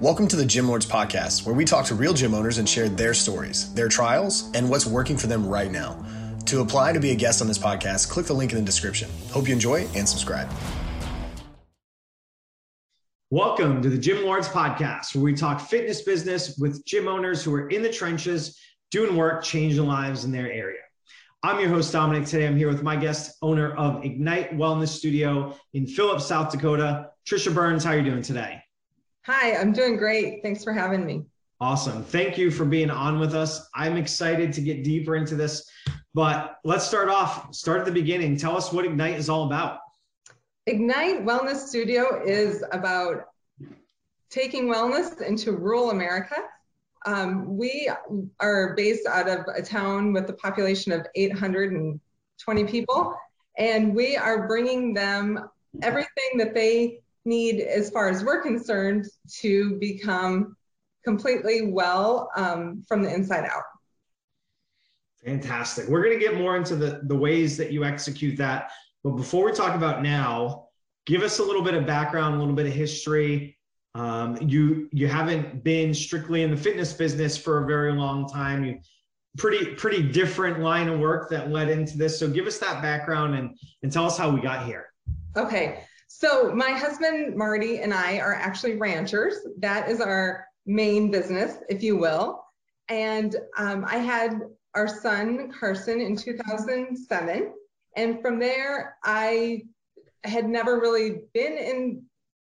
Welcome 0.00 0.28
to 0.28 0.36
the 0.36 0.46
Gym 0.46 0.68
Lords 0.68 0.86
Podcast, 0.86 1.44
where 1.44 1.56
we 1.56 1.64
talk 1.64 1.84
to 1.86 1.96
real 1.96 2.14
gym 2.14 2.32
owners 2.32 2.58
and 2.58 2.68
share 2.68 2.88
their 2.88 3.12
stories, 3.12 3.74
their 3.74 3.88
trials, 3.88 4.48
and 4.54 4.70
what's 4.70 4.86
working 4.86 5.16
for 5.16 5.26
them 5.26 5.44
right 5.44 5.72
now. 5.72 6.06
To 6.46 6.60
apply 6.60 6.92
to 6.92 7.00
be 7.00 7.10
a 7.10 7.16
guest 7.16 7.42
on 7.42 7.48
this 7.48 7.58
podcast, 7.58 8.08
click 8.08 8.26
the 8.26 8.32
link 8.32 8.52
in 8.52 8.58
the 8.58 8.64
description. 8.64 9.10
Hope 9.32 9.48
you 9.48 9.52
enjoy 9.52 9.88
and 9.96 10.08
subscribe. 10.08 10.48
Welcome 13.32 13.82
to 13.82 13.88
the 13.88 13.98
Gym 13.98 14.22
Lords 14.22 14.48
Podcast, 14.48 15.16
where 15.16 15.24
we 15.24 15.34
talk 15.34 15.60
fitness 15.60 16.02
business 16.02 16.56
with 16.58 16.84
gym 16.86 17.08
owners 17.08 17.42
who 17.42 17.52
are 17.56 17.68
in 17.68 17.82
the 17.82 17.90
trenches, 17.92 18.56
doing 18.92 19.16
work, 19.16 19.42
changing 19.42 19.84
lives 19.84 20.24
in 20.24 20.30
their 20.30 20.48
area. 20.52 20.78
I'm 21.42 21.58
your 21.58 21.70
host, 21.70 21.92
Dominic. 21.92 22.24
Today 22.24 22.46
I'm 22.46 22.56
here 22.56 22.68
with 22.68 22.84
my 22.84 22.94
guest, 22.94 23.36
owner 23.42 23.74
of 23.74 24.04
Ignite 24.04 24.56
Wellness 24.56 24.90
Studio 24.90 25.56
in 25.74 25.88
Phillips, 25.88 26.24
South 26.24 26.52
Dakota, 26.52 27.10
Tricia 27.28 27.52
Burns. 27.52 27.82
How 27.82 27.90
are 27.90 27.98
you 27.98 28.08
doing 28.08 28.22
today? 28.22 28.62
Hi, 29.28 29.54
I'm 29.56 29.74
doing 29.74 29.98
great. 29.98 30.42
Thanks 30.42 30.64
for 30.64 30.72
having 30.72 31.04
me. 31.04 31.26
Awesome. 31.60 32.02
Thank 32.02 32.38
you 32.38 32.50
for 32.50 32.64
being 32.64 32.88
on 32.88 33.18
with 33.18 33.34
us. 33.34 33.68
I'm 33.74 33.98
excited 33.98 34.54
to 34.54 34.62
get 34.62 34.84
deeper 34.84 35.16
into 35.16 35.34
this, 35.34 35.70
but 36.14 36.56
let's 36.64 36.86
start 36.86 37.10
off, 37.10 37.54
start 37.54 37.80
at 37.80 37.84
the 37.84 37.92
beginning. 37.92 38.38
Tell 38.38 38.56
us 38.56 38.72
what 38.72 38.86
Ignite 38.86 39.18
is 39.18 39.28
all 39.28 39.44
about. 39.44 39.80
Ignite 40.66 41.26
Wellness 41.26 41.66
Studio 41.66 42.22
is 42.24 42.64
about 42.72 43.24
taking 44.30 44.64
wellness 44.64 45.20
into 45.20 45.52
rural 45.52 45.90
America. 45.90 46.36
Um, 47.04 47.58
we 47.58 47.90
are 48.40 48.74
based 48.76 49.06
out 49.06 49.28
of 49.28 49.40
a 49.54 49.60
town 49.60 50.14
with 50.14 50.30
a 50.30 50.34
population 50.34 50.90
of 50.90 51.06
820 51.14 52.64
people, 52.64 53.14
and 53.58 53.94
we 53.94 54.16
are 54.16 54.48
bringing 54.48 54.94
them 54.94 55.50
everything 55.82 56.38
that 56.38 56.54
they 56.54 57.00
need, 57.24 57.60
as 57.60 57.90
far 57.90 58.08
as 58.08 58.24
we're 58.24 58.42
concerned, 58.42 59.06
to 59.40 59.78
become 59.78 60.56
completely 61.04 61.70
well 61.70 62.30
um, 62.36 62.82
from 62.86 63.02
the 63.02 63.12
inside 63.12 63.44
out. 63.44 63.62
Fantastic. 65.24 65.88
We're 65.88 66.02
going 66.02 66.18
to 66.18 66.24
get 66.24 66.36
more 66.36 66.56
into 66.56 66.76
the, 66.76 67.00
the 67.04 67.16
ways 67.16 67.56
that 67.56 67.72
you 67.72 67.84
execute 67.84 68.36
that. 68.38 68.70
But 69.02 69.10
before 69.10 69.44
we 69.44 69.52
talk 69.52 69.74
about 69.74 70.02
now, 70.02 70.68
give 71.06 71.22
us 71.22 71.38
a 71.38 71.42
little 71.42 71.62
bit 71.62 71.74
of 71.74 71.86
background, 71.86 72.36
a 72.36 72.38
little 72.38 72.54
bit 72.54 72.66
of 72.66 72.72
history. 72.72 73.56
Um, 73.94 74.36
you 74.40 74.88
you 74.92 75.08
haven't 75.08 75.64
been 75.64 75.92
strictly 75.92 76.42
in 76.42 76.50
the 76.50 76.56
fitness 76.56 76.92
business 76.92 77.36
for 77.36 77.64
a 77.64 77.66
very 77.66 77.92
long 77.92 78.28
time. 78.28 78.64
You 78.64 78.78
pretty 79.38 79.74
pretty 79.74 80.02
different 80.02 80.60
line 80.60 80.88
of 80.88 81.00
work 81.00 81.30
that 81.30 81.50
led 81.50 81.68
into 81.68 81.96
this. 81.96 82.18
So 82.18 82.28
give 82.28 82.46
us 82.46 82.58
that 82.58 82.82
background 82.82 83.34
and 83.34 83.58
and 83.82 83.90
tell 83.90 84.04
us 84.04 84.16
how 84.16 84.30
we 84.30 84.40
got 84.40 84.66
here. 84.66 84.86
Okay. 85.36 85.84
So 86.08 86.52
my 86.54 86.70
husband 86.70 87.36
Marty 87.36 87.80
and 87.80 87.92
I 87.92 88.18
are 88.18 88.34
actually 88.34 88.76
ranchers. 88.76 89.36
That 89.58 89.88
is 89.88 90.00
our 90.00 90.46
main 90.66 91.10
business, 91.10 91.58
if 91.68 91.82
you 91.82 91.96
will. 91.96 92.42
And 92.88 93.36
um, 93.58 93.84
I 93.86 93.98
had 93.98 94.40
our 94.74 94.88
son 94.88 95.52
Carson 95.52 96.00
in 96.00 96.16
2007, 96.16 97.52
and 97.96 98.22
from 98.22 98.38
there 98.38 98.96
I 99.04 99.62
had 100.24 100.48
never 100.48 100.80
really 100.80 101.20
been 101.34 101.52
in 101.52 102.02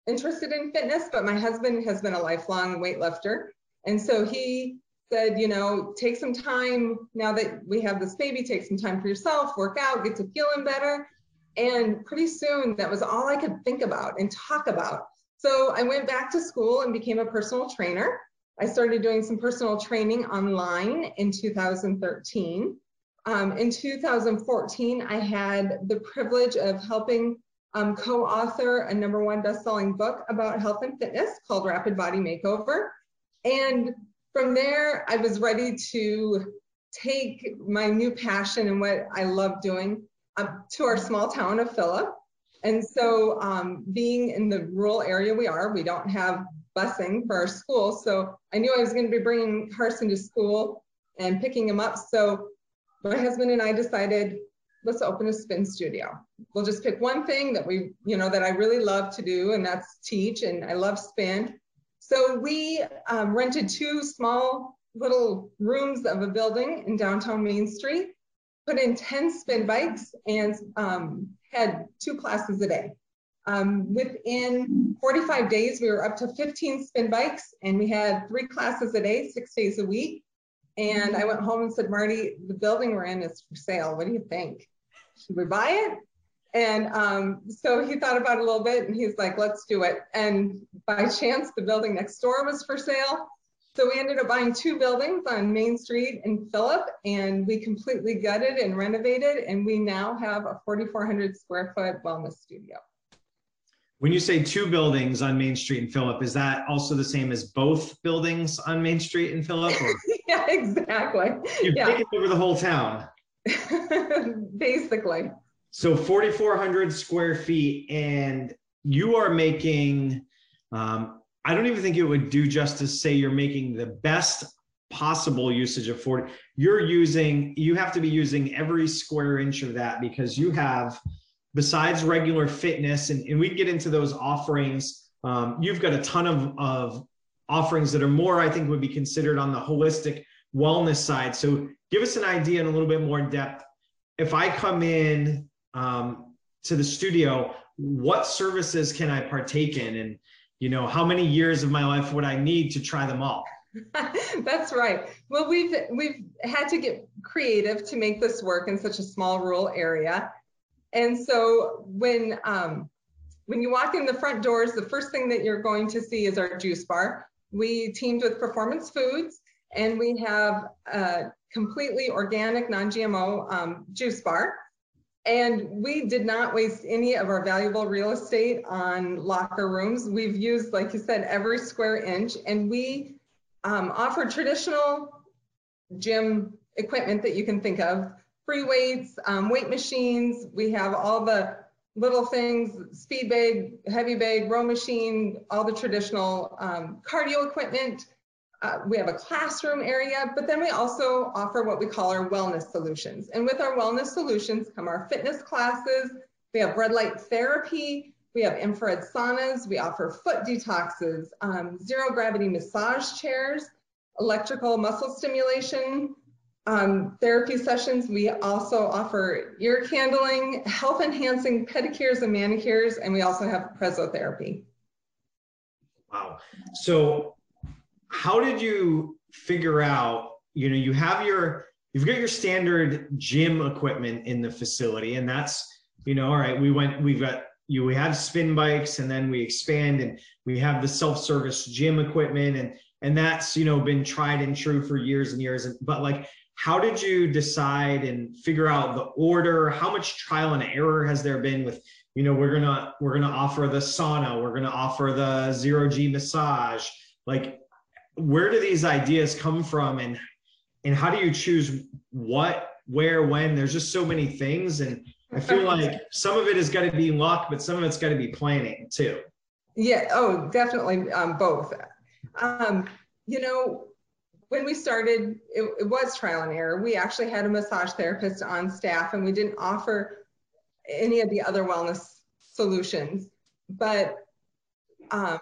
interested 0.07 0.53
in 0.53 0.73
fitness, 0.73 1.09
but 1.13 1.25
my 1.25 1.39
husband 1.39 1.85
has 1.85 2.01
been 2.01 2.15
a 2.15 2.23
lifelong 2.23 2.81
weightlifter, 2.81 3.49
and 3.85 4.01
so 4.01 4.25
he 4.25 4.79
said, 5.13 5.41
you 5.41 5.49
know, 5.49 5.93
take 5.97 6.17
some 6.17 6.33
time 6.33 6.97
now 7.15 7.33
that 7.33 7.61
we 7.67 7.81
have 7.81 7.99
this 7.99 8.15
baby, 8.15 8.45
take 8.45 8.65
some 8.65 8.77
time 8.77 9.01
for 9.01 9.09
yourself, 9.09 9.57
work 9.57 9.77
out, 9.81 10.05
get 10.05 10.15
to 10.17 10.31
feeling 10.35 10.65
better. 10.65 11.09
And 11.57 12.05
pretty 12.05 12.27
soon 12.27 12.77
that 12.77 12.91
was 12.91 13.03
all 13.03 13.29
I 13.29 13.37
could 13.37 13.57
think 13.65 13.83
about 13.83 14.19
and 14.19 14.31
talk 14.31 14.67
about. 14.67 15.03
So 15.37 15.73
I 15.75 15.83
went 15.83 16.07
back 16.07 16.31
to 16.33 16.41
school 16.41 16.83
and 16.83 16.93
became 16.93 17.19
a 17.19 17.25
personal 17.25 17.69
trainer. 17.69 18.19
I 18.61 18.67
started 18.67 19.03
doing 19.03 19.23
some 19.23 19.39
personal 19.39 19.79
training 19.79 20.27
online 20.27 21.13
in 21.17 21.31
2013. 21.33 22.77
Um, 23.27 23.53
in 23.57 23.71
2014, 23.71 25.03
I 25.03 25.19
had 25.19 25.79
the 25.89 26.01
privilege 26.01 26.57
of 26.57 26.83
helping 26.85 27.39
um, 27.75 27.97
co-author 27.97 28.83
a 28.83 28.95
number 28.95 29.25
one 29.25 29.43
best-selling 29.43 29.95
book 29.95 30.25
about 30.29 30.61
health 30.61 30.83
and 30.83 30.99
fitness 30.99 31.31
called 31.47 31.67
Rapid 31.67 31.97
Body 31.97 32.19
Makeover. 32.19 32.89
And 33.45 33.95
from 34.33 34.55
there, 34.55 35.07
I 35.09 35.17
was 35.17 35.41
ready 35.41 35.77
to 35.93 36.53
take 36.93 37.55
my 37.67 37.87
new 37.87 38.11
passion 38.11 38.69
and 38.69 38.81
what 38.81 39.07
I 39.15 39.25
love 39.25 39.61
doing 39.63 40.03
up 40.37 40.69
to 40.71 40.85
our 40.85 40.97
small 40.97 41.29
town 41.29 41.61
of 41.61 41.75
Philip. 41.75 42.15
And 42.63 42.85
so 42.85 43.41
um, 43.41 43.85
being 43.93 44.31
in 44.31 44.49
the 44.49 44.67
rural 44.67 45.03
area 45.03 45.35
we 45.35 45.47
are, 45.47 45.73
we 45.73 45.83
don't 45.83 46.09
have 46.09 46.45
busing 46.77 47.27
for 47.27 47.37
our 47.37 47.47
school. 47.47 47.93
So 47.93 48.39
I 48.55 48.59
knew 48.59 48.75
I 48.77 48.81
was 48.81 48.93
going 48.93 49.07
to 49.07 49.11
be 49.11 49.23
bringing 49.23 49.71
Carson 49.71 50.09
to 50.11 50.17
school 50.17 50.85
and 51.19 51.41
picking 51.41 51.69
him 51.69 51.81
up. 51.81 51.97
So 51.97 52.49
my 53.03 53.17
husband 53.17 53.51
and 53.51 53.63
I 53.63 53.73
decided, 53.73 54.37
let's 54.85 55.03
open 55.03 55.29
a 55.29 55.33
spin 55.33 55.65
studio. 55.65 56.19
We'll 56.55 56.65
just 56.65 56.83
pick 56.83 57.01
one 57.01 57.27
thing 57.27 57.53
that 57.55 57.67
we, 57.67 57.93
you 58.05 58.17
know, 58.17 58.29
that 58.29 58.43
I 58.43 58.51
really 58.51 58.83
love 58.83 59.15
to 59.17 59.23
do, 59.23 59.53
and 59.53 59.65
that's 59.65 59.99
teach. 60.05 60.43
And 60.43 60.65
I 60.65 60.75
love 60.75 60.99
spin. 60.99 61.59
So 61.99 62.39
we 62.39 62.83
um, 63.09 63.37
rented 63.37 63.69
two 63.69 64.03
small 64.03 64.79
little 64.95 65.51
rooms 65.59 66.07
of 66.07 66.23
a 66.23 66.27
building 66.27 66.85
in 66.87 66.97
downtown 66.97 67.43
Main 67.43 67.67
Street 67.67 68.09
put 68.71 68.79
in 68.79 68.95
10 68.95 69.31
spin 69.33 69.67
bikes 69.67 70.15
and 70.29 70.55
um, 70.77 71.29
had 71.53 71.87
two 71.99 72.17
classes 72.17 72.61
a 72.63 72.69
day. 72.69 72.91
Um, 73.47 73.93
within 73.93 74.97
45 75.01 75.49
days, 75.49 75.81
we 75.81 75.89
were 75.89 76.05
up 76.05 76.17
to 76.19 76.29
15 76.35 76.87
spin 76.87 77.11
bikes 77.11 77.53
and 77.65 77.79
we 77.79 77.89
had 77.89 78.29
three 78.29 78.47
classes 78.47 78.95
a 78.95 79.03
day, 79.03 79.29
six 79.29 79.55
days 79.55 79.81
a 79.81 79.85
week. 79.85 80.23
And 80.79 81.17
I 81.17 81.25
went 81.25 81.41
home 81.41 81.63
and 81.63 81.75
said, 81.75 81.91
Marty, 81.91 82.37
the 82.47 82.55
building 82.55 82.95
we're 82.95 83.07
in 83.07 83.23
is 83.23 83.43
for 83.49 83.57
sale. 83.57 83.97
What 83.97 84.07
do 84.07 84.13
you 84.13 84.25
think? 84.29 84.69
Should 85.19 85.37
we 85.37 85.47
buy 85.47 85.71
it? 85.71 85.99
And 86.55 86.87
um, 86.95 87.41
so 87.49 87.85
he 87.85 87.99
thought 87.99 88.21
about 88.21 88.39
it 88.39 88.43
a 88.43 88.45
little 88.45 88.65
bit 88.65 88.87
and 88.87 88.95
he's 88.95 89.19
like, 89.19 89.37
let's 89.37 89.65
do 89.69 89.83
it. 89.83 89.99
And 90.15 90.61
by 90.87 91.09
chance, 91.09 91.51
the 91.57 91.63
building 91.63 91.95
next 91.95 92.21
door 92.21 92.45
was 92.45 92.65
for 92.65 92.79
sale. 92.79 93.27
So 93.81 93.91
we 93.95 93.99
ended 93.99 94.19
up 94.19 94.29
buying 94.29 94.53
two 94.53 94.79
buildings 94.79 95.23
on 95.27 95.51
Main 95.51 95.79
Street 95.79 96.21
in 96.27 96.51
Philip, 96.51 96.83
and 97.07 97.47
we 97.47 97.57
completely 97.57 98.17
gutted 98.17 98.59
and 98.59 98.77
renovated, 98.77 99.45
and 99.45 99.65
we 99.65 99.79
now 99.79 100.19
have 100.19 100.45
a 100.45 100.61
4,400 100.67 101.35
square 101.35 101.73
foot 101.75 102.05
wellness 102.05 102.35
studio. 102.35 102.77
When 104.01 104.13
you 104.13 104.21
say 104.21 104.43
two 104.43 104.67
buildings 104.67 105.23
on 105.23 105.39
Main 105.39 105.57
Street 105.57 105.83
in 105.85 105.89
Philip, 105.89 106.23
is 106.23 106.35
that 106.35 106.67
also 106.69 106.95
the 106.95 107.03
same 107.03 107.33
as 107.33 107.45
both 107.45 107.97
buildings 108.03 108.59
on 108.59 108.83
Main 108.83 109.01
Street 109.01 109.31
in 109.31 109.43
Philip? 109.43 109.73
yeah, 110.29 110.45
exactly. 110.51 111.31
You've 111.63 111.75
yeah. 111.75 111.87
taken 111.87 112.05
over 112.15 112.29
the 112.29 112.37
whole 112.37 112.59
town. 112.59 113.09
Basically. 114.59 115.31
So 115.71 115.97
4,400 115.97 116.93
square 116.93 117.35
feet, 117.35 117.91
and 117.91 118.55
you 118.85 119.17
are 119.17 119.31
making 119.31 120.27
um, 120.71 121.20
I 121.45 121.55
don't 121.55 121.67
even 121.67 121.83
think 121.83 121.97
it 121.97 122.05
would 122.05 122.31
do 122.31 122.47
justice 122.47 122.93
to 122.93 122.99
say 122.99 123.13
you're 123.13 123.31
making 123.31 123.75
the 123.75 123.87
best 123.87 124.45
possible 124.91 125.51
usage 125.53 125.89
of 125.89 126.01
40. 126.03 126.33
You're 126.57 126.81
using, 126.81 127.55
you 127.57 127.75
have 127.77 127.93
to 127.93 128.01
be 128.01 128.09
using 128.09 128.55
every 128.55 128.87
square 128.89 129.39
inch 129.39 129.63
of 129.63 129.73
that 129.75 130.01
because 130.01 130.37
you 130.37 130.51
have, 130.51 131.01
besides 131.55 132.05
regular 132.05 132.47
fitness, 132.47 133.11
and, 133.11 133.27
and 133.27 133.39
we 133.39 133.51
get 133.51 133.69
into 133.69 133.89
those 133.89 134.13
offerings, 134.13 135.11
um, 135.25 135.59
you've 135.61 135.81
got 135.81 135.93
a 135.93 136.03
ton 136.03 136.27
of, 136.27 136.55
of 136.59 137.07
offerings 137.49 137.93
that 137.93 138.03
are 138.03 138.09
more, 138.09 138.41
I 138.41 138.51
think, 138.51 138.69
would 138.69 138.81
be 138.81 138.89
considered 138.89 139.39
on 139.39 139.53
the 139.53 139.61
holistic 139.61 140.25
wellness 140.55 140.97
side. 140.97 141.35
So 141.35 141.69
give 141.91 142.03
us 142.03 142.17
an 142.17 142.25
idea 142.25 142.61
and 142.61 142.69
a 142.69 142.73
little 142.73 142.89
bit 142.89 143.03
more 143.03 143.19
in 143.19 143.31
depth. 143.31 143.65
If 144.19 144.35
I 144.35 144.55
come 144.55 144.83
in 144.83 145.49
um, 145.75 146.35
to 146.65 146.77
the 146.77 146.85
studio, 146.85 147.55
what 147.77 148.27
services 148.27 148.93
can 148.93 149.09
I 149.11 149.21
partake 149.21 149.77
in? 149.77 149.97
And 149.97 150.19
you 150.61 150.69
know 150.69 150.87
how 150.87 151.05
many 151.05 151.27
years 151.27 151.63
of 151.63 151.71
my 151.71 151.85
life 151.85 152.13
would 152.13 152.25
i 152.25 152.37
need 152.37 152.71
to 152.71 152.81
try 152.81 153.07
them 153.07 153.23
all? 153.23 153.45
That's 153.93 154.73
right. 154.73 155.09
Well 155.29 155.49
we've 155.49 155.75
we've 155.91 156.25
had 156.43 156.67
to 156.69 156.79
get 156.79 157.09
creative 157.23 157.85
to 157.85 157.97
make 157.97 158.21
this 158.21 158.43
work 158.43 158.69
in 158.69 158.77
such 158.77 158.99
a 158.99 159.03
small 159.03 159.41
rural 159.41 159.69
area. 159.69 160.33
And 160.93 161.19
so 161.19 161.85
when 161.87 162.39
um, 162.45 162.91
when 163.47 163.63
you 163.63 163.71
walk 163.71 163.95
in 163.95 164.07
the 164.07 164.15
front 164.15 164.43
doors 164.43 164.73
the 164.73 164.89
first 164.89 165.13
thing 165.13 165.29
that 165.29 165.45
you're 165.45 165.63
going 165.63 165.89
to 165.89 166.01
see 166.01 166.27
is 166.27 166.37
our 166.37 166.57
juice 166.59 166.85
bar. 166.85 167.27
We 167.53 167.93
teamed 167.93 168.23
with 168.23 168.39
performance 168.39 168.91
foods 168.91 169.41
and 169.75 169.99
we 169.99 170.19
have 170.19 170.65
a 170.93 171.33
completely 171.53 172.11
organic 172.11 172.69
non-gmo 172.71 173.53
um, 173.53 173.87
juice 173.93 174.21
bar 174.21 174.55
and 175.27 175.69
we 175.71 176.07
did 176.07 176.25
not 176.25 176.55
waste 176.55 176.85
any 176.87 177.15
of 177.15 177.29
our 177.29 177.45
valuable 177.45 177.87
real 177.87 178.11
estate 178.13 178.63
on 178.69 179.17
locker 179.17 179.69
rooms. 179.69 180.09
We've 180.09 180.37
used, 180.37 180.73
like 180.73 180.93
you 180.93 180.99
said, 180.99 181.25
every 181.25 181.59
square 181.59 181.97
inch, 182.03 182.37
and 182.47 182.71
we 182.71 183.17
um, 183.65 183.93
offer 183.95 184.25
traditional 184.25 185.23
gym 185.99 186.55
equipment 186.77 187.23
that 187.23 187.35
you 187.35 187.45
can 187.45 187.61
think 187.61 187.81
of 187.81 188.13
free 188.47 188.65
weights, 188.65 189.19
um, 189.27 189.51
weight 189.51 189.69
machines. 189.69 190.47
We 190.55 190.71
have 190.73 190.95
all 190.95 191.25
the 191.25 191.59
little 191.97 192.25
things, 192.25 192.99
speed 192.99 193.29
bag, 193.29 193.75
heavy 193.87 194.15
bag, 194.15 194.51
row 194.51 194.63
machine, 194.63 195.39
all 195.51 195.65
the 195.65 195.73
traditional 195.73 196.57
um, 196.59 197.03
cardio 197.09 197.47
equipment. 197.47 198.07
Uh, 198.63 198.81
we 198.87 198.99
have 198.99 199.09
a 199.09 199.15
classroom 199.15 199.83
area, 199.83 200.33
but 200.35 200.47
then 200.47 200.61
we 200.61 200.69
also 200.69 201.33
offer 201.35 201.63
what 201.63 201.79
we 201.79 201.87
call 201.87 202.11
our 202.11 202.29
wellness 202.29 202.71
solutions. 202.71 203.31
And 203.33 203.45
with 203.45 203.61
our 203.61 203.77
wellness 203.77 204.09
solutions 204.09 204.69
come 204.75 204.87
our 204.87 205.09
fitness 205.11 205.43
classes, 205.43 206.11
we 206.53 206.61
have 206.61 206.77
red 206.77 206.93
light 206.93 207.19
therapy, 207.19 208.13
we 208.35 208.43
have 208.43 208.59
infrared 208.59 209.01
saunas, 209.15 209.67
we 209.67 209.79
offer 209.79 210.21
foot 210.23 210.45
detoxes, 210.45 211.29
um, 211.41 211.79
zero 211.83 212.11
gravity 212.11 212.49
massage 212.49 213.19
chairs, 213.19 213.65
electrical 214.19 214.77
muscle 214.77 215.15
stimulation, 215.15 216.15
um, 216.67 217.17
therapy 217.21 217.57
sessions. 217.57 218.09
We 218.09 218.29
also 218.29 218.87
offer 218.89 219.57
ear 219.61 219.87
candling, 219.89 220.63
health 220.67 221.01
enhancing 221.01 221.67
pedicures 221.67 222.23
and 222.23 222.33
manicures, 222.33 222.99
and 222.99 223.13
we 223.13 223.23
also 223.23 223.49
have 223.49 223.71
pressotherapy. 223.81 224.65
Wow. 226.13 226.39
So 226.75 227.37
how 228.11 228.41
did 228.41 228.61
you 228.61 229.19
figure 229.33 229.81
out, 229.81 230.33
you 230.55 230.69
know, 230.69 230.77
you 230.77 230.93
have 230.93 231.25
your, 231.25 231.67
you've 231.93 232.07
got 232.07 232.19
your 232.19 232.29
standard 232.29 233.09
gym 233.17 233.65
equipment 233.65 234.27
in 234.27 234.43
the 234.43 234.51
facility 234.51 235.15
and 235.17 235.29
that's, 235.29 235.67
you 236.05 236.15
know, 236.15 236.31
all 236.31 236.39
right, 236.39 236.61
we 236.61 236.71
went, 236.71 237.01
we've 237.03 237.21
got, 237.21 237.45
you, 237.69 237.85
we 237.85 237.95
have 237.95 238.17
spin 238.17 238.55
bikes 238.55 238.99
and 238.99 239.11
then 239.11 239.31
we 239.31 239.41
expand 239.41 240.01
and 240.01 240.19
we 240.45 240.59
have 240.59 240.83
the 240.83 240.89
self-service 240.89 241.67
gym 241.67 242.01
equipment 242.01 242.57
and, 242.57 242.75
and 243.03 243.17
that's, 243.17 243.57
you 243.57 243.65
know, 243.65 243.81
been 243.81 244.03
tried 244.03 244.43
and 244.43 244.57
true 244.57 244.83
for 244.83 244.97
years 244.97 245.33
and 245.33 245.41
years. 245.41 245.67
But 245.79 246.03
like, 246.03 246.29
how 246.61 246.79
did 246.79 247.01
you 247.01 247.27
decide 247.27 248.05
and 248.05 248.37
figure 248.37 248.67
out 248.67 248.95
the 248.95 249.05
order 249.17 249.71
how 249.71 249.91
much 249.91 250.19
trial 250.19 250.53
and 250.53 250.63
error 250.63 251.07
has 251.07 251.23
there 251.23 251.39
been 251.39 251.65
with 251.65 251.81
you 252.15 252.23
know 252.23 252.35
we're 252.35 252.53
gonna 252.53 252.93
we're 253.01 253.15
gonna 253.15 253.27
offer 253.27 253.67
the 253.67 253.79
sauna 253.79 254.43
we're 254.43 254.53
gonna 254.53 254.69
offer 254.69 255.13
the 255.17 255.53
zero 255.53 255.89
g 255.89 256.07
massage 256.07 256.87
like 257.27 257.61
where 258.15 258.51
do 258.51 258.61
these 258.61 258.85
ideas 258.85 259.35
come 259.35 259.63
from? 259.63 259.99
And 259.99 260.19
and 260.85 260.95
how 260.95 261.11
do 261.11 261.19
you 261.19 261.33
choose 261.33 261.85
what 262.11 262.71
where 262.87 263.27
when? 263.27 263.55
There's 263.55 263.73
just 263.73 263.93
so 263.93 264.05
many 264.05 264.27
things. 264.27 264.81
And 264.81 265.05
i 265.33 265.41
feel 265.41 265.63
like 265.65 266.01
some 266.11 266.39
of 266.39 266.47
it 266.47 266.57
is 266.57 266.69
got 266.71 266.83
to 266.83 266.91
be 266.91 267.13
luck 267.13 267.47
but 267.51 267.63
some 267.63 267.77
of 267.77 267.85
it's 267.85 267.99
got 267.99 268.09
to 268.11 268.17
be 268.17 268.29
planning 268.29 268.89
too. 268.91 269.21
Yeah. 269.77 270.09
Oh 270.13 270.49
definitely 270.51 271.11
um, 271.13 271.37
both. 271.37 271.73
Um, 272.41 272.89
you 273.27 273.41
know 273.41 273.87
when 274.51 274.65
we 274.65 274.75
started, 274.75 275.39
it, 275.55 275.63
it, 275.79 275.89
was 275.89 276.17
trial 276.17 276.43
and 276.43 276.53
error. 276.53 276.83
We 276.83 276.97
actually 276.97 277.31
had 277.31 277.47
a 277.47 277.49
massage 277.49 277.93
therapist 277.93 278.43
on 278.43 278.69
staff 278.69 279.15
and 279.15 279.25
we 279.25 279.31
didn't 279.31 279.55
offer 279.59 280.27
any 280.89 281.21
of 281.21 281.31
the 281.31 281.41
other 281.41 281.65
wellness 281.65 282.17
solutions. 282.41 283.29
But 283.69 284.17
um, 285.13 285.39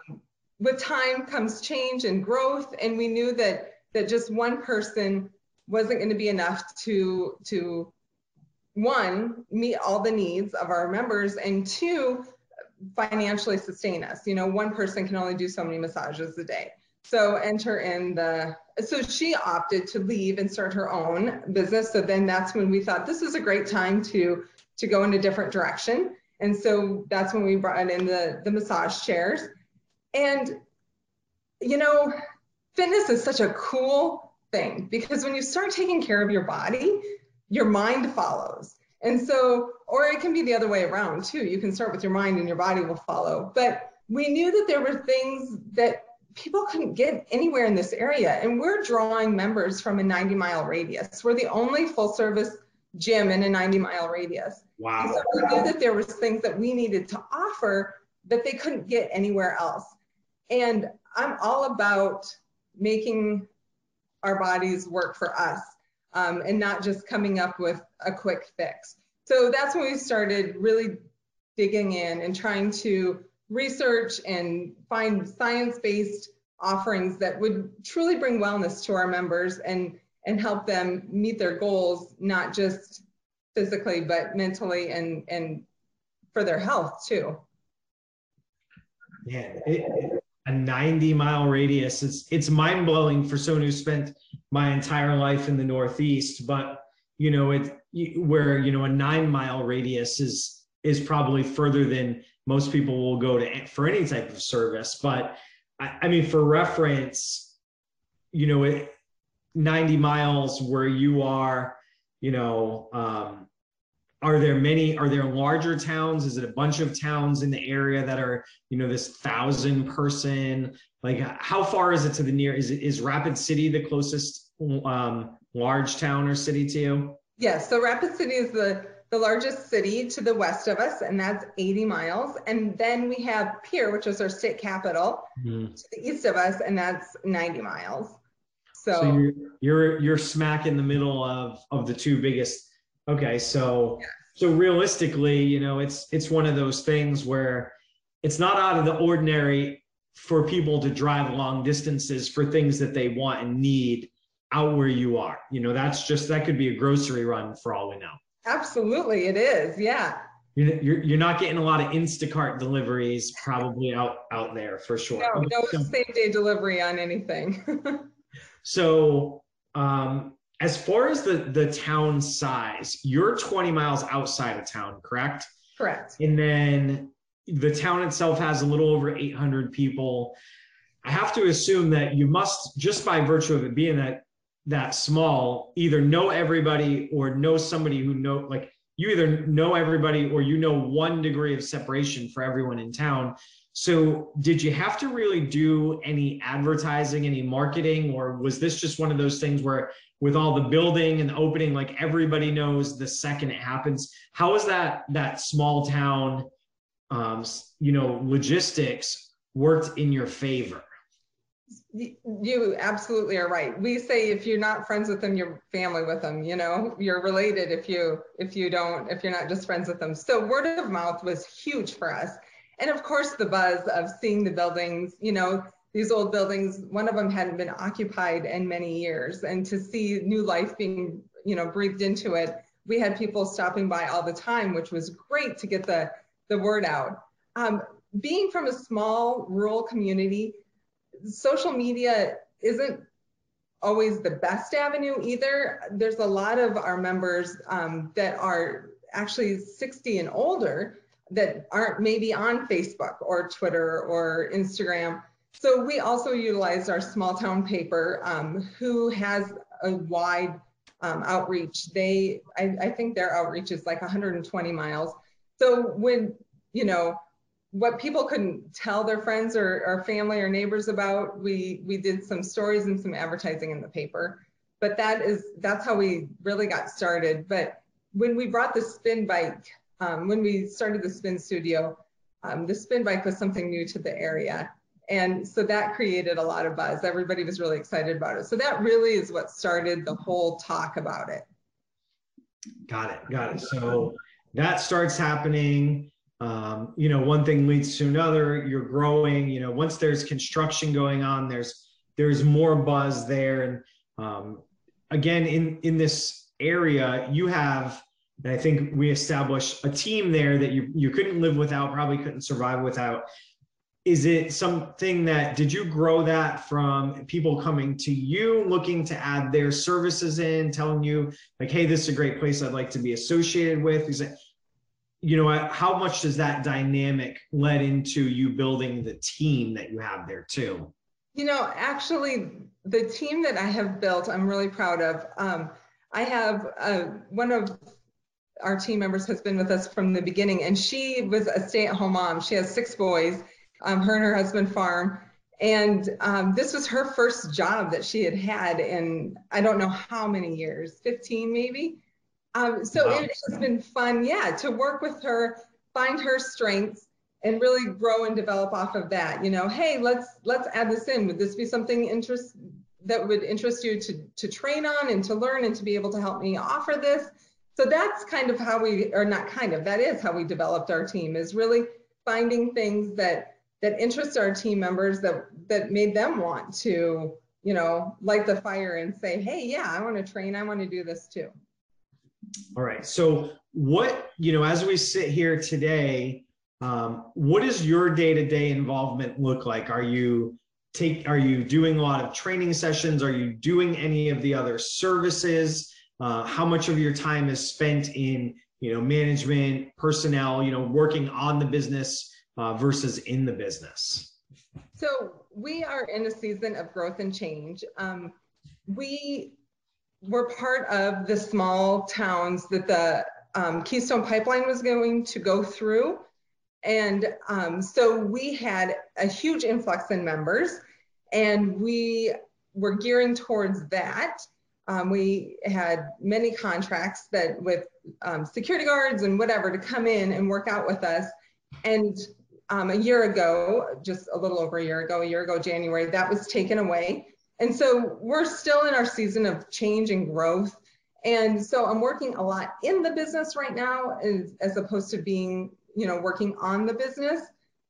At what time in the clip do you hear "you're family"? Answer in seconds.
215.36-216.04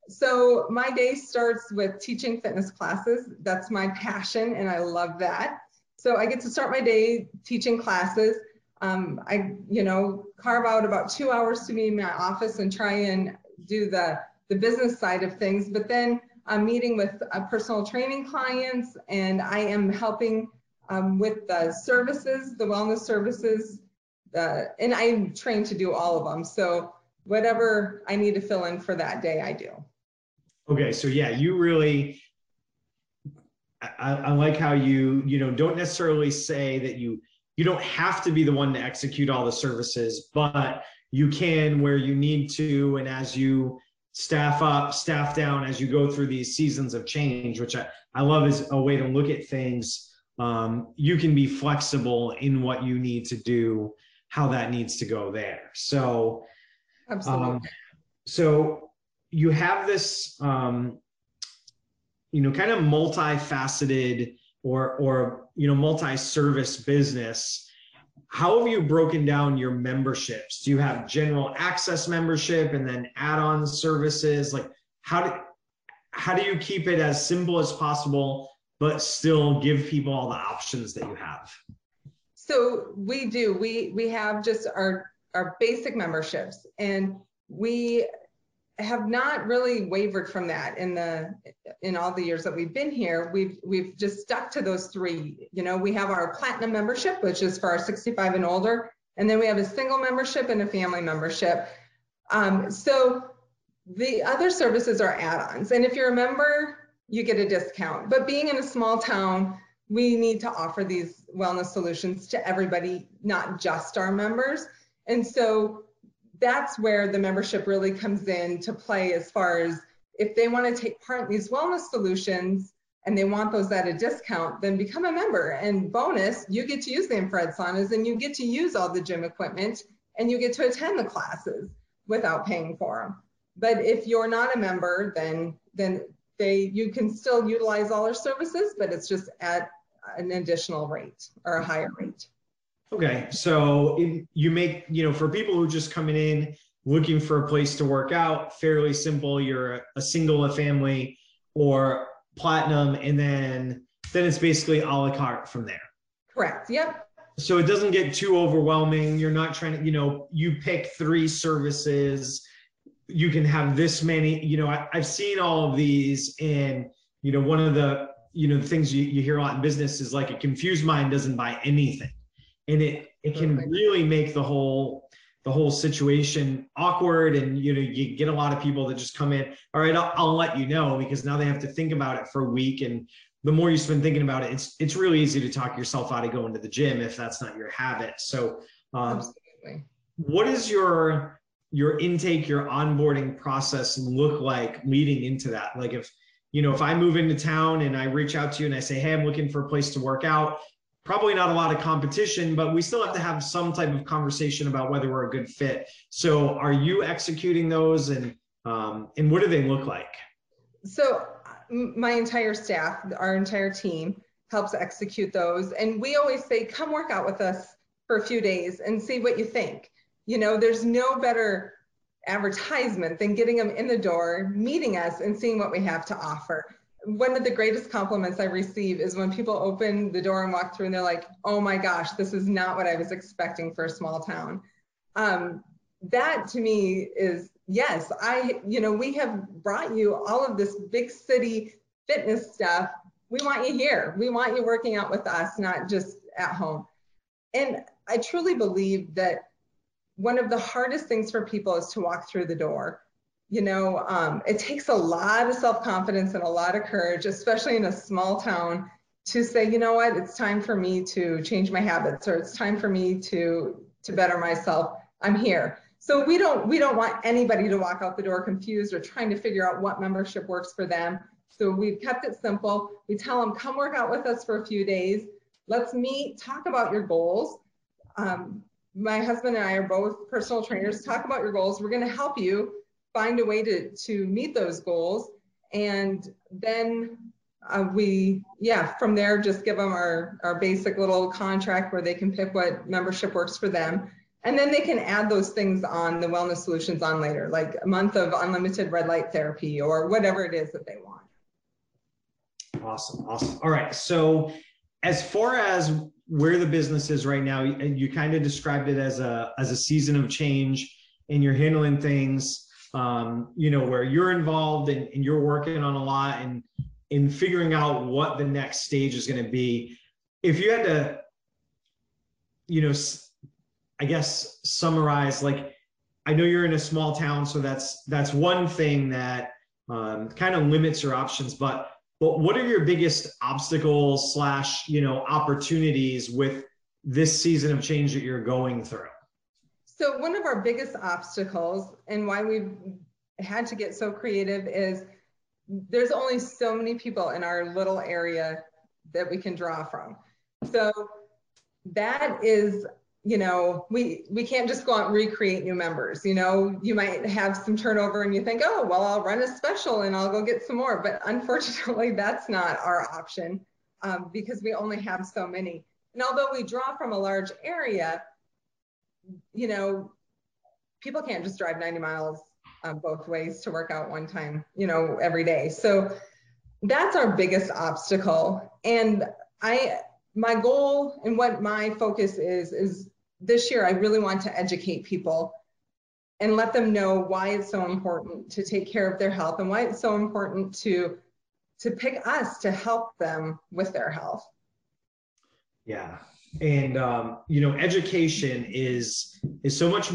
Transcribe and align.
So 0.09 0.67
my 0.71 0.91
day 0.91 1.15
starts 1.15 1.71
with 1.71 2.01
teaching 2.01 2.41
fitness 2.41 2.71
classes. 2.71 3.29
That's 3.43 3.71
my 3.71 3.89
passion 3.89 4.55
and 4.55 4.69
I 4.69 4.79
love 4.79 5.19
that. 5.19 5.59
So 5.99 6.17
I 6.17 6.27
get 6.27 6.39
to 6.41 6.49
start 6.49 6.71
my 6.71 6.81
day 6.81 7.29
teaching 7.45 7.77
classes. 7.77 8.37
Um, 8.81 9.21
I, 9.27 9.57
you 9.69 9.83
know, 9.83 10.27
carve 10.37 10.65
out 10.65 10.85
about 10.85 11.11
two 11.11 11.33
hours 11.33 11.67
to 11.67 11.73
be 11.73 11.89
in 11.89 11.97
my 11.97 12.13
office 12.13 12.61
and 12.61 12.73
try 12.73 12.93
and 12.93 13.37
do 13.67 13.91
the, 13.91 14.21
the 14.49 14.55
business 14.55 15.01
side 15.01 15.25
of 15.25 15.37
things. 15.39 15.69
But 15.69 15.89
then 15.89 16.21
I'm 16.47 16.65
meeting 16.65 16.97
with 16.97 17.21
uh, 17.33 17.41
personal 17.47 17.85
training 17.85 18.29
clients 18.29 18.97
and 19.09 19.43
I 19.43 19.59
am 19.59 19.93
helping 19.93 20.49
um, 20.89 21.19
with 21.19 21.49
the 21.49 21.73
services, 21.73 22.57
the 22.57 22.65
wellness 22.65 23.01
services, 23.01 23.81
uh, 24.37 24.67
and 24.79 24.95
I'm 24.95 25.35
trained 25.35 25.67
to 25.67 25.75
do 25.75 25.93
all 25.93 26.17
of 26.17 26.33
them. 26.33 26.45
So 26.45 26.95
whatever 27.25 28.05
I 28.07 28.15
need 28.15 28.35
to 28.35 28.41
fill 28.41 28.67
in 28.67 28.79
for 28.79 28.95
that 28.95 29.21
day, 29.21 29.41
I 29.41 29.53
do. 29.53 29.71
Okay, 30.71 30.93
so 30.93 31.09
yeah, 31.09 31.31
you 31.31 31.57
really 31.57 32.23
I, 33.81 34.15
I 34.15 34.33
like 34.33 34.57
how 34.57 34.73
you 34.73 35.23
you 35.25 35.39
know 35.39 35.51
don't 35.51 35.77
necessarily 35.77 36.31
say 36.31 36.79
that 36.81 36.97
you 36.97 37.21
you 37.57 37.65
don't 37.65 37.83
have 37.83 38.23
to 38.25 38.33
be 38.33 38.45
the 38.45 38.53
one 38.53 38.73
to 38.75 38.81
execute 38.81 39.29
all 39.29 39.45
the 39.45 39.53
services, 39.53 40.31
but 40.33 40.85
you 41.11 41.29
can 41.29 41.81
where 41.81 41.97
you 41.97 42.15
need 42.15 42.51
to, 42.51 42.99
and 42.99 43.09
as 43.09 43.37
you 43.37 43.79
staff 44.13 44.63
up, 44.63 44.93
staff 44.93 45.35
down 45.35 45.65
as 45.65 45.81
you 45.81 45.87
go 45.87 46.11
through 46.11 46.27
these 46.27 46.57
seasons 46.57 46.95
of 46.95 47.07
change, 47.07 47.61
which 47.61 47.77
I, 47.77 47.87
I 48.15 48.23
love 48.23 48.47
as 48.47 48.71
a 48.71 48.81
way 48.81 48.97
to 48.97 49.05
look 49.07 49.31
at 49.31 49.47
things. 49.47 50.13
Um, 50.39 50.93
you 50.97 51.17
can 51.17 51.35
be 51.35 51.47
flexible 51.47 52.33
in 52.41 52.63
what 52.63 52.83
you 52.83 52.99
need 52.99 53.27
to 53.27 53.37
do, 53.37 53.93
how 54.29 54.49
that 54.49 54.71
needs 54.71 54.97
to 54.99 55.05
go 55.05 55.33
there. 55.33 55.71
So, 55.75 56.45
Absolutely. 57.11 57.47
um, 57.47 57.61
so 58.27 58.91
you 59.31 59.51
have 59.51 59.87
this, 59.87 60.37
um, 60.41 60.99
you 62.33 62.43
know, 62.43 62.51
kind 62.53 62.71
of 62.71 62.81
multifaceted 62.81 64.37
or 64.63 64.97
or 64.97 65.49
you 65.55 65.67
know 65.69 65.75
multi-service 65.75 66.79
business. 66.79 67.65
How 68.29 68.59
have 68.59 68.69
you 68.69 68.83
broken 68.83 69.25
down 69.25 69.57
your 69.57 69.71
memberships? 69.71 70.63
Do 70.63 70.71
you 70.71 70.79
have 70.79 71.07
general 71.07 71.55
access 71.57 72.09
membership 72.09 72.75
and 72.75 72.87
then 72.87 73.09
add-on 73.17 73.67
services? 73.67 74.53
Like 74.53 74.71
how 75.03 75.23
do 75.23 75.33
how 76.11 76.35
do 76.35 76.43
you 76.43 76.59
keep 76.59 76.87
it 76.89 76.99
as 76.99 77.25
simple 77.25 77.59
as 77.59 77.73
possible, 77.73 78.51
but 78.81 79.01
still 79.01 79.61
give 79.61 79.87
people 79.87 80.13
all 80.13 80.29
the 80.29 80.37
options 80.37 80.93
that 80.95 81.05
you 81.05 81.15
have? 81.15 81.51
So 82.35 82.93
we 82.97 83.27
do. 83.27 83.55
We 83.55 83.93
we 83.95 84.09
have 84.09 84.45
just 84.45 84.67
our 84.75 85.07
our 85.35 85.57
basic 85.61 85.97
memberships, 85.97 86.67
and 86.79 87.17
we 87.49 88.07
have 88.79 89.09
not 89.09 89.47
really 89.47 89.87
wavered 89.87 90.31
from 90.31 90.47
that 90.47 90.79
in 90.79 90.95
the 90.95 91.35
in 91.83 91.97
all 91.97 92.13
the 92.13 92.23
years 92.23 92.45
that 92.45 92.55
we've 92.55 92.73
been 92.73 92.91
here. 92.91 93.31
We've 93.33 93.59
we've 93.65 93.97
just 93.97 94.21
stuck 94.21 94.51
to 94.53 94.63
those 94.63 94.89
three. 94.89 95.49
You 95.53 95.65
know, 95.65 95.77
we 95.77 95.93
have 95.95 96.11
our 96.11 96.35
platinum 96.35 96.73
membership, 96.73 97.23
which 97.23 97.43
is 97.43 97.59
for 97.59 97.71
our 97.71 97.79
65 97.79 98.35
and 98.35 98.45
older, 98.45 98.93
and 99.17 99.29
then 99.29 99.41
we 99.41 99.47
have 99.47 99.59
a 99.59 99.65
single 99.65 99.99
membership 99.99 100.49
and 100.49 100.63
a 100.63 100.67
family 100.67 101.01
membership. 101.01 101.69
Um, 102.31 102.71
so 102.71 103.31
the 103.87 104.23
other 104.23 104.51
services 104.51 105.01
are 105.01 105.15
add-ons, 105.15 105.73
and 105.73 105.85
if 105.85 105.95
you're 105.95 106.13
a 106.13 106.15
member, 106.15 106.79
you 107.09 107.25
get 107.25 107.39
a 107.39 107.49
discount. 107.49 108.11
But 108.11 108.27
being 108.27 108.49
in 108.49 108.59
a 108.59 108.63
small 108.63 108.99
town, 108.99 109.59
we 109.89 110.15
need 110.17 110.41
to 110.41 110.51
offer 110.51 110.85
these 110.85 111.25
wellness 111.35 111.67
solutions 111.67 112.29
to 112.29 112.47
everybody, 112.47 113.09
not 113.25 113.61
just 113.61 113.99
our 113.99 114.13
members. 114.13 114.67
And 115.07 115.27
so 115.27 115.85
that's 116.41 116.79
where 116.79 117.11
the 117.11 117.19
membership 117.19 117.67
really 117.67 117.93
comes 117.93 118.29
in 118.29 118.61
to 118.61 118.73
play 118.73 119.13
as 119.13 119.31
far 119.31 119.59
as 119.59 119.81
if 120.19 120.35
they 120.35 120.49
want 120.49 120.75
to 120.75 120.81
take 120.81 121.01
part 121.01 121.23
in 121.23 121.31
these 121.31 121.49
wellness 121.49 121.89
solutions 121.91 122.75
and 123.07 123.17
they 123.17 123.25
want 123.25 123.53
those 123.53 123.73
at 123.73 123.89
a 123.89 123.93
discount, 123.93 124.61
then 124.61 124.77
become 124.77 125.05
a 125.05 125.13
member. 125.13 125.51
And 125.51 125.91
bonus, 125.93 126.45
you 126.49 126.67
get 126.67 126.83
to 126.83 126.91
use 126.91 127.09
the 127.09 127.17
infrared 127.17 127.55
saunas 127.55 127.93
and 127.93 128.07
you 128.07 128.17
get 128.17 128.35
to 128.35 128.45
use 128.45 128.77
all 128.77 128.93
the 128.93 129.01
gym 129.01 129.25
equipment 129.25 129.85
and 130.19 130.31
you 130.31 130.39
get 130.39 130.53
to 130.55 130.67
attend 130.67 130.99
the 130.99 131.05
classes 131.05 131.71
without 132.07 132.47
paying 132.47 132.77
for 132.77 133.03
them. 133.03 133.23
But 133.57 133.85
if 133.85 134.07
you're 134.07 134.29
not 134.29 134.55
a 134.55 134.59
member, 134.59 135.13
then 135.17 135.55
then 135.75 136.03
they 136.39 136.71
you 136.75 136.91
can 136.91 137.11
still 137.11 137.49
utilize 137.49 137.91
all 137.91 138.05
our 138.05 138.15
services, 138.15 138.75
but 138.79 138.93
it's 138.93 139.09
just 139.09 139.29
at 139.41 139.71
an 140.17 140.33
additional 140.33 140.87
rate 140.87 141.29
or 141.45 141.57
a 141.57 141.65
higher 141.65 141.91
rate. 141.99 142.27
Okay, 142.93 143.29
so 143.31 143.97
in, 143.97 144.27
you 144.35 144.51
make, 144.51 144.85
you 144.89 145.03
know, 145.03 145.13
for 145.13 145.29
people 145.29 145.55
who 145.55 145.65
are 145.65 145.69
just 145.69 145.93
coming 145.93 146.17
in 146.17 146.55
looking 146.89 147.21
for 147.21 147.45
a 147.45 147.49
place 147.49 147.77
to 147.77 147.85
work 147.85 148.13
out, 148.13 148.59
fairly 148.59 148.95
simple. 148.95 149.41
You're 149.41 149.75
a, 149.75 149.81
a 149.97 150.03
single, 150.03 150.47
a 150.47 150.53
family, 150.53 151.19
or 151.55 152.07
platinum, 152.37 152.95
and 152.95 153.19
then 153.19 153.85
then 154.13 154.25
it's 154.25 154.39
basically 154.39 154.81
a 154.81 154.89
la 154.89 155.15
carte 155.15 155.49
from 155.49 155.67
there. 155.67 155.83
Correct. 156.33 156.71
Yep. 156.71 157.07
So 157.39 157.59
it 157.59 157.65
doesn't 157.65 157.91
get 157.91 158.15
too 158.15 158.39
overwhelming. 158.39 159.19
You're 159.19 159.31
not 159.31 159.55
trying 159.55 159.77
to, 159.77 159.85
you 159.85 159.93
know, 159.93 160.29
you 160.33 160.57
pick 160.63 160.91
three 160.97 161.29
services. 161.29 162.45
You 163.07 163.31
can 163.31 163.45
have 163.45 163.77
this 163.77 164.03
many. 164.03 164.45
You 164.45 164.57
know, 164.57 164.69
I, 164.69 164.89
I've 164.95 165.07
seen 165.07 165.39
all 165.39 165.71
of 165.71 165.77
these, 165.77 166.35
and 166.41 166.87
you 167.23 167.33
know, 167.33 167.41
one 167.41 167.61
of 167.61 167.75
the 167.75 168.09
you 168.33 168.49
know 168.49 168.59
the 168.59 168.67
things 168.67 168.95
you, 168.95 169.03
you 169.03 169.21
hear 169.21 169.37
a 169.37 169.43
lot 169.43 169.57
in 169.57 169.61
business 169.61 170.01
is 170.01 170.15
like 170.15 170.31
a 170.31 170.39
confused 170.39 170.85
mind 170.85 171.11
doesn't 171.11 171.37
buy 171.37 171.61
anything 171.65 172.11
and 172.69 172.83
it 172.83 173.09
it 173.23 173.35
can 173.35 173.57
really 173.57 174.05
make 174.05 174.35
the 174.35 174.43
whole 174.43 175.09
the 175.45 175.51
whole 175.51 175.71
situation 175.71 176.69
awkward 176.77 177.35
and 177.35 177.59
you 177.59 177.73
know 177.73 177.81
you 177.81 178.17
get 178.17 178.29
a 178.29 178.33
lot 178.33 178.53
of 178.53 178.63
people 178.63 178.87
that 178.87 178.99
just 178.99 179.17
come 179.17 179.33
in 179.33 179.55
all 179.73 179.81
right 179.81 179.97
I'll, 179.97 180.13
I'll, 180.15 180.35
let 180.35 180.59
you 180.59 180.67
know 180.67 180.99
because 180.99 181.25
now 181.25 181.37
they 181.37 181.47
have 181.47 181.59
to 181.61 181.67
think 181.67 181.93
about 181.93 182.21
it 182.21 182.29
for 182.29 182.47
a 182.47 182.51
week. 182.51 182.83
And 182.83 183.09
the 183.45 183.53
more 183.53 183.71
you 183.71 183.79
spend 183.79 184.03
thinking 184.03 184.23
about 184.23 184.43
it 184.43 184.53
it's 184.53 184.77
it's 184.79 184.95
really 184.95 185.21
easy 185.21 185.41
to 185.41 185.49
talk 185.49 185.79
yourself 185.79 186.13
out 186.13 186.25
of 186.25 186.33
going 186.33 186.53
to 186.53 186.61
the 186.61 186.69
gym 186.69 187.01
if 187.01 187.17
that's 187.17 187.41
not 187.41 187.57
your 187.57 187.71
habit. 187.71 188.15
So 188.19 188.61
um, 188.93 189.23
what 190.17 190.47
is 190.47 190.71
your 190.71 191.41
your 191.71 191.99
intake 191.99 192.47
your 192.49 192.65
onboarding 192.65 193.39
process 193.39 193.99
look 193.99 194.41
like 194.41 194.85
leading 194.85 195.25
into 195.25 195.49
that? 195.51 195.71
Like 195.79 195.95
if 195.95 196.11
you 196.53 196.63
know 196.63 196.73
if 196.73 196.81
i 196.81 196.95
move 196.95 197.17
into 197.17 197.35
town 197.35 197.83
and 197.83 197.95
i 197.95 198.05
reach 198.05 198.35
out 198.35 198.53
to 198.53 198.63
you 198.63 198.67
and 198.67 198.75
i 198.75 198.81
say 198.81 198.95
hey 198.95 199.13
i'm 199.13 199.23
looking 199.23 199.51
for 199.51 199.67
a 199.67 199.69
place 199.69 199.91
to 199.91 200.01
work 200.01 200.25
out 200.25 200.61
probably 201.09 201.33
not 201.33 201.49
a 201.49 201.55
lot 201.55 201.75
of 201.75 201.81
competition, 201.81 202.55
but 202.55 202.75
we 202.75 202.83
still 202.83 203.03
have 203.03 203.15
to 203.15 203.19
have 203.19 203.43
some 203.43 203.73
type 203.73 203.95
of 203.95 204.05
conversation 204.05 204.69
about 204.69 204.91
whether 204.91 205.11
we're 205.11 205.27
a 205.27 205.31
good 205.31 205.49
fit. 205.49 205.89
So, 206.11 206.51
are 206.51 206.75
you 206.75 207.03
executing 207.03 207.67
those, 207.71 208.11
and 208.11 208.35
um, 208.67 209.09
and 209.17 209.31
what 209.31 209.41
do 209.41 209.49
they 209.49 209.63
look 209.63 209.87
like? 209.87 210.15
So, 210.85 211.27
my 211.71 212.11
entire 212.11 212.53
staff, 212.53 212.99
our 213.19 213.37
entire 213.37 213.73
team, 213.73 214.21
helps 214.51 214.75
execute 214.75 215.33
those, 215.33 215.73
and 215.73 215.99
we 215.99 216.17
always 216.17 216.45
say, 216.45 216.67
"Come 216.67 216.93
work 216.93 217.11
out 217.11 217.25
with 217.25 217.41
us 217.41 217.69
for 218.07 218.19
a 218.19 218.27
few 218.27 218.43
days 218.43 218.81
and 218.81 219.01
see 219.01 219.19
what 219.19 219.39
you 219.39 219.47
think." 219.47 219.91
You 220.27 220.37
know, 220.37 220.59
there's 220.59 220.85
no 220.85 221.19
better 221.19 221.73
advertisement 222.27 223.19
than 223.19 223.35
getting 223.35 223.57
them 223.57 223.71
in 223.71 223.87
the 223.87 223.97
door, 223.97 224.53
meeting 224.55 224.99
us, 224.99 225.21
and 225.21 225.35
seeing 225.35 225.59
what 225.59 225.71
we 225.71 225.81
have 225.85 226.05
to 226.05 226.17
offer 226.19 226.67
one 227.05 227.37
of 227.37 227.45
the 227.45 227.51
greatest 227.51 227.91
compliments 227.91 228.41
I 228.41 228.45
receive 228.45 229.01
is 229.01 229.17
when 229.17 229.33
people 229.33 229.55
open 229.55 230.13
the 230.13 230.21
door 230.21 230.45
and 230.45 230.53
walk 230.53 230.77
through 230.77 230.87
and 230.87 230.95
they're 230.95 231.03
like, 231.03 231.27
oh 231.45 231.61
my 231.61 231.77
gosh, 231.77 232.11
this 232.13 232.33
is 232.33 232.49
not 232.49 232.77
what 232.77 232.87
I 232.87 232.97
was 232.97 233.13
expecting 233.13 233.75
for 233.75 233.85
a 233.85 233.91
small 233.91 234.21
town. 234.21 234.61
Um, 235.17 235.63
that 236.11 236.47
to 236.49 236.61
me 236.61 237.09
is, 237.17 237.51
yes, 237.67 238.13
I, 238.21 238.61
you 238.67 238.81
know, 238.81 238.93
we 238.93 239.15
have 239.15 239.49
brought 239.63 239.97
you 239.97 240.17
all 240.27 240.45
of 240.45 240.57
this 240.57 240.77
big 240.91 241.11
city 241.11 241.75
fitness 242.09 242.55
stuff. 242.55 242.91
We 243.31 243.39
want 243.45 243.69
you 243.69 243.77
here. 243.77 244.15
We 244.19 244.31
want 244.31 244.57
you 244.57 244.65
working 244.65 244.97
out 244.97 245.11
with 245.11 245.27
us, 245.27 245.59
not 245.59 245.89
just 245.89 246.19
at 246.37 246.55
home. 246.55 246.87
And 247.55 247.79
I 248.09 248.19
truly 248.19 248.55
believe 248.55 249.15
that 249.15 249.51
one 250.17 250.39
of 250.39 250.51
the 250.51 250.59
hardest 250.59 251.07
things 251.07 251.31
for 251.31 251.47
people 251.47 251.77
is 251.77 251.89
to 251.89 252.01
walk 252.01 252.29
through 252.29 252.47
the 252.47 252.55
door 252.55 253.03
you 253.51 253.63
know, 253.63 254.05
um, 254.09 254.43
it 254.47 254.59
takes 254.59 254.89
a 254.89 254.95
lot 254.95 255.49
of 255.49 255.55
self 255.55 255.83
confidence 255.83 256.35
and 256.35 256.43
a 256.43 256.49
lot 256.49 256.77
of 256.77 256.83
courage, 256.83 257.27
especially 257.27 257.77
in 257.77 257.87
a 257.87 257.93
small 257.93 258.41
town, 258.41 258.91
to 259.27 259.43
say, 259.43 259.71
you 259.71 259.79
know 259.79 259.95
what, 259.95 260.17
it's 260.17 260.37
time 260.37 260.61
for 260.61 260.77
me 260.77 261.03
to 261.05 261.43
change 261.43 261.71
my 261.71 261.81
habits 261.81 262.29
or 262.29 262.37
it's 262.37 262.57
time 262.57 262.79
for 262.79 262.89
me 262.89 263.19
to 263.21 263.85
to 264.05 264.13
better 264.13 264.39
myself. 264.39 264.99
I'm 265.23 265.35
here. 265.35 265.79
So 265.99 266.25
we 266.25 266.39
don't 266.39 266.69
we 266.69 266.79
don't 266.79 266.97
want 266.97 267.15
anybody 267.25 267.69
to 267.69 267.77
walk 267.77 268.01
out 268.03 268.17
the 268.17 268.23
door 268.23 268.43
confused 268.43 268.93
or 268.93 269.01
trying 269.01 269.31
to 269.31 269.37
figure 269.37 269.69
out 269.69 269.83
what 269.83 270.01
membership 270.01 270.47
works 270.47 270.73
for 270.75 270.87
them. 270.87 271.19
So 271.49 271.71
we've 271.71 272.01
kept 272.01 272.25
it 272.25 272.37
simple. 272.41 273.03
We 273.09 273.17
tell 273.17 273.41
them, 273.41 273.53
come 273.53 273.77
work 273.77 273.97
out 273.97 274.11
with 274.11 274.27
us 274.27 274.45
for 274.45 274.63
a 274.63 274.67
few 274.67 274.85
days. 274.85 275.27
Let's 275.67 275.93
meet, 275.93 276.39
talk 276.39 276.67
about 276.69 276.93
your 276.93 277.03
goals. 277.03 277.59
Um, 278.17 278.63
my 278.95 279.19
husband 279.19 279.57
and 279.57 279.65
I 279.65 279.73
are 279.73 279.89
both 279.89 280.29
personal 280.29 280.63
trainers. 280.63 281.03
Talk 281.03 281.25
about 281.25 281.41
your 281.41 281.53
goals. 281.53 281.81
We're 281.81 281.91
going 281.91 282.07
to 282.07 282.15
help 282.15 282.39
you 282.39 282.78
find 283.13 283.41
a 283.41 283.45
way 283.45 283.63
to, 283.63 283.91
to 283.91 284.27
meet 284.27 284.55
those 284.55 284.81
goals. 284.81 285.31
And 285.73 286.33
then 286.51 287.19
uh, 287.69 287.85
we, 287.93 288.43
yeah, 288.61 288.97
from 288.99 289.15
there, 289.15 289.39
just 289.41 289.65
give 289.65 289.77
them 289.77 289.93
our, 289.93 290.39
our 290.45 290.59
basic 290.59 290.99
little 290.99 291.31
contract 291.31 291.93
where 291.93 292.03
they 292.03 292.15
can 292.15 292.33
pick 292.33 292.55
what 292.55 292.89
membership 292.89 293.35
works 293.35 293.57
for 293.57 293.69
them. 293.69 294.11
And 294.45 294.59
then 294.59 294.71
they 294.71 294.81
can 294.81 294.99
add 294.99 295.29
those 295.29 295.51
things 295.51 295.85
on 295.85 296.21
the 296.21 296.27
wellness 296.27 296.59
solutions 296.59 297.03
on 297.03 297.21
later, 297.21 297.49
like 297.51 297.77
a 297.83 297.87
month 297.87 298.17
of 298.17 298.33
unlimited 298.33 298.93
red 298.93 299.09
light 299.09 299.33
therapy 299.33 299.81
or 299.81 300.09
whatever 300.09 300.45
it 300.45 300.55
is 300.55 300.71
that 300.73 300.87
they 300.87 300.97
want. 301.05 301.23
Awesome. 302.83 303.29
Awesome. 303.29 303.59
All 303.63 303.71
right. 303.71 303.95
So, 303.95 304.53
as 305.03 305.29
far 305.29 305.57
as 305.57 306.03
where 306.27 306.59
the 306.59 306.67
business 306.67 307.11
is 307.11 307.27
right 307.27 307.43
now, 307.43 307.63
you, 307.63 307.77
you 307.87 308.13
kind 308.13 308.35
of 308.35 308.43
described 308.43 308.89
it 308.89 308.99
as 308.99 309.21
a 309.21 309.53
as 309.59 309.71
a 309.71 309.77
season 309.77 310.17
of 310.17 310.29
change, 310.29 310.97
and 311.29 311.43
you're 311.43 311.55
handling 311.55 312.01
things 312.01 312.68
um, 312.95 313.53
you 313.57 313.71
know, 313.71 313.85
where 313.85 314.03
you're 314.03 314.33
involved 314.33 314.89
and, 314.89 315.09
and 315.15 315.25
you're 315.25 315.41
working 315.41 315.83
on 315.83 315.95
a 315.95 316.03
lot 316.03 316.41
and 316.41 316.63
in 317.11 317.31
figuring 317.31 317.75
out 317.75 318.05
what 318.05 318.39
the 318.39 318.45
next 318.45 318.83
stage 318.83 319.15
is 319.15 319.27
going 319.27 319.43
to 319.43 319.51
be. 319.51 319.97
If 320.43 320.59
you 320.61 320.71
had 320.71 320.85
to, 320.85 321.21
you 322.67 322.83
know, 322.83 322.93
I 324.01 324.05
guess 324.05 324.61
summarize, 324.65 325.43
like, 325.43 325.75
I 326.27 326.35
know 326.35 326.45
you're 326.45 326.67
in 326.67 326.75
a 326.75 326.79
small 326.79 327.15
town, 327.15 327.47
so 327.47 327.59
that's 327.59 328.05
that's 328.05 328.35
one 328.35 328.69
thing 328.69 329.09
that 329.09 329.53
um, 329.89 330.29
kind 330.29 330.55
of 330.55 330.67
limits 330.67 331.03
your 331.03 331.15
options. 331.15 331.55
But 331.55 331.91
but 332.21 332.41
what 332.41 332.57
are 332.57 332.67
your 332.67 332.85
biggest 332.85 333.35
obstacles 333.41 334.35
slash 334.35 334.87
you 334.89 335.01
know 335.01 335.25
opportunities 335.27 336.29
with 336.29 336.65
this 337.03 337.41
season 337.41 337.73
of 337.73 337.83
change 337.83 338.13
that 338.13 338.23
you're 338.23 338.45
going 338.45 338.85
through? 338.85 339.09
So 340.01 340.17
one 340.19 340.37
of 340.37 340.45
our 340.45 340.61
biggest 340.61 340.95
obstacles 341.03 341.97
and 342.07 342.27
why 342.27 342.43
we've 342.43 342.73
had 343.41 343.67
to 343.67 343.75
get 343.75 343.95
so 343.95 344.13
creative 344.13 344.67
is 344.67 345.05
there's 345.69 346.13
only 346.13 346.39
so 346.39 346.75
many 346.75 346.95
people 346.95 347.31
in 347.31 347.43
our 347.43 347.75
little 347.75 347.99
area 347.99 348.63
that 349.13 349.29
we 349.29 349.39
can 349.39 349.55
draw 349.55 349.85
from. 349.85 350.17
So 350.73 350.93
that 351.93 352.39
is, 352.43 352.87
you 353.25 353.39
know, 353.39 353.87
we 353.91 354.25
we 354.31 354.45
can't 354.45 354.69
just 354.69 354.87
go 354.87 354.95
out 354.95 355.07
and 355.07 355.15
recreate 355.15 355.65
new 355.65 355.75
members. 355.75 356.25
You 356.25 356.35
know, 356.35 356.79
you 356.83 356.95
might 356.95 357.27
have 357.27 357.57
some 357.57 357.77
turnover 357.77 358.23
and 358.23 358.35
you 358.35 358.45
think, 358.45 358.63
oh, 358.65 358.87
well, 358.89 359.03
I'll 359.03 359.23
run 359.23 359.43
a 359.43 359.49
special 359.49 360.03
and 360.03 360.15
I'll 360.15 360.31
go 360.31 360.43
get 360.43 360.63
some 360.63 360.77
more. 360.77 361.03
But 361.03 361.21
unfortunately, 361.27 362.11
that's 362.17 362.49
not 362.49 362.79
our 362.79 363.13
option 363.13 363.61
um, 364.03 364.31
because 364.33 364.63
we 364.63 364.75
only 364.75 365.01
have 365.03 365.27
so 365.27 365.47
many. 365.47 365.85
And 366.15 366.23
although 366.23 366.49
we 366.53 366.63
draw 366.63 366.97
from 366.97 367.13
a 367.13 367.19
large 367.19 367.51
area, 367.65 368.23
you 369.53 369.69
know, 369.69 370.13
people 371.01 371.23
can't 371.23 371.45
just 371.45 371.59
drive 371.59 371.79
90 371.79 371.99
miles 372.01 372.41
um, 372.85 372.99
both 372.99 373.27
ways 373.29 373.61
to 373.61 373.71
work 373.71 373.91
out 373.91 374.11
one 374.11 374.27
time, 374.27 374.65
you 374.77 374.87
know, 374.87 375.19
every 375.21 375.45
day. 375.45 375.69
So 375.69 376.17
that's 376.83 377.17
our 377.17 377.37
biggest 377.37 377.71
obstacle. 377.71 378.73
And 378.85 379.25
I, 379.63 379.99
my 380.35 380.55
goal 380.55 381.21
and 381.25 381.37
what 381.37 381.63
my 381.63 381.91
focus 381.91 382.39
is, 382.39 382.73
is 382.73 383.11
this 383.41 383.71
year 383.71 383.87
I 383.87 383.91
really 383.91 384.21
want 384.21 384.43
to 384.43 384.59
educate 384.59 385.05
people 385.05 385.53
and 386.41 386.55
let 386.57 386.73
them 386.73 386.93
know 386.93 387.19
why 387.19 387.49
it's 387.49 387.71
so 387.71 387.85
important 387.85 388.51
to 388.53 388.63
take 388.63 388.91
care 388.91 389.11
of 389.11 389.19
their 389.19 389.31
health 389.31 389.59
and 389.59 389.69
why 389.69 389.83
it's 389.83 390.01
so 390.01 390.15
important 390.15 390.75
to 390.75 391.19
to 391.81 391.93
pick 391.93 392.27
us 392.27 392.59
to 392.59 392.73
help 392.73 393.17
them 393.19 393.59
with 393.71 393.93
their 393.93 394.11
health. 394.11 394.45
Yeah. 395.85 396.19
And 396.61 396.97
um, 396.97 397.39
you 397.49 397.61
know, 397.61 397.73
education 397.75 398.65
is 398.69 399.39
is 399.63 399.77
so 399.77 399.89
much 399.89 400.11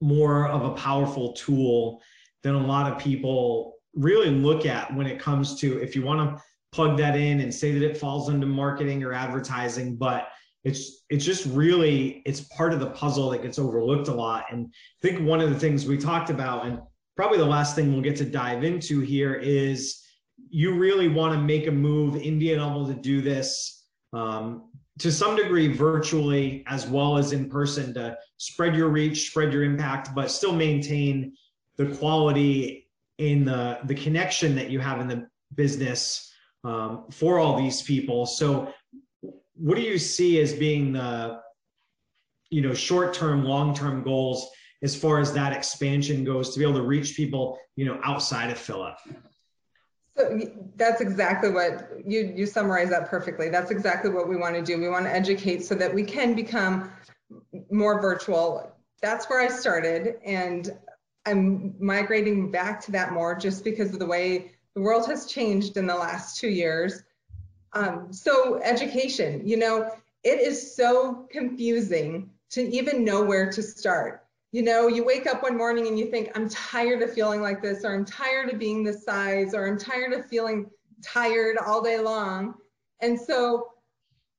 more 0.00 0.48
of 0.48 0.64
a 0.64 0.70
powerful 0.70 1.32
tool 1.32 2.02
than 2.42 2.54
a 2.54 2.66
lot 2.66 2.90
of 2.90 2.98
people 2.98 3.74
really 3.94 4.30
look 4.30 4.66
at 4.66 4.94
when 4.94 5.06
it 5.06 5.18
comes 5.20 5.58
to 5.60 5.80
if 5.80 5.94
you 5.94 6.04
want 6.04 6.36
to 6.36 6.42
plug 6.72 6.98
that 6.98 7.16
in 7.16 7.40
and 7.40 7.54
say 7.54 7.72
that 7.72 7.82
it 7.82 7.96
falls 7.96 8.28
into 8.28 8.46
marketing 8.46 9.04
or 9.04 9.12
advertising 9.12 9.94
but 9.94 10.28
it's 10.64 11.04
it's 11.10 11.24
just 11.24 11.46
really 11.46 12.22
it's 12.26 12.40
part 12.40 12.72
of 12.72 12.80
the 12.80 12.90
puzzle 12.90 13.30
that 13.30 13.42
gets 13.42 13.58
overlooked 13.58 14.08
a 14.08 14.14
lot. 14.14 14.46
And 14.50 14.66
i 14.66 15.06
think 15.06 15.26
one 15.26 15.40
of 15.40 15.50
the 15.50 15.58
things 15.58 15.86
we 15.86 15.96
talked 15.96 16.30
about 16.30 16.66
and 16.66 16.80
probably 17.16 17.38
the 17.38 17.44
last 17.44 17.76
thing 17.76 17.92
we'll 17.92 18.02
get 18.02 18.16
to 18.16 18.24
dive 18.24 18.64
into 18.64 19.00
here 19.00 19.34
is 19.34 20.02
you 20.48 20.74
really 20.74 21.08
want 21.08 21.32
to 21.34 21.40
make 21.40 21.66
a 21.66 21.70
move. 21.70 22.16
In 22.16 22.38
being 22.38 22.60
able 22.60 22.86
to 22.86 22.94
do 22.94 23.20
this 23.20 23.84
um, 24.12 24.70
to 24.98 25.10
some 25.10 25.36
degree 25.36 25.68
virtually 25.68 26.62
as 26.66 26.86
well 26.86 27.16
as 27.16 27.32
in 27.32 27.48
person 27.50 27.92
to 27.94 28.16
spread 28.36 28.76
your 28.76 28.88
reach, 28.88 29.30
spread 29.30 29.52
your 29.52 29.64
impact, 29.64 30.14
but 30.14 30.30
still 30.30 30.52
maintain 30.52 31.34
the 31.76 31.86
quality 31.96 32.88
in 33.18 33.44
the 33.44 33.78
the 33.84 33.94
connection 33.94 34.54
that 34.54 34.70
you 34.70 34.80
have 34.80 35.00
in 35.00 35.08
the 35.08 35.26
business 35.54 36.32
um, 36.64 37.04
for 37.10 37.38
all 37.38 37.56
these 37.56 37.82
people. 37.82 38.26
So, 38.26 38.72
what 39.54 39.76
do 39.76 39.82
you 39.82 39.98
see 39.98 40.40
as 40.40 40.52
being 40.52 40.92
the 40.92 41.40
you 42.50 42.62
know 42.62 42.74
short 42.74 43.14
term, 43.14 43.44
long 43.44 43.74
term 43.74 44.02
goals 44.02 44.48
as 44.82 44.94
far 44.94 45.18
as 45.18 45.32
that 45.32 45.52
expansion 45.52 46.24
goes 46.24 46.52
to 46.52 46.58
be 46.58 46.64
able 46.64 46.78
to 46.78 46.82
reach 46.82 47.16
people 47.16 47.58
you 47.76 47.84
know 47.84 48.00
outside 48.04 48.50
of 48.50 48.58
Philip? 48.58 48.94
So 50.16 50.40
that's 50.76 51.00
exactly 51.00 51.50
what 51.50 51.88
you 52.06 52.32
you 52.36 52.46
summarize 52.46 52.90
that 52.90 53.08
perfectly. 53.08 53.48
That's 53.48 53.70
exactly 53.70 54.10
what 54.10 54.28
we 54.28 54.36
want 54.36 54.54
to 54.54 54.62
do. 54.62 54.80
We 54.80 54.88
want 54.88 55.06
to 55.06 55.12
educate 55.12 55.64
so 55.64 55.74
that 55.74 55.92
we 55.92 56.04
can 56.04 56.34
become 56.34 56.92
more 57.70 58.00
virtual. 58.00 58.72
That's 59.02 59.28
where 59.28 59.40
I 59.40 59.48
started, 59.48 60.16
and 60.24 60.70
I'm 61.26 61.74
migrating 61.80 62.50
back 62.50 62.80
to 62.82 62.92
that 62.92 63.12
more 63.12 63.34
just 63.34 63.64
because 63.64 63.92
of 63.92 63.98
the 63.98 64.06
way 64.06 64.52
the 64.74 64.82
world 64.82 65.06
has 65.08 65.26
changed 65.26 65.76
in 65.76 65.86
the 65.86 65.96
last 65.96 66.38
two 66.38 66.48
years. 66.48 67.02
Um, 67.72 68.12
so 68.12 68.60
education, 68.62 69.46
you 69.46 69.56
know, 69.56 69.90
it 70.22 70.40
is 70.40 70.76
so 70.76 71.26
confusing 71.30 72.30
to 72.50 72.62
even 72.62 73.04
know 73.04 73.22
where 73.22 73.50
to 73.50 73.62
start 73.62 74.23
you 74.54 74.62
know, 74.62 74.86
you 74.86 75.04
wake 75.04 75.26
up 75.26 75.42
one 75.42 75.56
morning 75.56 75.88
and 75.88 75.98
you 75.98 76.06
think, 76.06 76.30
I'm 76.36 76.48
tired 76.48 77.02
of 77.02 77.12
feeling 77.12 77.42
like 77.42 77.60
this, 77.60 77.84
or 77.84 77.92
I'm 77.92 78.04
tired 78.04 78.50
of 78.50 78.58
being 78.60 78.84
this 78.84 79.04
size, 79.04 79.52
or 79.52 79.66
I'm 79.66 79.76
tired 79.76 80.12
of 80.12 80.26
feeling 80.26 80.70
tired 81.02 81.56
all 81.58 81.82
day 81.82 81.98
long. 81.98 82.54
And 83.02 83.20
so 83.20 83.70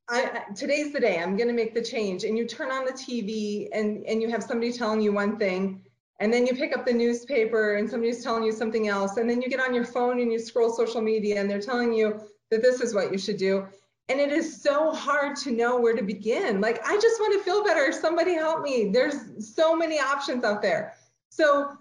I, 0.08 0.44
today's 0.56 0.94
the 0.94 1.02
day, 1.02 1.20
I'm 1.20 1.36
going 1.36 1.50
to 1.50 1.54
make 1.54 1.74
the 1.74 1.82
change. 1.82 2.24
And 2.24 2.38
you 2.38 2.48
turn 2.48 2.72
on 2.72 2.86
the 2.86 2.94
TV 2.94 3.68
and, 3.74 4.06
and 4.06 4.22
you 4.22 4.30
have 4.30 4.42
somebody 4.42 4.72
telling 4.72 5.02
you 5.02 5.12
one 5.12 5.38
thing, 5.38 5.82
and 6.22 6.32
then 6.32 6.48
you 6.48 6.56
pick 6.56 6.74
up 6.74 6.86
the 6.86 6.94
newspaper 6.94 7.76
and 7.76 7.90
somebody's 7.90 8.24
telling 8.24 8.46
you 8.46 8.54
something 8.54 8.88
else. 8.88 9.18
And 9.18 9.30
then 9.30 9.42
you 9.42 9.50
get 9.50 9.60
on 9.60 9.74
your 9.74 9.84
phone 9.84 10.22
and 10.22 10.32
you 10.32 10.40
scroll 10.40 10.72
social 10.72 11.02
media 11.02 11.42
and 11.42 11.50
they're 11.50 11.60
telling 11.60 11.92
you 11.92 12.22
that 12.52 12.62
this 12.62 12.80
is 12.80 12.96
what 12.96 13.12
you 13.12 13.18
should 13.18 13.36
do 13.36 13.68
and 14.10 14.20
it 14.20 14.32
is 14.32 14.62
so 14.62 14.92
hard 14.92 15.36
to 15.38 15.52
know 15.52 15.80
where 15.80 15.96
to 15.96 16.04
begin. 16.04 16.62
Like 16.62 16.86
i 16.86 16.96
just 16.96 17.20
want 17.20 17.34
to 17.34 17.44
feel 17.44 17.64
better. 17.64 17.92
Somebody 17.92 18.34
help 18.34 18.62
me. 18.62 18.90
There's 18.92 19.16
so 19.56 19.76
many 19.76 20.00
options 20.00 20.44
out 20.44 20.62
there. 20.62 20.94
So 21.30 21.72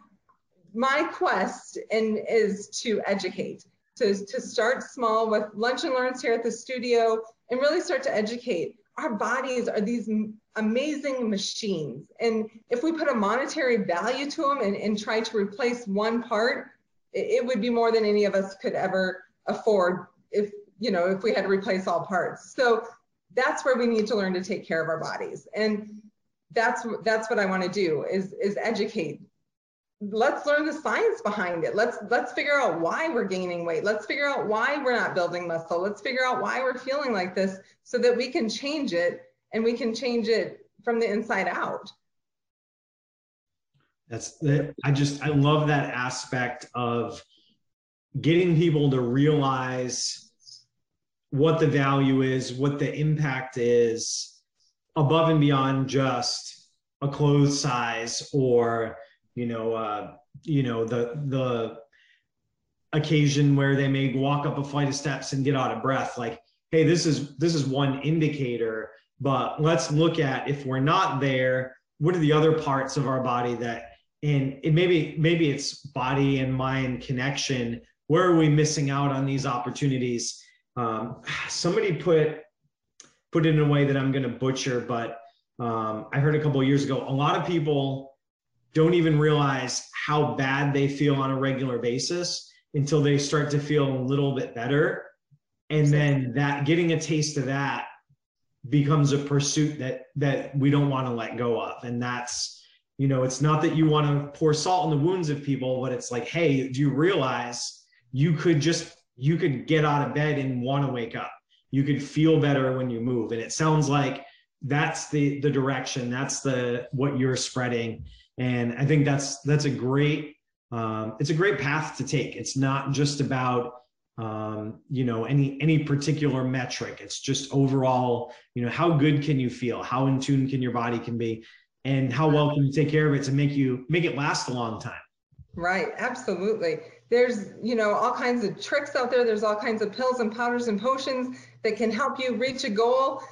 my 0.75 1.09
quest 1.13 1.79
is 1.91 2.69
to 2.83 3.01
educate 3.07 3.65
to, 3.97 4.27
to 4.27 4.41
start 4.41 4.83
small 4.83 5.31
with 5.31 5.45
lunch 5.55 5.85
and 5.85 5.95
learns 5.95 6.21
here 6.21 6.33
at 6.33 6.43
the 6.43 6.51
studio 6.51 7.21
and 7.51 7.61
really 7.61 7.81
start 7.81 8.03
to 8.05 8.15
educate. 8.15 8.77
Our 8.99 9.15
bodies 9.15 9.69
are 9.69 9.81
these 9.81 10.09
amazing 10.57 11.31
machines. 11.31 12.11
And 12.21 12.49
if 12.71 12.83
we 12.83 12.93
put 12.93 13.09
a 13.09 13.15
monetary 13.15 13.79
value 13.79 14.31
to 14.31 14.43
them 14.43 14.61
and, 14.63 14.77
and 14.77 14.99
try 14.99 15.21
to 15.21 15.37
replace 15.37 15.87
one 15.87 16.23
part 16.23 16.71
it, 17.13 17.27
it 17.43 17.47
would 17.47 17.61
be 17.61 17.71
more 17.71 17.93
than 17.93 18.05
any 18.05 18.25
of 18.25 18.35
us 18.35 18.55
could 18.57 18.73
ever 18.73 19.25
afford 19.47 20.07
if 20.33 20.51
you 20.85 20.91
know, 20.91 21.07
if 21.07 21.23
we 21.23 21.33
had 21.33 21.45
to 21.45 21.49
replace 21.49 21.87
all 21.87 22.05
parts. 22.05 22.55
So 22.55 22.87
that's 23.35 23.65
where 23.65 23.79
we 23.79 23.87
need 23.87 24.07
to 24.09 24.15
learn 24.15 24.35
to 24.35 24.45
take 24.45 24.69
care 24.69 24.83
of 24.83 24.89
our 24.91 25.01
bodies. 25.01 25.49
And 25.57 26.03
that's 26.53 26.87
that's 27.03 27.31
what 27.31 27.39
I 27.39 27.47
want 27.47 27.63
to 27.63 27.71
do 27.71 28.05
is 28.05 28.35
is 28.35 28.59
educate. 28.61 29.23
Let's 30.03 30.45
learn 30.45 30.67
the 30.67 30.75
science 30.75 31.23
behind 31.23 31.65
it. 31.65 31.75
Let's 31.75 31.97
let's 32.11 32.33
figure 32.33 32.61
out 32.61 32.81
why 32.81 33.09
we're 33.09 33.25
gaining 33.25 33.65
weight. 33.65 33.83
Let's 33.83 34.05
figure 34.05 34.27
out 34.27 34.47
why 34.47 34.77
we're 34.77 34.95
not 34.95 35.15
building 35.15 35.49
muscle. 35.49 35.81
Let's 35.81 36.03
figure 36.03 36.23
out 36.23 36.43
why 36.43 36.61
we're 36.61 36.77
feeling 36.77 37.15
like 37.15 37.35
this 37.35 37.57
so 37.83 37.97
that 37.99 38.15
we 38.15 38.29
can 38.29 38.47
change 38.47 38.93
it 38.93 39.23
and 39.55 39.65
we 39.65 39.73
can 39.73 39.95
change 39.95 40.29
it 40.29 40.69
from 40.85 41.01
the 41.01 41.11
inside 41.11 41.49
out. 41.49 41.91
That's 44.09 44.33
that 44.41 44.75
I 44.85 44.93
just 44.93 45.23
I 45.23 45.29
love 45.29 45.67
that 45.69 45.95
aspect 45.95 46.67
of 46.75 47.23
getting 48.21 48.55
people 48.55 48.91
to 48.91 49.01
realize 49.01 50.24
what 51.35 51.59
the 51.59 51.67
value 51.67 52.23
is, 52.23 52.53
what 52.53 52.79
the 52.79 52.95
impact 52.95 53.57
is 53.57 54.41
above 54.95 55.31
and 55.31 55.41
beyond 55.41 55.89
just 55.89 56.69
a 57.03 57.09
clothes 57.09 57.61
size 57.61 58.31
or 58.33 58.97
you 59.35 59.45
know 59.45 59.75
uh, 59.75 60.13
you 60.45 60.63
know 60.63 60.85
the 60.85 61.21
the 61.27 61.77
occasion 62.93 63.57
where 63.57 63.75
they 63.75 63.89
may 63.89 64.15
walk 64.15 64.47
up 64.47 64.59
a 64.59 64.63
flight 64.63 64.87
of 64.87 64.95
steps 64.95 65.33
and 65.33 65.45
get 65.45 65.57
out 65.57 65.73
of 65.73 65.83
breath. 65.83 66.17
Like 66.17 66.41
hey 66.71 66.85
this 66.85 67.05
is 67.05 67.37
this 67.39 67.57
is 67.57 67.67
one 67.67 68.01
indicator 68.03 68.93
but 69.21 69.61
let's 69.61 69.91
look 69.91 70.21
at 70.21 70.49
if 70.49 70.65
we're 70.65 70.79
not 70.79 71.21
there 71.21 71.77
what 71.99 72.15
are 72.15 72.21
the 72.21 72.33
other 72.33 72.53
parts 72.61 72.97
of 72.97 73.09
our 73.09 73.23
body 73.25 73.55
that 73.57 73.91
and 74.23 74.61
it 74.63 74.73
maybe 74.73 75.17
maybe 75.19 75.51
it's 75.51 75.79
body 75.79 76.39
and 76.39 76.55
mind 76.55 77.03
connection. 77.03 77.83
Where 78.07 78.31
are 78.31 78.37
we 78.37 78.49
missing 78.49 78.91
out 78.91 79.11
on 79.11 79.27
these 79.27 79.47
opportunities 79.47 80.41
um, 80.77 81.23
somebody 81.49 81.95
put 81.95 82.41
put 83.33 83.47
it 83.47 83.55
in 83.55 83.61
a 83.61 83.69
way 83.69 83.85
that 83.85 83.97
I'm 83.97 84.13
going 84.13 84.23
to 84.23 84.29
butcher, 84.29 84.81
but 84.81 85.19
um, 85.59 86.07
I 86.13 86.21
heard 86.21 86.37
a 86.37 86.41
couple 86.41 86.63
years 86.63 86.85
ago. 86.85 87.05
A 87.09 87.11
lot 87.11 87.37
of 87.37 87.45
people 87.45 88.13
don't 88.75 88.95
even 88.95 89.19
realize 89.19 89.89
how 90.07 90.37
bad 90.37 90.73
they 90.73 90.87
feel 90.87 91.17
on 91.17 91.33
a 91.33 91.39
regular 91.39 91.79
basis 91.79 92.49
until 92.75 93.03
they 93.03 93.19
start 93.19 93.51
to 93.51 93.59
feel 93.59 93.89
a 93.89 93.99
little 94.03 94.35
bit 94.35 94.55
better, 94.55 95.07
and 95.71 95.89
then 95.89 96.33
that 96.35 96.65
getting 96.65 96.93
a 96.93 97.01
taste 97.01 97.37
of 97.37 97.47
that 97.47 97.87
becomes 98.71 99.13
a 99.13 99.19
pursuit 99.19 99.79
that 99.79 100.03
that 100.17 100.57
we 100.57 100.71
don't 100.71 100.89
want 100.89 101.07
to 101.07 101.13
let 101.13 101.37
go 101.37 101.61
of, 101.61 101.83
and 101.85 102.03
that's 102.03 102.63
you 102.99 103.09
know 103.09 103.25
it's 103.25 103.41
not 103.41 103.61
that 103.63 103.77
you 103.77 103.87
want 103.87 104.07
to 104.07 104.39
pour 104.39 104.55
salt 104.55 104.85
in 104.85 104.99
the 104.99 105.05
wounds 105.05 105.29
of 105.29 105.43
people 105.43 105.81
but 105.81 105.93
it's 105.93 106.13
like 106.13 106.27
hey 106.29 106.69
do 106.69 106.81
you 106.81 106.91
realize 106.91 107.85
you 108.13 108.33
could 108.33 108.61
just 108.61 108.94
you 109.17 109.37
could 109.37 109.67
get 109.67 109.85
out 109.85 110.07
of 110.07 110.15
bed 110.15 110.39
and 110.39 110.63
want 110.63 110.87
to 110.87 110.93
wake 110.93 111.17
up. 111.17 111.33
You 111.71 111.83
could 111.85 112.03
feel 112.03 112.41
better 112.41 112.77
when 112.77 112.91
you 112.91 113.01
move. 113.01 113.33
And 113.33 113.41
it 113.41 113.53
sounds 113.53 113.89
like 113.89 114.25
that's 114.63 115.11
the 115.11 115.41
the 115.41 115.51
direction. 115.51 116.11
That's 116.11 116.41
the 116.41 116.89
what 116.93 117.19
you're 117.19 117.37
spreading. 117.37 118.05
And 118.39 118.75
I 118.79 118.85
think 118.85 119.05
that's 119.05 119.41
that's 119.43 119.65
a 119.65 119.71
great 119.71 120.37
um, 120.73 121.15
it's 121.21 121.31
a 121.31 121.35
great 121.35 121.59
path 121.59 121.97
to 121.99 122.05
take. 122.05 122.37
It's 122.37 122.57
not 122.57 122.93
just 122.93 123.21
about 123.21 123.83
um, 124.17 124.81
you 124.91 125.05
know 125.05 125.25
any 125.25 125.59
any 125.61 125.79
particular 125.85 126.45
metric. 126.45 127.01
It's 127.01 127.21
just 127.21 127.53
overall, 127.53 128.33
you 128.55 128.63
know, 128.63 128.71
how 128.71 128.97
good 128.97 129.23
can 129.23 129.39
you 129.39 129.51
feel? 129.51 129.83
How 129.83 130.07
in 130.07 130.21
tune 130.21 130.49
can 130.49 130.63
your 130.63 130.73
body 130.73 130.99
can 130.99 131.19
be? 131.19 131.45
And 131.85 132.13
how 132.13 132.29
well 132.29 132.55
can 132.55 132.65
you 132.65 132.73
take 132.73 132.89
care 132.89 133.07
of 133.07 133.15
it 133.15 133.25
to 133.25 133.33
make 133.33 133.51
you 133.51 133.85
make 133.89 134.05
it 134.05 134.17
last 134.17 134.49
a 134.49 134.53
long 134.53 134.81
time? 134.81 134.93
Right, 135.55 135.89
absolutely. 135.99 136.79
There's, 137.11 137.51
you 137.63 137.75
know, 137.75 137.93
all 137.93 138.13
kinds 138.13 138.45
of 138.45 138.61
tricks 138.61 138.97
out 138.97 139.11
there. 139.11 139.25
There's 139.25 139.43
all 139.43 139.57
kinds 139.57 139.83
of 139.83 139.93
pills 139.93 140.21
and 140.21 140.35
powders 140.35 140.69
and 140.69 140.81
potions 140.81 141.39
that 141.63 141.77
can 141.77 141.91
help 141.91 142.19
you 142.19 142.35
reach 142.35 142.65
a 142.65 142.71
goal. 142.71 143.23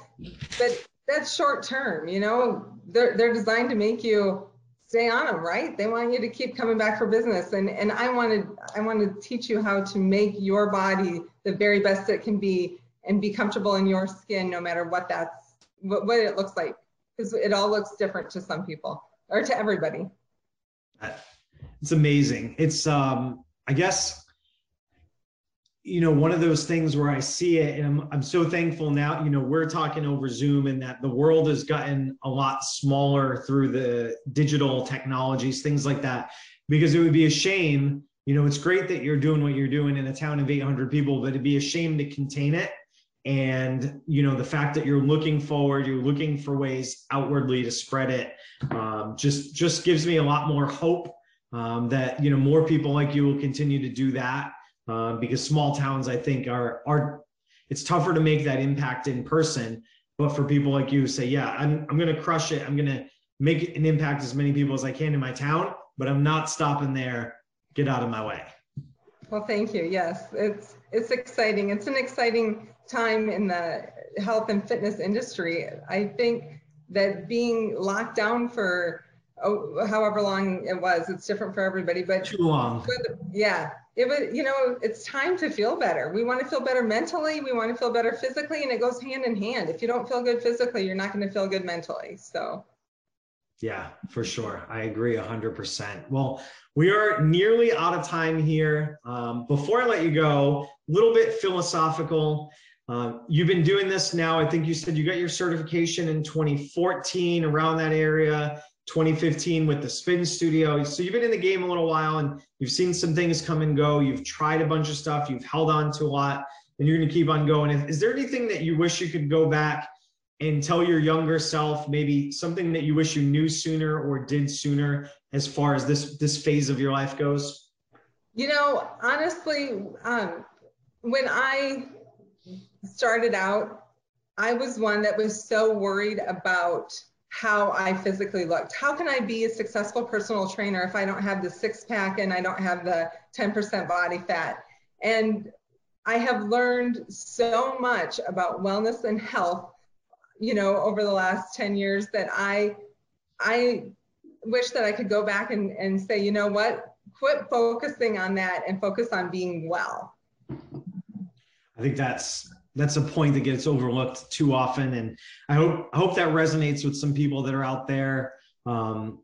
But 0.57 0.85
that's 1.07 1.35
short 1.35 1.63
term, 1.63 2.07
you 2.07 2.19
know. 2.19 2.65
They're 2.87 3.17
they're 3.17 3.33
designed 3.33 3.69
to 3.69 3.75
make 3.75 4.03
you 4.03 4.47
stay 4.87 5.09
on 5.09 5.25
them, 5.25 5.37
right? 5.37 5.77
They 5.77 5.87
want 5.87 6.13
you 6.13 6.19
to 6.21 6.29
keep 6.29 6.55
coming 6.55 6.77
back 6.77 6.97
for 6.97 7.07
business. 7.07 7.53
And 7.53 7.69
and 7.69 7.91
I 7.91 8.09
wanted 8.09 8.47
I 8.75 8.81
want 8.81 8.99
to 8.99 9.27
teach 9.27 9.49
you 9.49 9.61
how 9.61 9.81
to 9.81 9.97
make 9.97 10.35
your 10.37 10.71
body 10.71 11.21
the 11.43 11.53
very 11.53 11.79
best 11.79 12.09
it 12.09 12.23
can 12.23 12.39
be 12.39 12.79
and 13.05 13.19
be 13.19 13.31
comfortable 13.33 13.75
in 13.75 13.87
your 13.87 14.07
skin 14.07 14.49
no 14.49 14.61
matter 14.61 14.85
what 14.85 15.09
that's 15.09 15.55
what, 15.81 16.05
what 16.05 16.19
it 16.19 16.37
looks 16.37 16.55
like. 16.55 16.75
Because 17.17 17.33
it 17.33 17.53
all 17.53 17.69
looks 17.69 17.95
different 17.97 18.29
to 18.31 18.41
some 18.41 18.65
people 18.65 19.03
or 19.29 19.43
to 19.43 19.57
everybody. 19.57 20.07
It's 21.81 21.91
amazing. 21.91 22.55
It's 22.57 22.87
um 22.87 23.43
I 23.67 23.73
guess 23.73 24.23
you 25.83 25.99
know 25.99 26.11
one 26.11 26.31
of 26.31 26.39
those 26.39 26.65
things 26.65 26.95
where 26.95 27.09
i 27.09 27.19
see 27.19 27.57
it 27.57 27.77
and 27.77 27.85
I'm, 27.85 28.07
I'm 28.11 28.23
so 28.23 28.49
thankful 28.49 28.89
now 28.89 29.23
you 29.23 29.29
know 29.29 29.41
we're 29.41 29.69
talking 29.69 30.05
over 30.05 30.29
zoom 30.29 30.67
and 30.67 30.81
that 30.81 31.01
the 31.01 31.09
world 31.09 31.49
has 31.49 31.65
gotten 31.65 32.17
a 32.23 32.29
lot 32.29 32.63
smaller 32.63 33.43
through 33.45 33.73
the 33.73 34.15
digital 34.31 34.87
technologies 34.87 35.61
things 35.61 35.85
like 35.85 36.01
that 36.01 36.31
because 36.69 36.93
it 36.93 36.99
would 36.99 37.13
be 37.13 37.25
a 37.25 37.29
shame 37.29 38.01
you 38.25 38.33
know 38.33 38.45
it's 38.45 38.57
great 38.57 38.87
that 38.87 39.03
you're 39.03 39.17
doing 39.17 39.43
what 39.43 39.55
you're 39.55 39.67
doing 39.67 39.97
in 39.97 40.07
a 40.07 40.15
town 40.15 40.39
of 40.39 40.49
800 40.49 40.89
people 40.89 41.21
but 41.21 41.29
it'd 41.29 41.43
be 41.43 41.57
a 41.57 41.61
shame 41.61 41.97
to 41.97 42.09
contain 42.09 42.55
it. 42.55 42.71
And 43.25 44.01
you 44.05 44.21
know 44.21 44.35
the 44.35 44.43
fact 44.43 44.75
that 44.75 44.85
you're 44.85 45.01
looking 45.01 45.39
forward 45.39 45.87
you're 45.87 46.03
looking 46.03 46.37
for 46.37 46.57
ways 46.57 47.05
outwardly 47.09 47.63
to 47.63 47.71
spread 47.71 48.09
it 48.09 48.33
um, 48.71 49.15
just 49.17 49.55
just 49.55 49.85
gives 49.85 50.05
me 50.05 50.17
a 50.17 50.23
lot 50.23 50.49
more 50.49 50.65
hope 50.65 51.15
um, 51.53 51.87
that 51.89 52.21
you 52.21 52.29
know 52.29 52.37
more 52.37 52.65
people 52.65 52.91
like 52.91 53.15
you 53.15 53.25
will 53.25 53.39
continue 53.39 53.79
to 53.79 53.89
do 53.89 54.11
that 54.11 54.51
uh, 54.87 55.13
because 55.13 55.43
small 55.43 55.75
towns 55.75 56.07
I 56.09 56.17
think 56.17 56.47
are 56.47 56.81
are 56.85 57.21
it's 57.69 57.83
tougher 57.83 58.13
to 58.13 58.19
make 58.19 58.43
that 58.43 58.59
impact 58.59 59.07
in 59.07 59.23
person. 59.23 59.83
But 60.17 60.29
for 60.29 60.43
people 60.43 60.71
like 60.71 60.91
you, 60.91 61.07
say, 61.07 61.25
yeah, 61.25 61.51
I'm 61.51 61.85
I'm 61.89 61.97
gonna 61.97 62.19
crush 62.19 62.51
it. 62.51 62.67
I'm 62.67 62.75
gonna 62.75 63.05
make 63.39 63.75
an 63.75 63.85
impact 63.85 64.23
as 64.23 64.35
many 64.35 64.51
people 64.51 64.75
as 64.75 64.83
I 64.83 64.91
can 64.91 65.13
in 65.13 65.19
my 65.19 65.31
town, 65.31 65.73
but 65.97 66.07
I'm 66.07 66.23
not 66.23 66.49
stopping 66.49 66.93
there. 66.93 67.35
Get 67.73 67.87
out 67.87 68.03
of 68.03 68.09
my 68.09 68.23
way. 68.23 68.43
Well, 69.29 69.45
thank 69.45 69.73
you. 69.73 69.83
Yes, 69.83 70.27
it's 70.33 70.75
it's 70.91 71.11
exciting. 71.11 71.69
It's 71.69 71.87
an 71.87 71.95
exciting 71.95 72.69
time 72.87 73.29
in 73.29 73.47
the 73.47 73.87
health 74.21 74.49
and 74.49 74.67
fitness 74.67 74.99
industry. 74.99 75.69
I 75.89 76.05
think 76.05 76.59
that 76.89 77.27
being 77.27 77.75
locked 77.79 78.15
down 78.15 78.49
for 78.49 79.03
oh, 79.43 79.85
however 79.87 80.21
long 80.21 80.65
it 80.67 80.79
was, 80.79 81.09
it's 81.09 81.25
different 81.25 81.53
for 81.53 81.61
everybody, 81.61 82.03
but 82.03 82.25
too 82.25 82.37
long. 82.37 82.85
But 82.85 83.17
yeah, 83.31 83.71
it 83.95 84.07
was, 84.07 84.33
you 84.33 84.43
know, 84.43 84.77
it's 84.81 85.05
time 85.05 85.37
to 85.37 85.49
feel 85.49 85.75
better. 85.75 86.11
We 86.13 86.23
want 86.23 86.39
to 86.41 86.47
feel 86.47 86.61
better 86.61 86.83
mentally. 86.83 87.41
We 87.41 87.53
want 87.53 87.71
to 87.71 87.77
feel 87.77 87.91
better 87.91 88.13
physically, 88.13 88.63
and 88.63 88.71
it 88.71 88.79
goes 88.79 89.01
hand 89.01 89.23
in 89.25 89.35
hand. 89.35 89.69
If 89.69 89.81
you 89.81 89.87
don't 89.87 90.07
feel 90.07 90.23
good 90.23 90.41
physically, 90.41 90.85
you're 90.85 90.95
not 90.95 91.13
going 91.13 91.25
to 91.27 91.31
feel 91.31 91.47
good 91.47 91.63
mentally. 91.63 92.17
So, 92.17 92.65
yeah, 93.61 93.89
for 94.09 94.23
sure. 94.23 94.65
I 94.67 94.83
agree 94.83 95.15
100%. 95.15 96.09
Well, 96.09 96.43
we 96.75 96.89
are 96.89 97.21
nearly 97.21 97.71
out 97.71 97.93
of 97.93 98.07
time 98.07 98.43
here. 98.43 98.99
Um, 99.05 99.45
before 99.47 99.83
I 99.83 99.85
let 99.85 100.03
you 100.03 100.11
go, 100.11 100.67
a 100.89 100.91
little 100.91 101.13
bit 101.13 101.33
philosophical. 101.33 102.51
Um, 102.89 103.21
you've 103.29 103.47
been 103.47 103.63
doing 103.63 103.87
this 103.87 104.13
now. 104.13 104.39
I 104.39 104.45
think 104.49 104.65
you 104.67 104.73
said 104.73 104.97
you 104.97 105.05
got 105.05 105.17
your 105.17 105.29
certification 105.29 106.09
in 106.09 106.23
2014, 106.23 107.45
around 107.45 107.77
that 107.77 107.93
area. 107.93 108.61
2015 108.87 109.65
with 109.65 109.81
the 109.81 109.89
spin 109.89 110.25
studio. 110.25 110.83
So 110.83 111.03
you've 111.03 111.13
been 111.13 111.23
in 111.23 111.31
the 111.31 111.37
game 111.37 111.63
a 111.63 111.67
little 111.67 111.87
while 111.87 112.17
and 112.19 112.41
you've 112.59 112.71
seen 112.71 112.93
some 112.93 113.15
things 113.15 113.41
come 113.41 113.61
and 113.61 113.77
go. 113.77 114.01
You've 114.01 114.23
tried 114.23 114.61
a 114.61 114.65
bunch 114.65 114.89
of 114.89 114.95
stuff. 114.95 115.29
You've 115.29 115.45
held 115.45 115.69
on 115.69 115.91
to 115.93 116.03
a 116.03 116.07
lot 116.07 116.45
and 116.79 116.87
you're 116.87 116.97
going 116.97 117.07
to 117.07 117.13
keep 117.13 117.29
on 117.29 117.47
going. 117.47 117.71
Is 117.71 117.99
there 117.99 118.13
anything 118.13 118.47
that 118.49 118.61
you 118.61 118.77
wish 118.77 118.99
you 118.99 119.07
could 119.07 119.29
go 119.29 119.49
back 119.49 119.87
and 120.41 120.61
tell 120.61 120.83
your 120.83 120.99
younger 120.99 121.39
self, 121.39 121.87
maybe 121.87 122.31
something 122.31 122.73
that 122.73 122.83
you 122.83 122.95
wish 122.95 123.15
you 123.15 123.21
knew 123.21 123.47
sooner 123.47 124.01
or 124.01 124.25
did 124.25 124.51
sooner 124.51 125.09
as 125.31 125.47
far 125.47 125.75
as 125.75 125.85
this, 125.85 126.17
this 126.17 126.43
phase 126.43 126.69
of 126.69 126.79
your 126.79 126.91
life 126.91 127.17
goes? 127.17 127.69
You 128.33 128.47
know, 128.47 128.87
honestly, 129.01 129.83
um, 130.03 130.43
when 131.01 131.25
I 131.29 131.85
started 132.83 133.33
out, 133.33 133.85
I 134.37 134.53
was 134.53 134.79
one 134.79 135.01
that 135.03 135.15
was 135.15 135.47
so 135.47 135.71
worried 135.71 136.19
about 136.27 136.91
how 137.33 137.71
I 137.71 137.95
physically 137.95 138.45
looked. 138.45 138.75
How 138.75 138.93
can 138.93 139.09
I 139.09 139.19
be 139.19 139.45
a 139.45 139.49
successful 139.49 140.03
personal 140.03 140.47
trainer 140.47 140.83
if 140.83 140.95
I 140.95 141.03
don't 141.03 141.21
have 141.21 141.41
the 141.41 141.49
six 141.49 141.83
pack 141.83 142.19
and 142.19 142.31
I 142.31 142.41
don't 142.41 142.59
have 142.59 142.85
the 142.85 143.11
10% 143.35 143.87
body 143.87 144.19
fat? 144.27 144.63
And 145.01 145.51
I 146.05 146.19
have 146.19 146.43
learned 146.43 147.05
so 147.09 147.75
much 147.79 148.19
about 148.27 148.63
wellness 148.63 149.03
and 149.03 149.19
health, 149.19 149.71
you 150.39 150.53
know, 150.53 150.77
over 150.77 151.03
the 151.03 151.11
last 151.11 151.55
10 151.55 151.75
years 151.75 152.07
that 152.13 152.29
I 152.31 152.75
I 153.39 153.85
wish 154.45 154.69
that 154.69 154.83
I 154.85 154.91
could 154.91 155.09
go 155.09 155.25
back 155.25 155.49
and, 155.49 155.71
and 155.71 155.99
say, 155.99 156.19
you 156.19 156.31
know 156.31 156.47
what, 156.47 156.95
quit 157.17 157.45
focusing 157.49 158.19
on 158.19 158.35
that 158.35 158.63
and 158.67 158.79
focus 158.79 159.09
on 159.11 159.31
being 159.31 159.67
well. 159.67 160.13
I 160.51 161.81
think 161.81 161.97
that's 161.97 162.53
that's 162.75 162.95
a 162.95 163.01
point 163.01 163.33
that 163.35 163.41
gets 163.41 163.67
overlooked 163.67 164.31
too 164.31 164.53
often. 164.53 164.93
And 164.93 165.17
I 165.49 165.55
hope 165.55 165.89
I 165.93 165.97
hope 165.97 166.15
that 166.15 166.29
resonates 166.29 166.83
with 166.83 166.95
some 166.95 167.13
people 167.13 167.43
that 167.43 167.53
are 167.53 167.63
out 167.63 167.87
there 167.87 168.33
um, 168.65 169.19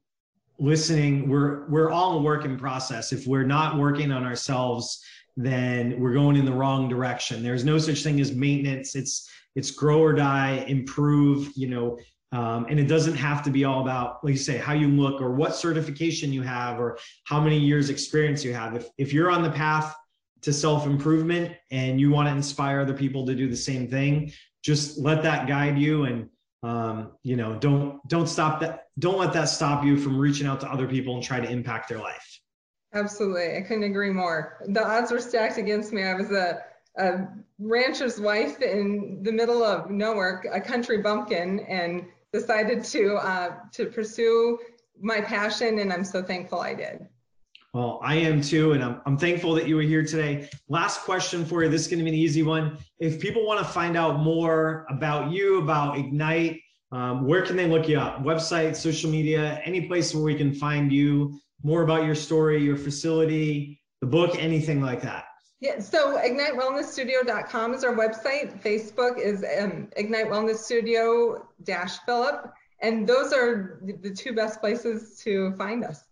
listening. 0.60 1.28
We're 1.28 1.68
we're 1.70 1.90
all 1.90 2.20
a 2.20 2.22
work 2.22 2.46
in 2.46 2.58
process. 2.58 3.12
If 3.12 3.26
we're 3.26 3.46
not 3.46 3.78
working 3.78 4.12
on 4.12 4.24
ourselves, 4.24 5.04
then 5.36 6.00
we're 6.00 6.14
going 6.14 6.36
in 6.36 6.46
the 6.46 6.54
wrong 6.54 6.90
direction. 6.90 7.42
There's 7.42 7.66
no 7.66 7.78
such 7.78 8.04
thing 8.04 8.20
as 8.20 8.34
maintenance. 8.34 8.96
It's 8.96 9.30
it's 9.56 9.72
grow 9.72 10.00
or 10.00 10.14
die, 10.14 10.66
improve. 10.68 11.52
You 11.56 11.70
know. 11.70 12.00
Um, 12.32 12.68
and 12.70 12.80
it 12.80 12.88
doesn't 12.88 13.16
have 13.16 13.42
to 13.42 13.50
be 13.50 13.66
all 13.66 13.82
about, 13.82 14.24
like 14.24 14.34
you 14.34 14.38
say, 14.38 14.56
how 14.58 14.74
you 14.74 14.88
look 14.88 15.20
or 15.20 15.32
what 15.32 15.56
certification 15.56 16.32
you 16.32 16.44
have 16.44 16.80
or 16.80 17.00
how 17.24 17.42
many 17.42 17.58
years 17.58 17.90
experience 17.90 18.46
you 18.46 18.54
have. 18.54 18.76
If, 18.76 18.88
if 19.00 19.12
you're 19.12 19.32
on 19.32 19.42
the 19.42 19.50
path 19.50 19.96
to 20.41 20.54
self 20.54 20.86
improvement 20.86 21.56
and 21.71 21.99
you 21.99 22.10
want 22.10 22.28
to 22.28 22.34
inspire 22.34 22.80
other 22.82 22.93
people 22.93 23.25
to 23.25 23.36
do 23.36 23.49
the 23.49 23.58
same 23.58 23.88
thing, 23.88 24.32
just 24.63 24.97
let 24.99 25.23
that 25.23 25.47
guide 25.47 25.78
you 25.78 26.06
and 26.06 26.30
um, 26.62 27.12
you 27.23 27.38
know 27.38 27.56
don't 27.56 28.06
don't 28.10 28.28
stop 28.28 28.60
that 28.60 28.88
don't 28.99 29.17
let 29.17 29.32
that 29.32 29.45
stop 29.45 29.84
you 29.86 29.97
from 29.97 30.17
reaching 30.17 30.45
out 30.45 30.60
to 30.60 30.69
other 30.69 30.88
people 30.88 31.15
and 31.15 31.23
try 31.23 31.39
to 31.39 31.49
impact 31.49 31.88
their 31.88 31.99
life. 31.99 32.39
Absolutely. 32.93 33.56
I 33.56 33.62
couldn't 33.62 33.84
agree 33.84 34.10
more. 34.10 34.58
The 34.67 34.86
odds 34.86 35.12
were 35.12 35.19
stacked 35.19 35.58
against 35.58 35.93
me. 35.93 36.04
I 36.04 36.15
was 36.15 36.32
a, 36.32 36.63
a 36.97 37.28
rancher's 37.60 38.19
wife 38.19 38.62
in 38.62 39.21
the 39.21 39.32
middle 39.32 39.63
of 39.63 39.91
nowhere 39.91 40.43
a 40.52 40.60
country 40.60 41.02
bumpkin 41.02 41.60
and 41.62 42.06
decided 42.32 42.84
to 42.86 43.15
uh, 43.15 43.56
to 43.73 43.86
pursue 43.88 44.60
my 45.02 45.21
passion 45.21 45.80
and 45.80 45.93
i'm 45.93 46.04
so 46.04 46.21
thankful 46.21 46.60
i 46.60 46.73
did 46.73 47.08
well, 47.73 47.99
I 48.03 48.15
am 48.15 48.41
too, 48.41 48.71
and 48.71 48.84
I'm, 48.84 49.01
I'm 49.05 49.17
thankful 49.17 49.53
that 49.53 49.67
you 49.67 49.75
were 49.75 49.84
here 49.84 50.03
today. 50.03 50.49
Last 50.69 51.01
question 51.01 51.45
for 51.45 51.63
you. 51.63 51.69
This 51.69 51.82
is 51.82 51.88
going 51.88 51.99
to 51.99 52.03
be 52.03 52.10
an 52.10 52.15
easy 52.15 52.41
one. 52.41 52.77
If 52.99 53.19
people 53.19 53.45
want 53.45 53.60
to 53.60 53.65
find 53.65 53.95
out 53.95 54.19
more 54.19 54.88
about 54.89 55.32
you, 55.32 55.60
about 55.60 55.97
Ignite, 55.97 56.60
um, 56.91 57.27
where 57.27 57.43
can 57.43 57.55
they 57.55 57.67
look 57.67 57.88
you 57.88 57.99
up? 57.99 58.23
Website, 58.23 58.75
social 58.75 59.12
media, 59.12 59.62
any 59.63 59.82
place 59.82 60.15
where 60.15 60.23
we 60.23 60.34
can 60.34 60.53
find 60.53 60.91
you, 60.91 61.39
more 61.62 61.84
about 61.84 62.05
your 62.05 62.15
story, 62.15 62.63
your 62.63 62.77
facility, 62.77 63.79
the 64.01 64.08
book, 64.08 64.36
anything 64.39 64.82
like 64.82 65.01
that. 65.03 65.25
Yeah, 65.60 65.79
so 65.79 66.17
ignitewellnessstudio.com 66.17 67.73
is 67.73 67.84
our 67.84 67.93
website. 67.93 68.63
Facebook 68.63 69.19
is 69.19 69.45
um, 69.60 69.89
Ignite 69.97 70.27
Wellness 70.27 70.58
Studio 70.58 71.47
dash 71.63 71.99
Philip. 72.05 72.51
And 72.82 73.05
those 73.05 73.34
are 73.34 73.82
the 74.01 74.10
two 74.10 74.34
best 74.34 74.62
places 74.62 75.19
to 75.23 75.51
find 75.58 75.84
us. 75.84 76.05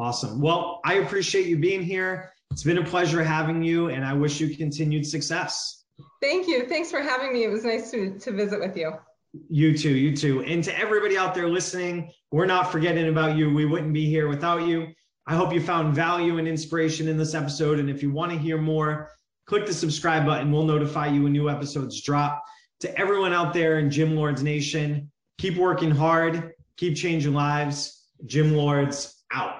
Awesome. 0.00 0.40
Well, 0.40 0.80
I 0.82 0.94
appreciate 0.94 1.46
you 1.46 1.58
being 1.58 1.82
here. 1.82 2.32
It's 2.50 2.62
been 2.62 2.78
a 2.78 2.84
pleasure 2.84 3.22
having 3.22 3.62
you, 3.62 3.90
and 3.90 4.02
I 4.02 4.14
wish 4.14 4.40
you 4.40 4.56
continued 4.56 5.06
success. 5.06 5.84
Thank 6.22 6.48
you. 6.48 6.66
Thanks 6.66 6.90
for 6.90 7.02
having 7.02 7.34
me. 7.34 7.44
It 7.44 7.48
was 7.48 7.66
nice 7.66 7.90
to, 7.90 8.18
to 8.18 8.32
visit 8.32 8.60
with 8.60 8.74
you. 8.78 8.94
You 9.50 9.76
too. 9.76 9.90
You 9.90 10.16
too. 10.16 10.42
And 10.44 10.64
to 10.64 10.76
everybody 10.78 11.18
out 11.18 11.34
there 11.34 11.48
listening, 11.48 12.10
we're 12.32 12.46
not 12.46 12.72
forgetting 12.72 13.08
about 13.08 13.36
you. 13.36 13.52
We 13.52 13.66
wouldn't 13.66 13.92
be 13.92 14.06
here 14.06 14.26
without 14.26 14.66
you. 14.66 14.88
I 15.26 15.34
hope 15.34 15.52
you 15.52 15.60
found 15.60 15.94
value 15.94 16.38
and 16.38 16.48
inspiration 16.48 17.06
in 17.06 17.18
this 17.18 17.34
episode. 17.34 17.78
And 17.78 17.90
if 17.90 18.02
you 18.02 18.10
want 18.10 18.32
to 18.32 18.38
hear 18.38 18.56
more, 18.56 19.10
click 19.44 19.66
the 19.66 19.74
subscribe 19.74 20.24
button. 20.24 20.50
We'll 20.50 20.64
notify 20.64 21.08
you 21.08 21.24
when 21.24 21.32
new 21.32 21.50
episodes 21.50 22.00
drop. 22.00 22.42
To 22.80 22.98
everyone 22.98 23.34
out 23.34 23.52
there 23.52 23.78
in 23.78 23.90
Gym 23.90 24.16
Lords 24.16 24.42
Nation, 24.42 25.10
keep 25.36 25.58
working 25.58 25.90
hard, 25.90 26.52
keep 26.78 26.96
changing 26.96 27.34
lives. 27.34 28.08
Gym 28.24 28.54
Lords 28.54 29.22
out. 29.30 29.59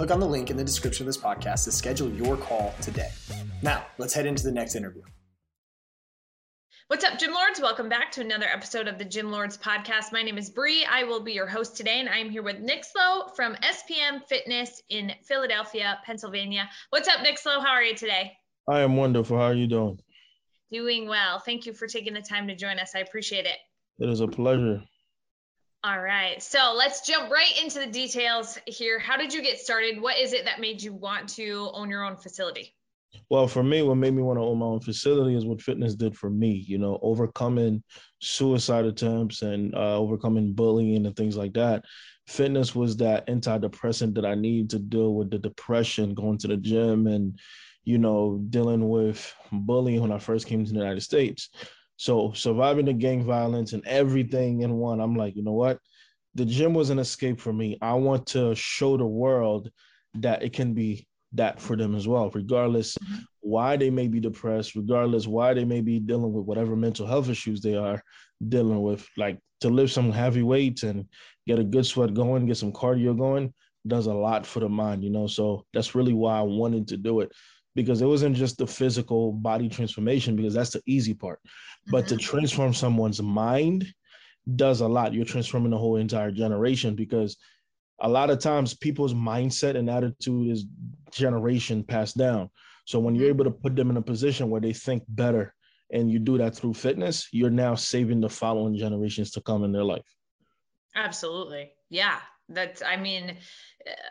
Click 0.00 0.12
on 0.12 0.18
the 0.18 0.26
link 0.26 0.48
in 0.48 0.56
the 0.56 0.64
description 0.64 1.06
of 1.06 1.06
this 1.08 1.22
podcast 1.22 1.64
to 1.64 1.70
schedule 1.70 2.08
your 2.08 2.34
call 2.34 2.72
today. 2.80 3.10
Now, 3.60 3.84
let's 3.98 4.14
head 4.14 4.24
into 4.24 4.42
the 4.42 4.50
next 4.50 4.74
interview. 4.74 5.02
What's 6.86 7.04
up, 7.04 7.18
Gym 7.18 7.34
Lords? 7.34 7.60
Welcome 7.60 7.90
back 7.90 8.10
to 8.12 8.22
another 8.22 8.46
episode 8.46 8.88
of 8.88 8.96
the 8.96 9.04
Gym 9.04 9.30
Lords 9.30 9.58
podcast. 9.58 10.10
My 10.10 10.22
name 10.22 10.38
is 10.38 10.48
Bree. 10.48 10.86
I 10.90 11.04
will 11.04 11.20
be 11.20 11.34
your 11.34 11.46
host 11.46 11.76
today, 11.76 12.00
and 12.00 12.08
I 12.08 12.16
am 12.16 12.30
here 12.30 12.42
with 12.42 12.56
Nixlot 12.56 13.36
from 13.36 13.54
SPM 13.56 14.24
Fitness 14.26 14.80
in 14.88 15.12
Philadelphia, 15.22 15.98
Pennsylvania. 16.06 16.70
What's 16.88 17.06
up, 17.06 17.18
Nixlot? 17.18 17.62
How 17.62 17.72
are 17.72 17.82
you 17.82 17.94
today? 17.94 18.32
I 18.66 18.80
am 18.80 18.96
wonderful. 18.96 19.36
How 19.36 19.48
are 19.48 19.54
you 19.54 19.66
doing? 19.66 20.00
Doing 20.72 21.08
well. 21.08 21.40
Thank 21.40 21.66
you 21.66 21.74
for 21.74 21.86
taking 21.86 22.14
the 22.14 22.22
time 22.22 22.48
to 22.48 22.56
join 22.56 22.78
us. 22.78 22.92
I 22.94 23.00
appreciate 23.00 23.44
it. 23.44 23.58
It 23.98 24.08
is 24.08 24.20
a 24.20 24.28
pleasure. 24.28 24.82
All 25.82 26.00
right. 26.00 26.42
So 26.42 26.74
let's 26.76 27.06
jump 27.06 27.30
right 27.30 27.52
into 27.62 27.78
the 27.78 27.86
details 27.86 28.58
here. 28.66 28.98
How 28.98 29.16
did 29.16 29.32
you 29.32 29.42
get 29.42 29.58
started? 29.58 30.00
What 30.00 30.18
is 30.18 30.34
it 30.34 30.44
that 30.44 30.60
made 30.60 30.82
you 30.82 30.92
want 30.92 31.28
to 31.30 31.70
own 31.72 31.88
your 31.88 32.04
own 32.04 32.16
facility? 32.16 32.74
Well, 33.30 33.48
for 33.48 33.62
me, 33.62 33.82
what 33.82 33.96
made 33.96 34.14
me 34.14 34.22
want 34.22 34.38
to 34.38 34.42
own 34.42 34.58
my 34.58 34.66
own 34.66 34.80
facility 34.80 35.34
is 35.34 35.46
what 35.46 35.62
fitness 35.62 35.94
did 35.94 36.16
for 36.16 36.28
me. 36.28 36.64
You 36.68 36.78
know, 36.78 36.98
overcoming 37.00 37.82
suicide 38.20 38.84
attempts 38.84 39.42
and 39.42 39.74
uh, 39.74 39.96
overcoming 39.98 40.52
bullying 40.52 41.06
and 41.06 41.16
things 41.16 41.36
like 41.36 41.54
that. 41.54 41.84
Fitness 42.26 42.74
was 42.74 42.96
that 42.98 43.26
antidepressant 43.26 44.14
that 44.14 44.26
I 44.26 44.34
need 44.34 44.70
to 44.70 44.78
deal 44.78 45.14
with 45.14 45.30
the 45.30 45.38
depression, 45.38 46.14
going 46.14 46.38
to 46.38 46.48
the 46.48 46.56
gym 46.58 47.06
and 47.06 47.38
you 47.84 47.98
know, 47.98 48.40
dealing 48.50 48.88
with 48.88 49.34
bullying 49.50 50.00
when 50.00 50.12
I 50.12 50.18
first 50.18 50.46
came 50.46 50.64
to 50.64 50.70
the 50.70 50.78
United 50.78 51.00
States. 51.00 51.48
So 52.00 52.32
surviving 52.32 52.86
the 52.86 52.94
gang 52.94 53.22
violence 53.22 53.74
and 53.74 53.86
everything 53.86 54.62
in 54.62 54.78
one, 54.78 55.00
I'm 55.00 55.14
like, 55.16 55.36
you 55.36 55.42
know 55.42 55.52
what? 55.52 55.78
The 56.34 56.46
gym 56.46 56.72
was 56.72 56.88
an 56.88 56.98
escape 56.98 57.38
for 57.38 57.52
me. 57.52 57.76
I 57.82 57.92
want 57.92 58.26
to 58.28 58.54
show 58.54 58.96
the 58.96 59.04
world 59.04 59.70
that 60.14 60.42
it 60.42 60.54
can 60.54 60.72
be 60.72 61.06
that 61.34 61.60
for 61.60 61.76
them 61.76 61.94
as 61.94 62.08
well, 62.08 62.30
regardless 62.30 62.96
mm-hmm. 62.96 63.18
why 63.40 63.76
they 63.76 63.90
may 63.90 64.08
be 64.08 64.18
depressed, 64.18 64.76
regardless 64.76 65.26
why 65.26 65.52
they 65.52 65.66
may 65.66 65.82
be 65.82 66.00
dealing 66.00 66.32
with 66.32 66.46
whatever 66.46 66.74
mental 66.74 67.06
health 67.06 67.28
issues 67.28 67.60
they 67.60 67.76
are 67.76 68.02
dealing 68.48 68.80
with. 68.80 69.06
Like 69.18 69.38
to 69.60 69.68
lift 69.68 69.92
some 69.92 70.10
heavy 70.10 70.42
weights 70.42 70.84
and 70.84 71.04
get 71.46 71.58
a 71.58 71.64
good 71.64 71.84
sweat 71.84 72.14
going, 72.14 72.46
get 72.46 72.56
some 72.56 72.72
cardio 72.72 73.14
going, 73.14 73.52
does 73.86 74.06
a 74.06 74.14
lot 74.14 74.46
for 74.46 74.60
the 74.60 74.70
mind, 74.70 75.04
you 75.04 75.10
know. 75.10 75.26
So 75.26 75.66
that's 75.74 75.94
really 75.94 76.14
why 76.14 76.38
I 76.38 76.44
wanted 76.44 76.88
to 76.88 76.96
do 76.96 77.20
it 77.20 77.30
because 77.74 78.00
it 78.02 78.06
wasn't 78.06 78.36
just 78.36 78.58
the 78.58 78.66
physical 78.66 79.32
body 79.32 79.68
transformation 79.68 80.34
because 80.34 80.54
that's 80.54 80.70
the 80.70 80.82
easy 80.86 81.14
part 81.14 81.40
but 81.88 82.04
mm-hmm. 82.04 82.16
to 82.16 82.22
transform 82.22 82.74
someone's 82.74 83.22
mind 83.22 83.86
does 84.56 84.80
a 84.80 84.88
lot 84.88 85.12
you're 85.12 85.24
transforming 85.24 85.70
the 85.70 85.78
whole 85.78 85.96
entire 85.96 86.30
generation 86.30 86.94
because 86.94 87.36
a 88.00 88.08
lot 88.08 88.30
of 88.30 88.38
times 88.38 88.74
people's 88.74 89.14
mindset 89.14 89.76
and 89.76 89.90
attitude 89.90 90.50
is 90.50 90.66
generation 91.10 91.84
passed 91.84 92.16
down 92.16 92.48
so 92.84 92.98
when 92.98 93.14
you're 93.14 93.24
mm-hmm. 93.24 93.40
able 93.40 93.44
to 93.44 93.50
put 93.50 93.76
them 93.76 93.90
in 93.90 93.96
a 93.96 94.02
position 94.02 94.50
where 94.50 94.60
they 94.60 94.72
think 94.72 95.02
better 95.08 95.54
and 95.92 96.10
you 96.10 96.18
do 96.18 96.38
that 96.38 96.54
through 96.54 96.74
fitness 96.74 97.28
you're 97.32 97.50
now 97.50 97.74
saving 97.74 98.20
the 98.20 98.28
following 98.28 98.76
generations 98.76 99.30
to 99.30 99.40
come 99.42 99.64
in 99.64 99.72
their 99.72 99.84
life 99.84 100.16
absolutely 100.96 101.70
yeah 101.90 102.18
that's 102.48 102.82
i 102.82 102.96
mean 102.96 103.36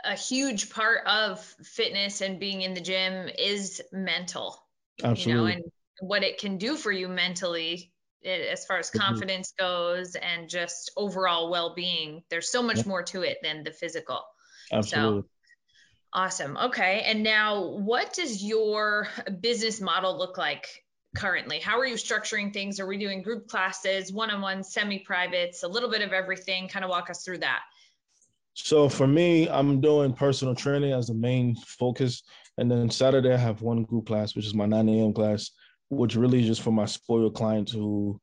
a 0.06 0.16
huge 0.16 0.70
part 0.70 1.06
of 1.06 1.40
fitness 1.64 2.22
and 2.22 2.40
being 2.40 2.62
in 2.62 2.74
the 2.74 2.82
gym 2.82 3.30
is 3.38 3.82
mental 3.92 4.58
Absolutely. 5.04 5.32
you 5.32 5.38
know 5.38 5.46
and 5.46 5.72
what 6.02 6.24
it 6.24 6.38
can 6.38 6.58
do 6.58 6.76
for 6.76 6.92
you 6.92 7.08
mentally 7.08 7.92
it, 8.22 8.50
as 8.50 8.66
far 8.66 8.78
as 8.78 8.90
mm-hmm. 8.90 9.00
confidence 9.00 9.54
goes 9.58 10.16
and 10.16 10.50
just 10.50 10.92
overall 10.98 11.50
well-being 11.50 12.24
there's 12.30 12.52
so 12.52 12.62
much 12.62 12.86
more 12.86 13.04
to 13.04 13.22
it 13.22 13.38
than 13.42 13.64
the 13.64 13.72
physical 13.72 14.22
Absolutely. 14.72 15.22
so 15.22 15.28
awesome 16.14 16.58
okay 16.58 17.04
and 17.06 17.24
now 17.24 17.68
what 17.68 18.14
does 18.14 18.44
your 18.44 19.08
business 19.42 19.80
model 19.80 20.18
look 20.18 20.38
like 20.38 20.68
currently 21.16 21.60
how 21.60 21.80
are 21.80 21.86
you 21.86 21.96
structuring 21.96 22.54
things 22.54 22.80
are 22.80 22.88
we 22.88 22.98
doing 22.98 23.22
group 23.22 23.48
classes 23.48 24.12
one-on-one 24.12 24.64
semi-privates 24.64 25.64
a 25.64 25.68
little 25.68 25.90
bit 25.90 26.02
of 26.02 26.12
everything 26.12 26.68
kind 26.68 26.84
of 26.84 26.90
walk 26.90 27.10
us 27.10 27.24
through 27.24 27.38
that 27.38 27.62
so 28.64 28.90
for 28.90 29.08
me, 29.08 29.48
I'm 29.50 29.80
doing 29.80 30.14
personal 30.14 30.54
training 30.54 30.92
as 30.92 31.08
the 31.08 31.14
main 31.14 31.56
focus. 31.56 32.24
And 32.58 32.70
then 32.70 32.90
Saturday, 32.90 33.34
I 33.34 33.38
have 33.38 33.62
one 33.62 33.84
group 33.84 34.08
class, 34.08 34.36
which 34.36 34.46
is 34.46 34.54
my 34.54 34.66
9 34.66 34.90
a.m. 34.90 35.14
class, 35.14 35.52
which 35.90 36.16
really 36.16 36.42
is 36.42 36.48
just 36.48 36.62
for 36.62 36.72
my 36.72 36.86
spoiled 36.86 37.36
clients 37.36 37.72
who, 37.72 38.20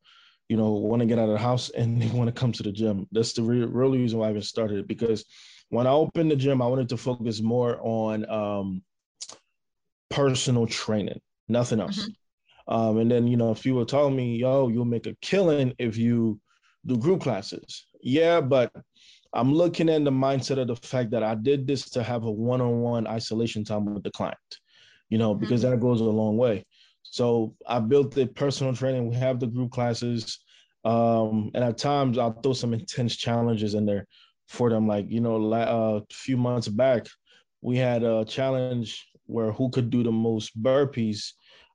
you 0.49 0.57
know, 0.57 0.71
want 0.71 1.01
to 1.01 1.05
get 1.05 1.19
out 1.19 1.29
of 1.29 1.33
the 1.33 1.37
house 1.37 1.69
and 1.69 2.01
they 2.01 2.07
want 2.09 2.27
to 2.27 2.39
come 2.39 2.51
to 2.53 2.63
the 2.63 2.71
gym. 2.71 3.07
That's 3.11 3.33
the 3.33 3.43
real, 3.43 3.67
real 3.67 3.91
reason 3.91 4.19
why 4.19 4.27
I 4.27 4.29
even 4.31 4.41
started 4.41 4.79
it. 4.79 4.87
Because 4.87 5.25
when 5.69 5.87
I 5.87 5.91
opened 5.91 6.31
the 6.31 6.35
gym, 6.35 6.61
I 6.61 6.67
wanted 6.67 6.89
to 6.89 6.97
focus 6.97 7.41
more 7.41 7.77
on 7.81 8.29
um, 8.29 8.81
personal 10.09 10.65
training, 10.67 11.19
nothing 11.49 11.79
else. 11.79 11.99
Mm-hmm. 11.99 12.73
Um, 12.73 12.97
and 12.97 13.11
then, 13.11 13.27
you 13.27 13.37
know, 13.37 13.51
if 13.51 13.65
you 13.65 13.75
were 13.75 13.85
telling 13.85 14.15
me, 14.15 14.37
yo, 14.37 14.67
you'll 14.69 14.85
make 14.85 15.07
a 15.07 15.15
killing 15.21 15.73
if 15.79 15.97
you 15.97 16.39
do 16.85 16.97
group 16.97 17.21
classes. 17.21 17.85
Yeah, 18.01 18.41
but 18.41 18.71
I'm 19.33 19.53
looking 19.53 19.89
at 19.89 20.03
the 20.03 20.11
mindset 20.11 20.57
of 20.57 20.67
the 20.67 20.75
fact 20.75 21.11
that 21.11 21.23
I 21.23 21.35
did 21.35 21.67
this 21.67 21.89
to 21.91 22.03
have 22.03 22.23
a 22.23 22.31
one-on-one 22.31 23.07
isolation 23.07 23.63
time 23.65 23.93
with 23.93 24.03
the 24.03 24.11
client, 24.11 24.37
you 25.09 25.17
know, 25.17 25.33
mm-hmm. 25.33 25.41
because 25.41 25.61
that 25.63 25.79
goes 25.79 25.99
a 25.99 26.05
long 26.05 26.37
way. 26.37 26.65
So 27.11 27.55
I 27.67 27.79
built 27.79 28.13
the 28.13 28.27
personal 28.27 28.75
training. 28.75 29.07
We 29.09 29.15
have 29.15 29.39
the 29.39 29.47
group 29.47 29.71
classes, 29.71 30.39
um, 30.85 31.51
and 31.53 31.63
at 31.63 31.77
times 31.77 32.17
I'll 32.17 32.33
throw 32.41 32.53
some 32.53 32.73
intense 32.73 33.15
challenges 33.15 33.73
in 33.73 33.85
there 33.85 34.05
for 34.47 34.69
them. 34.69 34.87
Like 34.87 35.05
you 35.09 35.21
know, 35.21 35.53
uh, 35.53 36.01
a 36.01 36.13
few 36.13 36.37
months 36.37 36.67
back, 36.67 37.07
we 37.61 37.77
had 37.77 38.03
a 38.03 38.25
challenge 38.25 39.07
where 39.25 39.51
who 39.51 39.69
could 39.69 39.89
do 39.89 40.03
the 40.03 40.11
most 40.11 40.61
burpees 40.61 41.33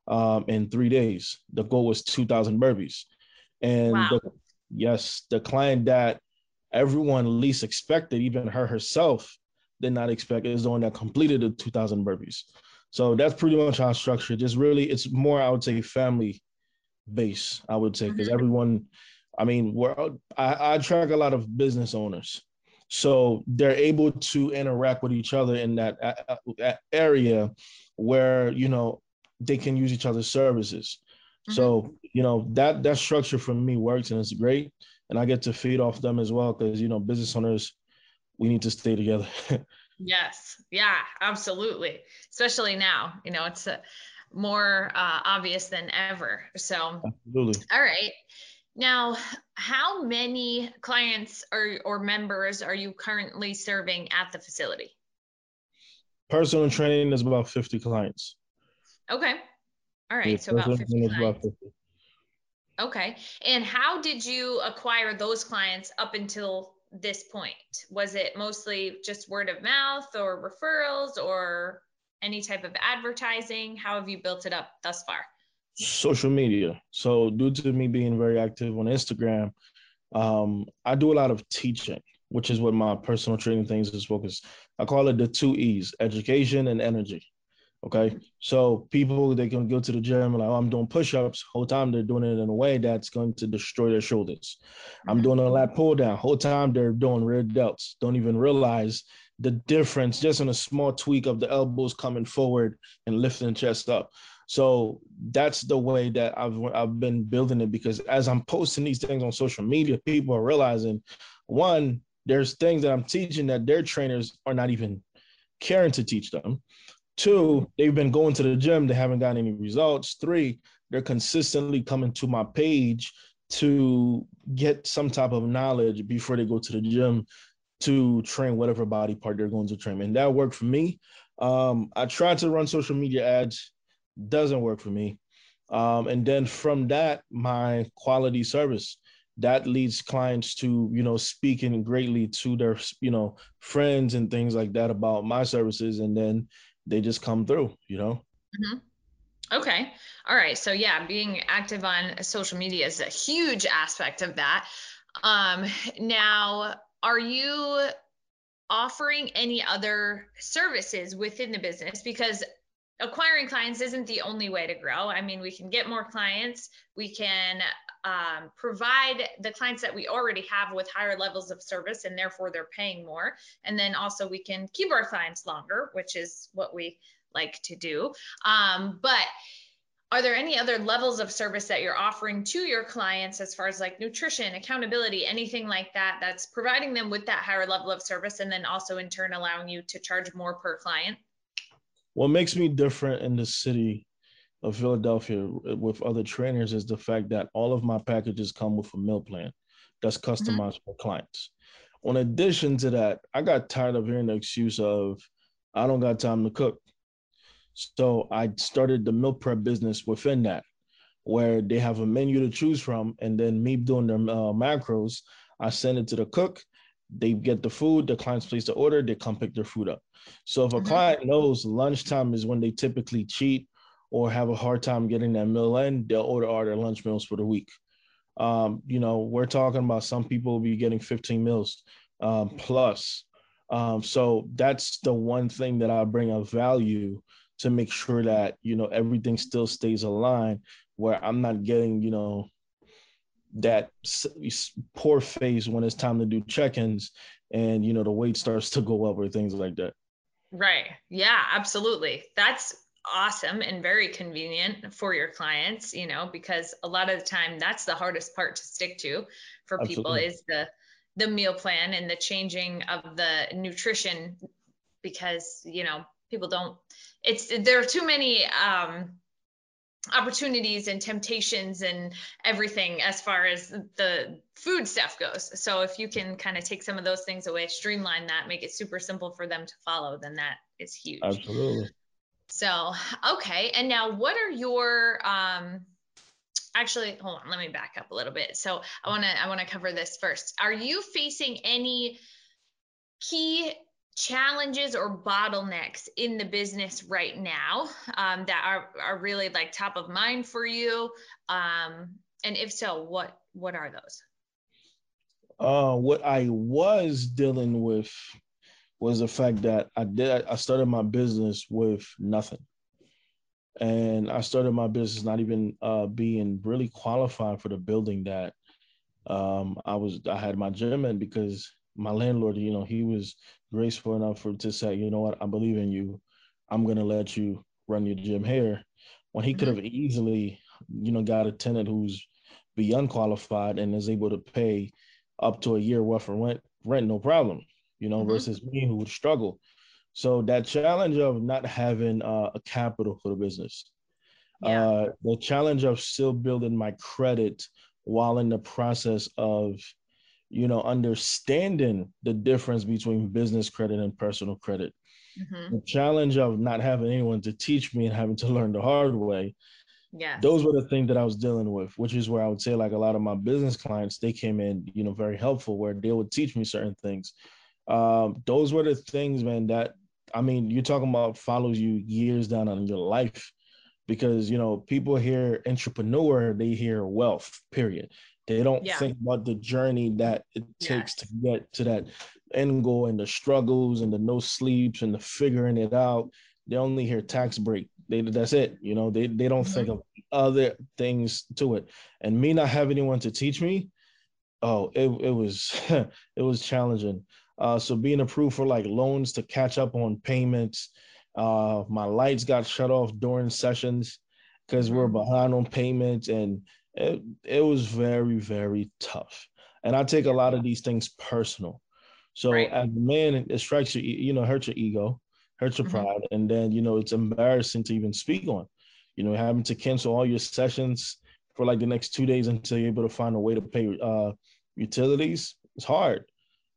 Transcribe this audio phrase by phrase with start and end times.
[0.08, 1.40] um, in three days.
[1.52, 3.04] The goal was 2,000 burpees,
[3.60, 4.08] and wow.
[4.10, 4.20] the,
[4.74, 6.20] yes, the client that
[6.72, 9.36] everyone least expected, even her herself,
[9.80, 12.44] did not expect is the one that completed the 2,000 burpees.
[12.92, 14.38] So that's pretty much how I structured.
[14.38, 16.40] Just really, it's more, I would say, family
[17.12, 17.60] base.
[17.68, 18.34] I would say because mm-hmm.
[18.34, 18.84] everyone,
[19.38, 19.94] I mean, we're
[20.36, 22.42] I, I track a lot of business owners,
[22.88, 25.96] so they're able to interact with each other in that,
[26.58, 27.50] that area
[27.96, 29.00] where you know
[29.40, 30.98] they can use each other's services.
[31.48, 31.54] Mm-hmm.
[31.54, 34.70] So you know that that structure for me works and it's great
[35.12, 37.74] and I get to feed off them as well because you know business owners,
[38.38, 39.28] we need to stay together.
[40.04, 42.00] yes, yeah, absolutely.
[42.30, 43.78] Especially now, you know, it's uh,
[44.32, 46.42] more uh, obvious than ever.
[46.56, 47.62] So, absolutely.
[47.72, 48.12] All right.
[48.74, 49.16] Now,
[49.54, 54.90] how many clients or, or members are you currently serving at the facility?
[56.30, 58.36] Personal training is about 50 clients.
[59.10, 59.34] Okay.
[60.10, 60.28] All right.
[60.28, 61.50] Yeah, so about 50, about 50.
[62.80, 63.16] Okay.
[63.46, 67.54] And how did you acquire those clients up until this point?
[67.90, 71.82] Was it mostly just word of mouth or referrals or
[72.22, 73.76] any type of advertising?
[73.76, 75.20] How have you built it up thus far?
[75.74, 76.80] Social media.
[76.90, 79.52] So, due to me being very active on Instagram,
[80.14, 84.04] um, I do a lot of teaching, which is what my personal training things is
[84.04, 84.44] focused.
[84.78, 87.24] I call it the two E's education and energy.
[87.84, 88.16] Okay.
[88.38, 91.44] So people they can go to the gym like, oh, I'm doing push-ups.
[91.52, 94.58] Whole time they're doing it in a way that's going to destroy their shoulders.
[95.08, 95.24] I'm mm-hmm.
[95.24, 96.16] doing a lat pull down.
[96.16, 97.94] Whole time they're doing rear delts.
[98.00, 99.02] Don't even realize
[99.40, 103.88] the difference just in a small tweak of the elbows coming forward and lifting chest
[103.88, 104.10] up.
[104.46, 108.98] So that's the way that I've I've been building it because as I'm posting these
[108.98, 111.02] things on social media, people are realizing
[111.46, 115.02] one, there's things that I'm teaching that their trainers are not even
[115.60, 116.62] caring to teach them.
[117.16, 120.16] Two, they've been going to the gym, they haven't gotten any results.
[120.20, 120.60] Three,
[120.90, 123.12] they're consistently coming to my page
[123.50, 127.26] to get some type of knowledge before they go to the gym
[127.80, 130.00] to train whatever body part they're going to train.
[130.00, 131.00] And that worked for me.
[131.38, 133.72] Um, I tried to run social media ads,
[134.28, 135.18] doesn't work for me.
[135.70, 138.98] Um, and then from that, my quality service
[139.38, 144.54] that leads clients to you know speaking greatly to their you know friends and things
[144.54, 146.46] like that about my services and then
[146.86, 148.14] they just come through, you know?
[148.14, 148.78] Mm-hmm.
[149.52, 149.92] Okay.
[150.28, 150.56] All right.
[150.56, 154.66] So yeah, being active on social media is a huge aspect of that.
[155.22, 155.66] Um,
[156.00, 157.88] now, are you
[158.70, 162.02] offering any other services within the business?
[162.02, 162.42] Because
[163.00, 165.08] acquiring clients isn't the only way to grow.
[165.08, 167.60] I mean, we can get more clients, we can
[168.04, 172.50] um, provide the clients that we already have with higher levels of service and therefore
[172.50, 173.36] they're paying more.
[173.64, 176.98] And then also we can keep our clients longer, which is what we
[177.34, 178.12] like to do.
[178.44, 179.26] Um, but
[180.10, 183.66] are there any other levels of service that you're offering to your clients as far
[183.66, 188.02] as like nutrition, accountability, anything like that that's providing them with that higher level of
[188.02, 191.16] service and then also in turn allowing you to charge more per client?
[192.12, 194.06] What makes me different in the city
[194.62, 195.46] of Philadelphia
[195.76, 199.20] with other trainers is the fact that all of my packages come with a meal
[199.20, 199.52] plan
[200.02, 200.30] that's mm-hmm.
[200.30, 200.92] customized mm-hmm.
[200.92, 201.50] for clients.
[202.04, 205.20] In addition to that, I got tired of hearing the excuse of
[205.74, 206.78] I don't got time to cook.
[207.74, 210.64] So I started the meal prep business within that,
[211.24, 215.20] where they have a menu to choose from, and then me doing their uh, macros,
[215.58, 216.62] I send it to the cook.
[217.16, 220.00] They get the food, the clients place the order, they come pick their food up.
[220.44, 220.86] So if a mm-hmm.
[220.86, 223.66] client knows lunchtime is when they typically cheat
[224.12, 227.24] or have a hard time getting that meal in, they'll order all their lunch meals
[227.24, 227.70] for the week.
[228.36, 231.82] Um, you know, we're talking about some people will be getting 15 meals
[232.20, 233.24] um, plus.
[233.70, 237.22] Um, so that's the one thing that I bring a value
[237.60, 240.60] to make sure that, you know, everything still stays aligned
[240.96, 242.48] where I'm not getting, you know,
[243.60, 243.88] that
[244.94, 247.12] poor face when it's time to do check-ins
[247.50, 249.94] and, you know, the weight starts to go up or things like that.
[250.50, 250.88] Right.
[251.08, 252.24] Yeah, absolutely.
[252.36, 252.74] That's
[253.10, 257.58] awesome and very convenient for your clients you know because a lot of the time
[257.58, 259.24] that's the hardest part to stick to
[259.66, 259.94] for Absolutely.
[259.94, 260.68] people is the
[261.16, 264.36] the meal plan and the changing of the nutrition
[265.02, 266.76] because you know people don't
[267.24, 269.10] it's there are too many um
[270.12, 272.12] opportunities and temptations and
[272.44, 275.62] everything as far as the food stuff goes.
[275.62, 278.64] So if you can kind of take some of those things away, streamline that, make
[278.64, 281.20] it super simple for them to follow, then that is huge.
[281.22, 281.88] Absolutely.
[282.48, 282.92] So,
[283.32, 283.70] okay.
[283.74, 285.80] And now what are your um
[286.74, 288.56] actually hold on, let me back up a little bit.
[288.56, 290.54] So, I want to I want to cover this first.
[290.60, 292.18] Are you facing any
[293.20, 293.72] key
[294.16, 299.96] challenges or bottlenecks in the business right now um, that are, are really like top
[299.96, 301.10] of mind for you
[301.48, 302.10] um,
[302.44, 304.22] and if so what what are those
[305.60, 308.12] uh, what i was dealing with
[309.02, 312.60] was the fact that I did I started my business with nothing.
[313.80, 318.54] And I started my business not even uh, being really qualified for the building that
[319.26, 323.34] um, I was I had my gym in because my landlord, you know, he was
[323.72, 326.20] graceful enough for to say, you know what, I believe in you.
[326.70, 328.84] I'm gonna let you run your gym here.
[329.32, 330.60] When he could have easily,
[331.02, 332.24] you know, got a tenant who's
[332.76, 334.92] beyond qualified and is able to pay
[335.40, 337.62] up to a year worth of rent, rent no problem
[338.02, 338.30] you know, mm-hmm.
[338.30, 339.60] versus me who would struggle.
[340.12, 343.92] So that challenge of not having uh, a capital for the business,
[344.60, 344.88] yeah.
[344.88, 347.62] uh, the challenge of still building my credit
[348.02, 349.76] while in the process of,
[350.50, 354.92] you know, understanding the difference between business credit and personal credit.
[355.40, 355.76] Mm-hmm.
[355.76, 359.14] The challenge of not having anyone to teach me and having to learn the hard
[359.14, 359.54] way.
[360.12, 360.38] Yeah.
[360.42, 362.74] Those were the things that I was dealing with, which is where I would say
[362.74, 365.94] like a lot of my business clients, they came in, you know, very helpful where
[365.94, 367.32] they would teach me certain things
[367.88, 369.94] um, those were the things, man, that
[370.34, 373.52] I mean, you're talking about follows you years down on your life
[374.08, 378.10] because you know people hear entrepreneur, they hear wealth, period.
[378.46, 378.98] They don't yeah.
[378.98, 382.06] think about the journey that it takes to get to that
[382.52, 386.28] end goal and the struggles and the no sleeps and the figuring it out
[386.66, 387.88] they only hear tax break.
[388.08, 388.78] They that's it.
[388.80, 389.72] You know, they they don't mm-hmm.
[389.72, 391.88] think of other things to it.
[392.20, 393.88] And me not having anyone to teach me,
[394.62, 397.24] oh, it it was it was challenging.
[397.62, 400.90] Uh, so being approved for like loans to catch up on payments.
[401.36, 404.18] Uh, my lights got shut off during sessions
[404.66, 405.12] because we're mm-hmm.
[405.12, 406.60] behind on payments, and
[406.94, 409.46] it it was very very tough.
[409.84, 411.80] And I take a lot of these things personal.
[412.34, 412.68] So right.
[412.68, 415.20] as a man, it strikes you, you know, hurts your ego,
[415.60, 415.98] hurts your mm-hmm.
[415.98, 418.66] pride, and then you know it's embarrassing to even speak on.
[419.14, 421.18] You know, having to cancel all your sessions
[421.54, 423.96] for like the next two days until you're able to find a way to pay
[424.02, 424.32] uh,
[424.74, 425.54] utilities.
[425.76, 426.24] It's hard.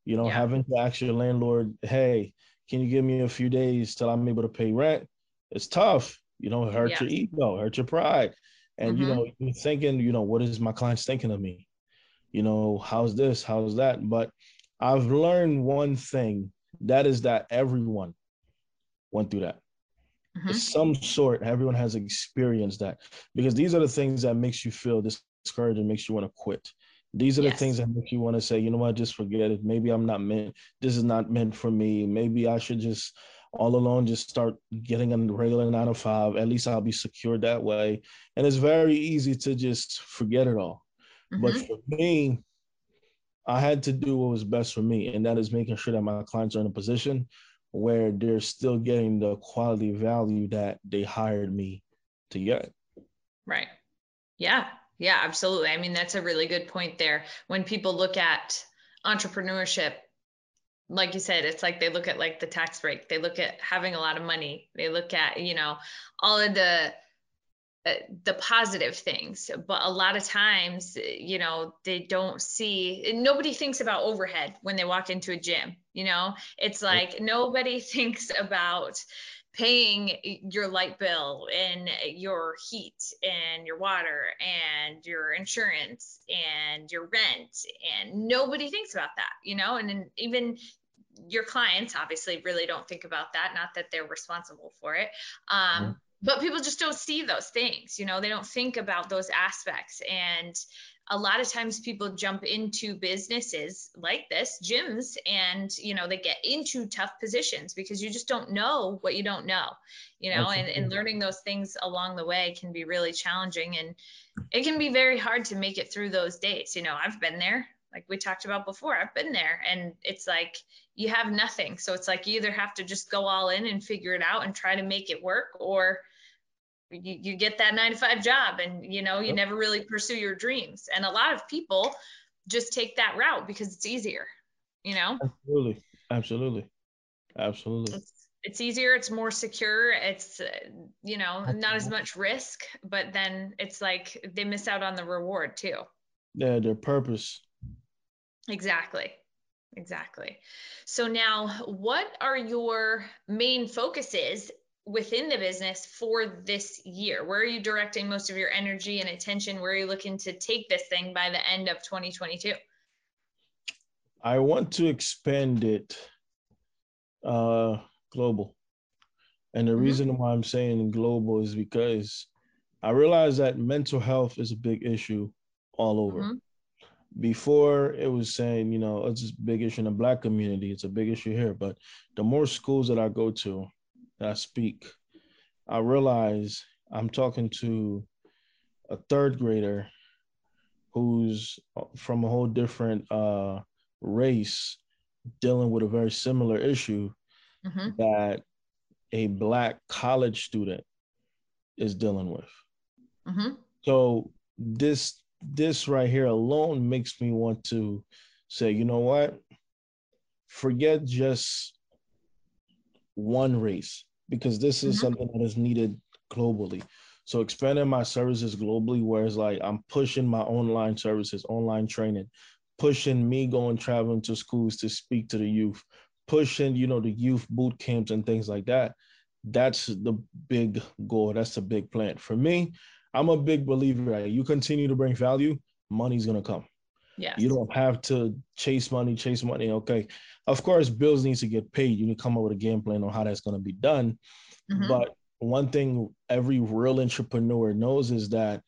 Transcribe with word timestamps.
You 0.06 0.18
know, 0.18 0.28
yeah. 0.28 0.34
having 0.34 0.64
to 0.66 0.78
ask 0.78 1.02
your 1.02 1.14
landlord, 1.14 1.74
"Hey, 1.82 2.34
can 2.70 2.80
you 2.82 2.90
give 2.90 3.04
me 3.04 3.22
a 3.22 3.30
few 3.30 3.50
days 3.50 3.96
till 3.96 4.10
I'm 4.10 4.28
able 4.28 4.44
to 4.44 4.50
pay 4.50 4.72
rent?" 4.72 5.08
It's 5.52 5.68
tough. 5.68 6.20
You 6.40 6.50
know, 6.50 6.70
hurt 6.70 6.92
yeah. 6.92 7.02
your 7.02 7.10
ego, 7.10 7.58
hurt 7.58 7.78
your 7.78 7.86
pride, 7.86 8.36
and 8.78 8.94
mm-hmm. 8.94 9.02
you 9.02 9.16
know, 9.16 9.26
you're 9.40 9.54
thinking, 9.54 10.00
you 10.00 10.12
know, 10.12 10.22
what 10.22 10.42
is 10.42 10.60
my 10.60 10.72
clients 10.72 11.06
thinking 11.06 11.32
of 11.32 11.40
me? 11.40 11.68
You 12.32 12.44
know, 12.44 12.78
how's 12.80 13.16
this? 13.16 13.42
How's 13.44 13.76
that? 13.78 14.10
But 14.10 14.30
I've 14.80 15.06
learned 15.06 15.64
one 15.64 15.96
thing 15.96 16.52
that 16.82 17.08
is 17.08 17.22
that 17.22 17.48
everyone 17.50 18.14
went 19.12 19.32
through 19.32 19.42
that. 19.42 19.60
Mm-hmm. 20.38 20.52
Some 20.52 20.96
sort, 20.96 21.42
everyone 21.42 21.76
has 21.76 21.96
experienced 21.96 22.82
that 22.82 22.98
because 23.36 23.54
these 23.54 23.74
are 23.74 23.80
the 23.80 23.88
things 23.88 24.22
that 24.24 24.36
makes 24.36 24.66
you 24.66 24.72
feel 24.72 25.02
discouraged 25.02 25.80
and 25.80 25.88
makes 25.88 26.10
you 26.10 26.16
want 26.16 26.26
to 26.26 26.34
quit. 26.36 26.70
These 27.18 27.40
are 27.40 27.44
yes. 27.44 27.54
the 27.54 27.58
things 27.58 27.78
that 27.78 27.90
make 27.90 28.12
you 28.12 28.20
want 28.20 28.36
to 28.36 28.42
say, 28.42 28.60
you 28.60 28.70
know 28.70 28.78
what, 28.78 28.96
just 28.96 29.16
forget 29.16 29.50
it. 29.50 29.64
Maybe 29.64 29.90
I'm 29.90 30.06
not 30.06 30.22
meant. 30.22 30.54
This 30.82 30.98
is 30.98 31.04
not 31.04 31.32
meant 31.32 31.56
for 31.56 31.72
me. 31.72 32.06
Maybe 32.06 32.48
I 32.48 32.60
should 32.60 32.80
just 32.80 33.18
all 33.54 33.76
alone 33.76 34.06
just 34.06 34.30
start 34.30 34.56
getting 34.84 35.14
a 35.14 35.34
regular 35.34 35.72
nine 35.72 35.88
to 35.88 35.94
five. 35.94 36.36
At 36.36 36.50
least 36.50 36.68
I'll 36.68 36.82
be 36.82 36.92
secure 36.92 37.38
that 37.38 37.64
way. 37.64 38.02
And 38.36 38.46
it's 38.46 38.58
very 38.58 38.96
easy 38.96 39.34
to 39.34 39.56
just 39.56 40.02
forget 40.02 40.46
it 40.48 40.58
all. 40.58 40.84
Mm-hmm. 41.34 41.42
But 41.42 41.54
for 41.66 41.78
me, 41.88 42.44
I 43.48 43.60
had 43.60 43.84
to 43.84 43.94
do 43.94 44.18
what 44.18 44.32
was 44.32 44.44
best 44.44 44.74
for 44.74 44.82
me, 44.82 45.14
and 45.14 45.26
that 45.26 45.38
is 45.38 45.52
making 45.52 45.76
sure 45.78 45.94
that 45.94 46.02
my 46.02 46.24
clients 46.24 46.56
are 46.56 46.62
in 46.62 46.66
a 46.66 46.72
position 46.72 47.28
where 47.72 48.12
they're 48.12 48.40
still 48.40 48.78
getting 48.78 49.20
the 49.20 49.36
quality 49.38 49.92
value 49.92 50.48
that 50.48 50.80
they 50.84 51.04
hired 51.04 51.54
me 51.54 51.84
to 52.32 52.40
get. 52.40 52.72
Right. 53.46 53.68
Yeah. 54.38 54.68
Yeah, 54.98 55.20
absolutely. 55.22 55.70
I 55.70 55.78
mean, 55.78 55.94
that's 55.94 56.16
a 56.16 56.22
really 56.22 56.48
good 56.48 56.68
point 56.68 56.98
there. 56.98 57.26
When 57.48 57.64
people 57.64 57.96
look 57.96 58.18
at 58.18 58.64
entrepreneurship, 59.06 59.94
like 60.90 61.14
you 61.14 61.20
said, 61.20 61.46
it's 61.46 61.64
like 61.64 61.80
they 61.80 61.90
look 61.90 62.08
at 62.08 62.20
like 62.20 62.40
the 62.40 62.48
tax 62.48 62.80
break, 62.80 63.10
they 63.10 63.18
look 63.18 63.40
at 63.40 63.60
having 63.60 63.96
a 63.96 64.00
lot 64.00 64.18
of 64.18 64.24
money, 64.24 64.70
they 64.76 64.90
look 64.90 65.14
at, 65.14 65.40
you 65.40 65.56
know, 65.56 65.78
all 66.20 66.40
of 66.40 66.54
the 66.54 66.94
uh, 67.86 67.94
the 68.24 68.34
positive 68.34 68.96
things. 68.96 69.52
But 69.68 69.82
a 69.84 69.92
lot 69.92 70.16
of 70.16 70.24
times 70.24 70.98
you 70.98 71.40
know 71.40 71.76
they 71.84 72.00
don't 72.00 72.42
see 72.42 73.12
nobody 73.16 73.54
thinks 73.54 73.82
about 73.82 74.04
overhead 74.04 74.56
when 74.62 74.76
they 74.76 74.86
walk 74.86 75.10
into 75.10 75.32
a 75.32 75.40
gym 75.40 75.76
you 75.96 76.04
know? 76.04 76.36
It's 76.60 76.84
like 76.84 77.20
nobody 77.20 77.80
thinks 77.94 78.30
about 78.38 79.04
paying 79.58 80.12
your 80.50 80.68
light 80.68 81.00
bill 81.00 81.48
and 81.56 81.90
your 82.16 82.56
heat 82.70 83.02
and 83.24 83.66
your 83.66 83.78
water 83.78 84.26
and 84.40 85.06
your 85.06 85.32
insurance 85.32 86.20
and 86.30 86.92
your 86.92 87.04
rent 87.04 87.58
and 88.02 88.28
nobody 88.28 88.70
thinks 88.70 88.94
about 88.94 89.10
that 89.16 89.32
you 89.44 89.56
know? 89.56 89.78
And 89.78 90.06
even 90.18 90.58
your 91.28 91.44
clients 91.44 91.96
obviously 91.96 92.42
really 92.44 92.66
don't 92.66 92.88
think 92.88 93.06
about 93.06 93.34
that 93.34 93.54
not 93.56 93.70
that 93.76 93.86
they're 93.92 94.08
responsible 94.08 94.74
for 94.82 94.96
it 94.96 95.10
um, 95.50 95.84
mm-hmm. 95.84 95.92
but 96.22 96.42
people 96.42 96.60
just 96.60 96.80
don't 96.80 96.96
see 96.96 97.24
those 97.24 97.48
things 97.48 97.98
you 97.98 98.06
know? 98.06 98.20
They 98.20 98.30
don't 98.30 98.46
think 98.46 98.78
about 98.78 99.10
those 99.10 99.30
aspects 99.30 100.02
and 100.10 100.56
a 101.10 101.18
lot 101.18 101.40
of 101.40 101.48
times 101.48 101.80
people 101.80 102.16
jump 102.16 102.44
into 102.44 102.96
businesses 102.96 103.92
like 103.96 104.28
this 104.30 104.60
gyms 104.64 105.18
and 105.26 105.76
you 105.78 105.94
know 105.94 106.08
they 106.08 106.18
get 106.18 106.38
into 106.44 106.88
tough 106.88 107.12
positions 107.20 107.74
because 107.74 108.02
you 108.02 108.10
just 108.10 108.28
don't 108.28 108.52
know 108.52 108.98
what 109.02 109.16
you 109.16 109.24
don't 109.24 109.46
know 109.46 109.68
you 110.20 110.34
know 110.34 110.50
and, 110.50 110.68
and 110.68 110.92
learning 110.92 111.20
those 111.20 111.40
things 111.42 111.78
along 111.82 112.16
the 112.16 112.26
way 112.26 112.56
can 112.60 112.72
be 112.72 112.86
really 112.86 113.14
challenging 113.14 113.78
and 113.78 113.96
it 114.52 114.64
can 114.64 114.78
be 114.78 114.92
very 114.92 115.18
hard 115.18 115.46
to 115.46 115.56
make 115.56 115.78
it 115.78 115.94
through 115.94 116.10
those 116.10 116.38
days 116.40 116.76
you 116.76 116.82
know. 116.82 116.96
I've 116.96 117.22
been 117.22 117.40
there 117.40 117.68
like 117.94 118.06
we 118.10 118.18
talked 118.18 118.46
about 118.46 118.66
before 118.66 118.96
i've 118.96 119.14
been 119.14 119.32
there 119.32 119.62
and 119.70 119.94
it's 120.04 120.28
like 120.28 120.58
you 120.96 121.10
have 121.10 121.32
nothing. 121.32 121.78
So 121.78 121.94
it's 121.94 122.08
like 122.08 122.26
you 122.26 122.38
either 122.38 122.52
have 122.52 122.74
to 122.76 122.84
just 122.84 123.12
go 123.12 123.26
all 123.26 123.50
in 123.50 123.68
and 123.68 123.84
figure 123.84 124.14
it 124.14 124.24
out 124.26 124.46
and 124.46 124.56
try 124.56 124.76
to 124.76 124.84
make 124.84 125.10
it 125.10 125.22
work 125.22 125.48
or 125.60 126.00
you, 126.92 127.18
you 127.22 127.36
get 127.36 127.58
that 127.58 127.76
nine 127.76 127.92
to 127.92 127.98
five 127.98 128.24
job 128.24 128.60
and 128.60 128.86
you 128.86 129.02
know 129.02 129.20
you 129.20 129.28
yep. 129.28 129.36
never 129.36 129.56
really 129.56 129.82
pursue 129.82 130.16
your 130.16 130.36
dreams. 130.36 130.88
And 130.96 131.06
a 131.06 131.12
lot 131.12 131.34
of 131.34 131.48
people 131.48 131.94
just 132.48 132.74
take 132.74 132.98
that 132.98 133.16
route 133.18 133.48
because 133.48 133.74
it's 133.74 133.86
easier 133.86 134.28
you 134.86 134.94
know? 134.94 135.18
Absolutely. 135.22 135.82
Absolutely. 136.12 136.66
Absolutely. 137.38 137.96
It's, 137.96 138.28
it's 138.44 138.62
easier 138.62 138.94
it's 138.94 139.10
more 139.10 139.32
secure 139.32 139.92
it's 139.92 140.40
uh, 140.40 140.46
you 141.04 141.18
know 141.18 141.40
absolutely. 141.40 141.62
not 141.62 141.76
as 141.76 141.90
much 141.90 142.16
risk 142.16 142.62
but 142.84 143.12
then 143.12 143.56
it's 143.58 143.82
like 143.82 144.24
they 144.36 144.44
miss 144.44 144.68
out 144.68 144.84
on 144.84 144.96
the 144.96 145.04
reward 145.04 145.58
too. 145.58 145.80
Yeah 146.36 146.60
their 146.60 146.76
purpose. 146.76 147.42
Exactly. 148.48 149.12
Exactly. 149.76 150.38
So 150.86 151.08
now 151.08 151.48
what 151.66 152.08
are 152.22 152.38
your 152.38 153.06
main 153.28 153.68
focuses 153.68 154.52
within 154.86 155.30
the 155.30 155.38
business 155.38 155.86
for 155.86 156.42
this 156.46 156.82
year? 156.86 157.26
Where 157.26 157.40
are 157.40 157.46
you 157.46 157.62
directing 157.62 158.08
most 158.08 158.30
of 158.30 158.38
your 158.38 158.52
energy 158.52 159.00
and 159.00 159.10
attention? 159.10 159.60
Where 159.60 159.72
are 159.72 159.76
you 159.76 159.88
looking 159.88 160.18
to 160.20 160.34
take 160.34 160.70
this 160.70 160.84
thing 160.90 161.14
by 161.14 161.30
the 161.30 161.50
end 161.50 161.68
of 161.70 161.82
2022? 161.82 162.54
I 164.24 164.40
want 164.40 164.72
to 164.74 164.88
expand 164.88 165.64
it 165.64 165.98
uh, 167.24 167.78
global. 168.12 168.56
And 169.54 169.68
the 169.68 169.72
mm-hmm. 169.72 169.82
reason 169.82 170.18
why 170.18 170.34
I'm 170.34 170.44
saying 170.44 170.92
global 170.92 171.42
is 171.42 171.56
because 171.56 172.28
I 172.84 172.92
realize 172.92 173.38
that 173.38 173.58
mental 173.58 174.00
health 174.00 174.38
is 174.38 174.52
a 174.52 174.58
big 174.58 174.86
issue 174.86 175.32
all 175.78 176.00
over. 176.00 176.22
Mm-hmm. 176.22 176.38
Before 177.20 177.94
it 177.94 178.12
was 178.12 178.36
saying, 178.36 178.74
you 178.74 178.80
know, 178.80 179.08
it's 179.08 179.30
a 179.30 179.42
big 179.44 179.62
issue 179.62 179.82
in 179.82 179.86
the 179.86 179.92
black 179.92 180.22
community, 180.22 180.72
it's 180.72 180.84
a 180.84 180.90
big 180.90 181.10
issue 181.10 181.32
here. 181.32 181.54
But 181.54 181.78
the 182.18 182.24
more 182.24 182.46
schools 182.46 182.88
that 182.90 183.00
I 183.00 183.08
go 183.08 183.32
to, 183.32 183.68
that 184.20 184.30
I 184.30 184.34
speak, 184.34 184.86
I 185.68 185.80
realize 185.80 186.64
I'm 186.92 187.10
talking 187.10 187.50
to 187.62 188.04
a 188.90 188.98
third 189.10 189.40
grader 189.40 189.88
who's 190.94 191.60
from 191.96 192.24
a 192.24 192.30
whole 192.30 192.48
different 192.48 193.12
uh, 193.12 193.60
race 194.02 194.78
dealing 195.42 195.72
with 195.72 195.84
a 195.84 195.88
very 195.88 196.12
similar 196.12 196.58
issue 196.58 197.12
mm-hmm. 197.66 197.90
that 197.98 198.42
a 199.12 199.28
black 199.28 199.80
college 199.90 200.46
student 200.46 200.84
is 201.78 201.96
dealing 201.96 202.30
with. 202.30 202.50
Mm-hmm. 203.28 203.56
So 203.82 204.32
this 204.58 205.22
this 205.42 205.88
right 205.88 206.10
here 206.10 206.26
alone 206.26 206.88
makes 206.88 207.20
me 207.22 207.32
want 207.32 207.64
to 207.66 208.04
say, 208.48 208.72
you 208.72 208.86
know 208.86 209.00
what? 209.00 209.40
Forget 210.48 211.04
just 211.04 211.75
one 213.16 213.60
race 213.60 214.06
because 214.30 214.60
this 214.60 214.84
is 214.84 214.96
mm-hmm. 214.96 215.06
something 215.06 215.30
that 215.34 215.44
is 215.44 215.58
needed 215.58 216.00
globally. 216.32 216.84
So 217.26 217.42
expanding 217.42 217.88
my 217.88 218.04
services 218.04 218.56
globally, 218.56 219.04
whereas 219.04 219.36
like 219.36 219.60
I'm 219.64 219.84
pushing 219.90 220.28
my 220.28 220.42
online 220.42 220.96
services, 220.96 221.46
online 221.50 221.88
training, 221.88 222.30
pushing 222.78 223.28
me 223.28 223.48
going 223.48 223.78
traveling 223.78 224.22
to 224.24 224.36
schools 224.36 224.78
to 224.78 224.90
speak 224.90 225.30
to 225.30 225.38
the 225.38 225.50
youth, 225.50 225.82
pushing, 226.28 226.76
you 226.76 226.88
know, 226.88 227.00
the 227.00 227.12
youth 227.12 227.48
boot 227.50 227.80
camps 227.80 228.12
and 228.12 228.26
things 228.26 228.48
like 228.48 228.66
that. 228.66 228.94
That's 229.44 229.88
the 229.88 230.14
big 230.50 230.82
goal. 231.08 231.34
That's 231.34 231.56
the 231.56 231.62
big 231.62 231.92
plan. 231.92 232.18
For 232.18 232.36
me, 232.36 232.74
I'm 233.14 233.30
a 233.30 233.38
big 233.38 233.66
believer 233.66 234.12
that 234.12 234.30
you 234.30 234.44
continue 234.44 234.88
to 234.88 234.96
bring 234.96 235.16
value, 235.16 235.58
money's 235.90 236.26
gonna 236.26 236.42
come. 236.42 236.66
Yeah. 237.18 237.36
You 237.38 237.50
don't 237.50 237.74
have 237.74 238.02
to 238.04 238.36
chase 238.56 238.92
money, 238.92 239.16
chase 239.16 239.44
money. 239.44 239.72
Okay. 239.72 240.08
Of 240.48 240.64
course, 240.64 240.90
bills 240.90 241.24
needs 241.24 241.40
to 241.42 241.48
get 241.48 241.72
paid. 241.72 241.98
You 241.98 242.06
need 242.08 242.18
to 242.18 242.24
come 242.24 242.38
up 242.38 242.44
with 242.44 242.54
a 242.54 242.58
game 242.58 242.82
plan 242.82 243.04
on 243.04 243.14
how 243.14 243.24
that's 243.24 243.42
going 243.42 243.56
to 243.56 243.62
be 243.62 243.72
done. 243.72 244.18
Mm-hmm. 244.72 244.88
But 244.88 245.16
one 245.40 245.70
thing 245.70 246.14
every 246.30 246.60
real 246.60 247.00
entrepreneur 247.00 247.74
knows 247.74 248.12
is 248.12 248.30
that 248.30 248.62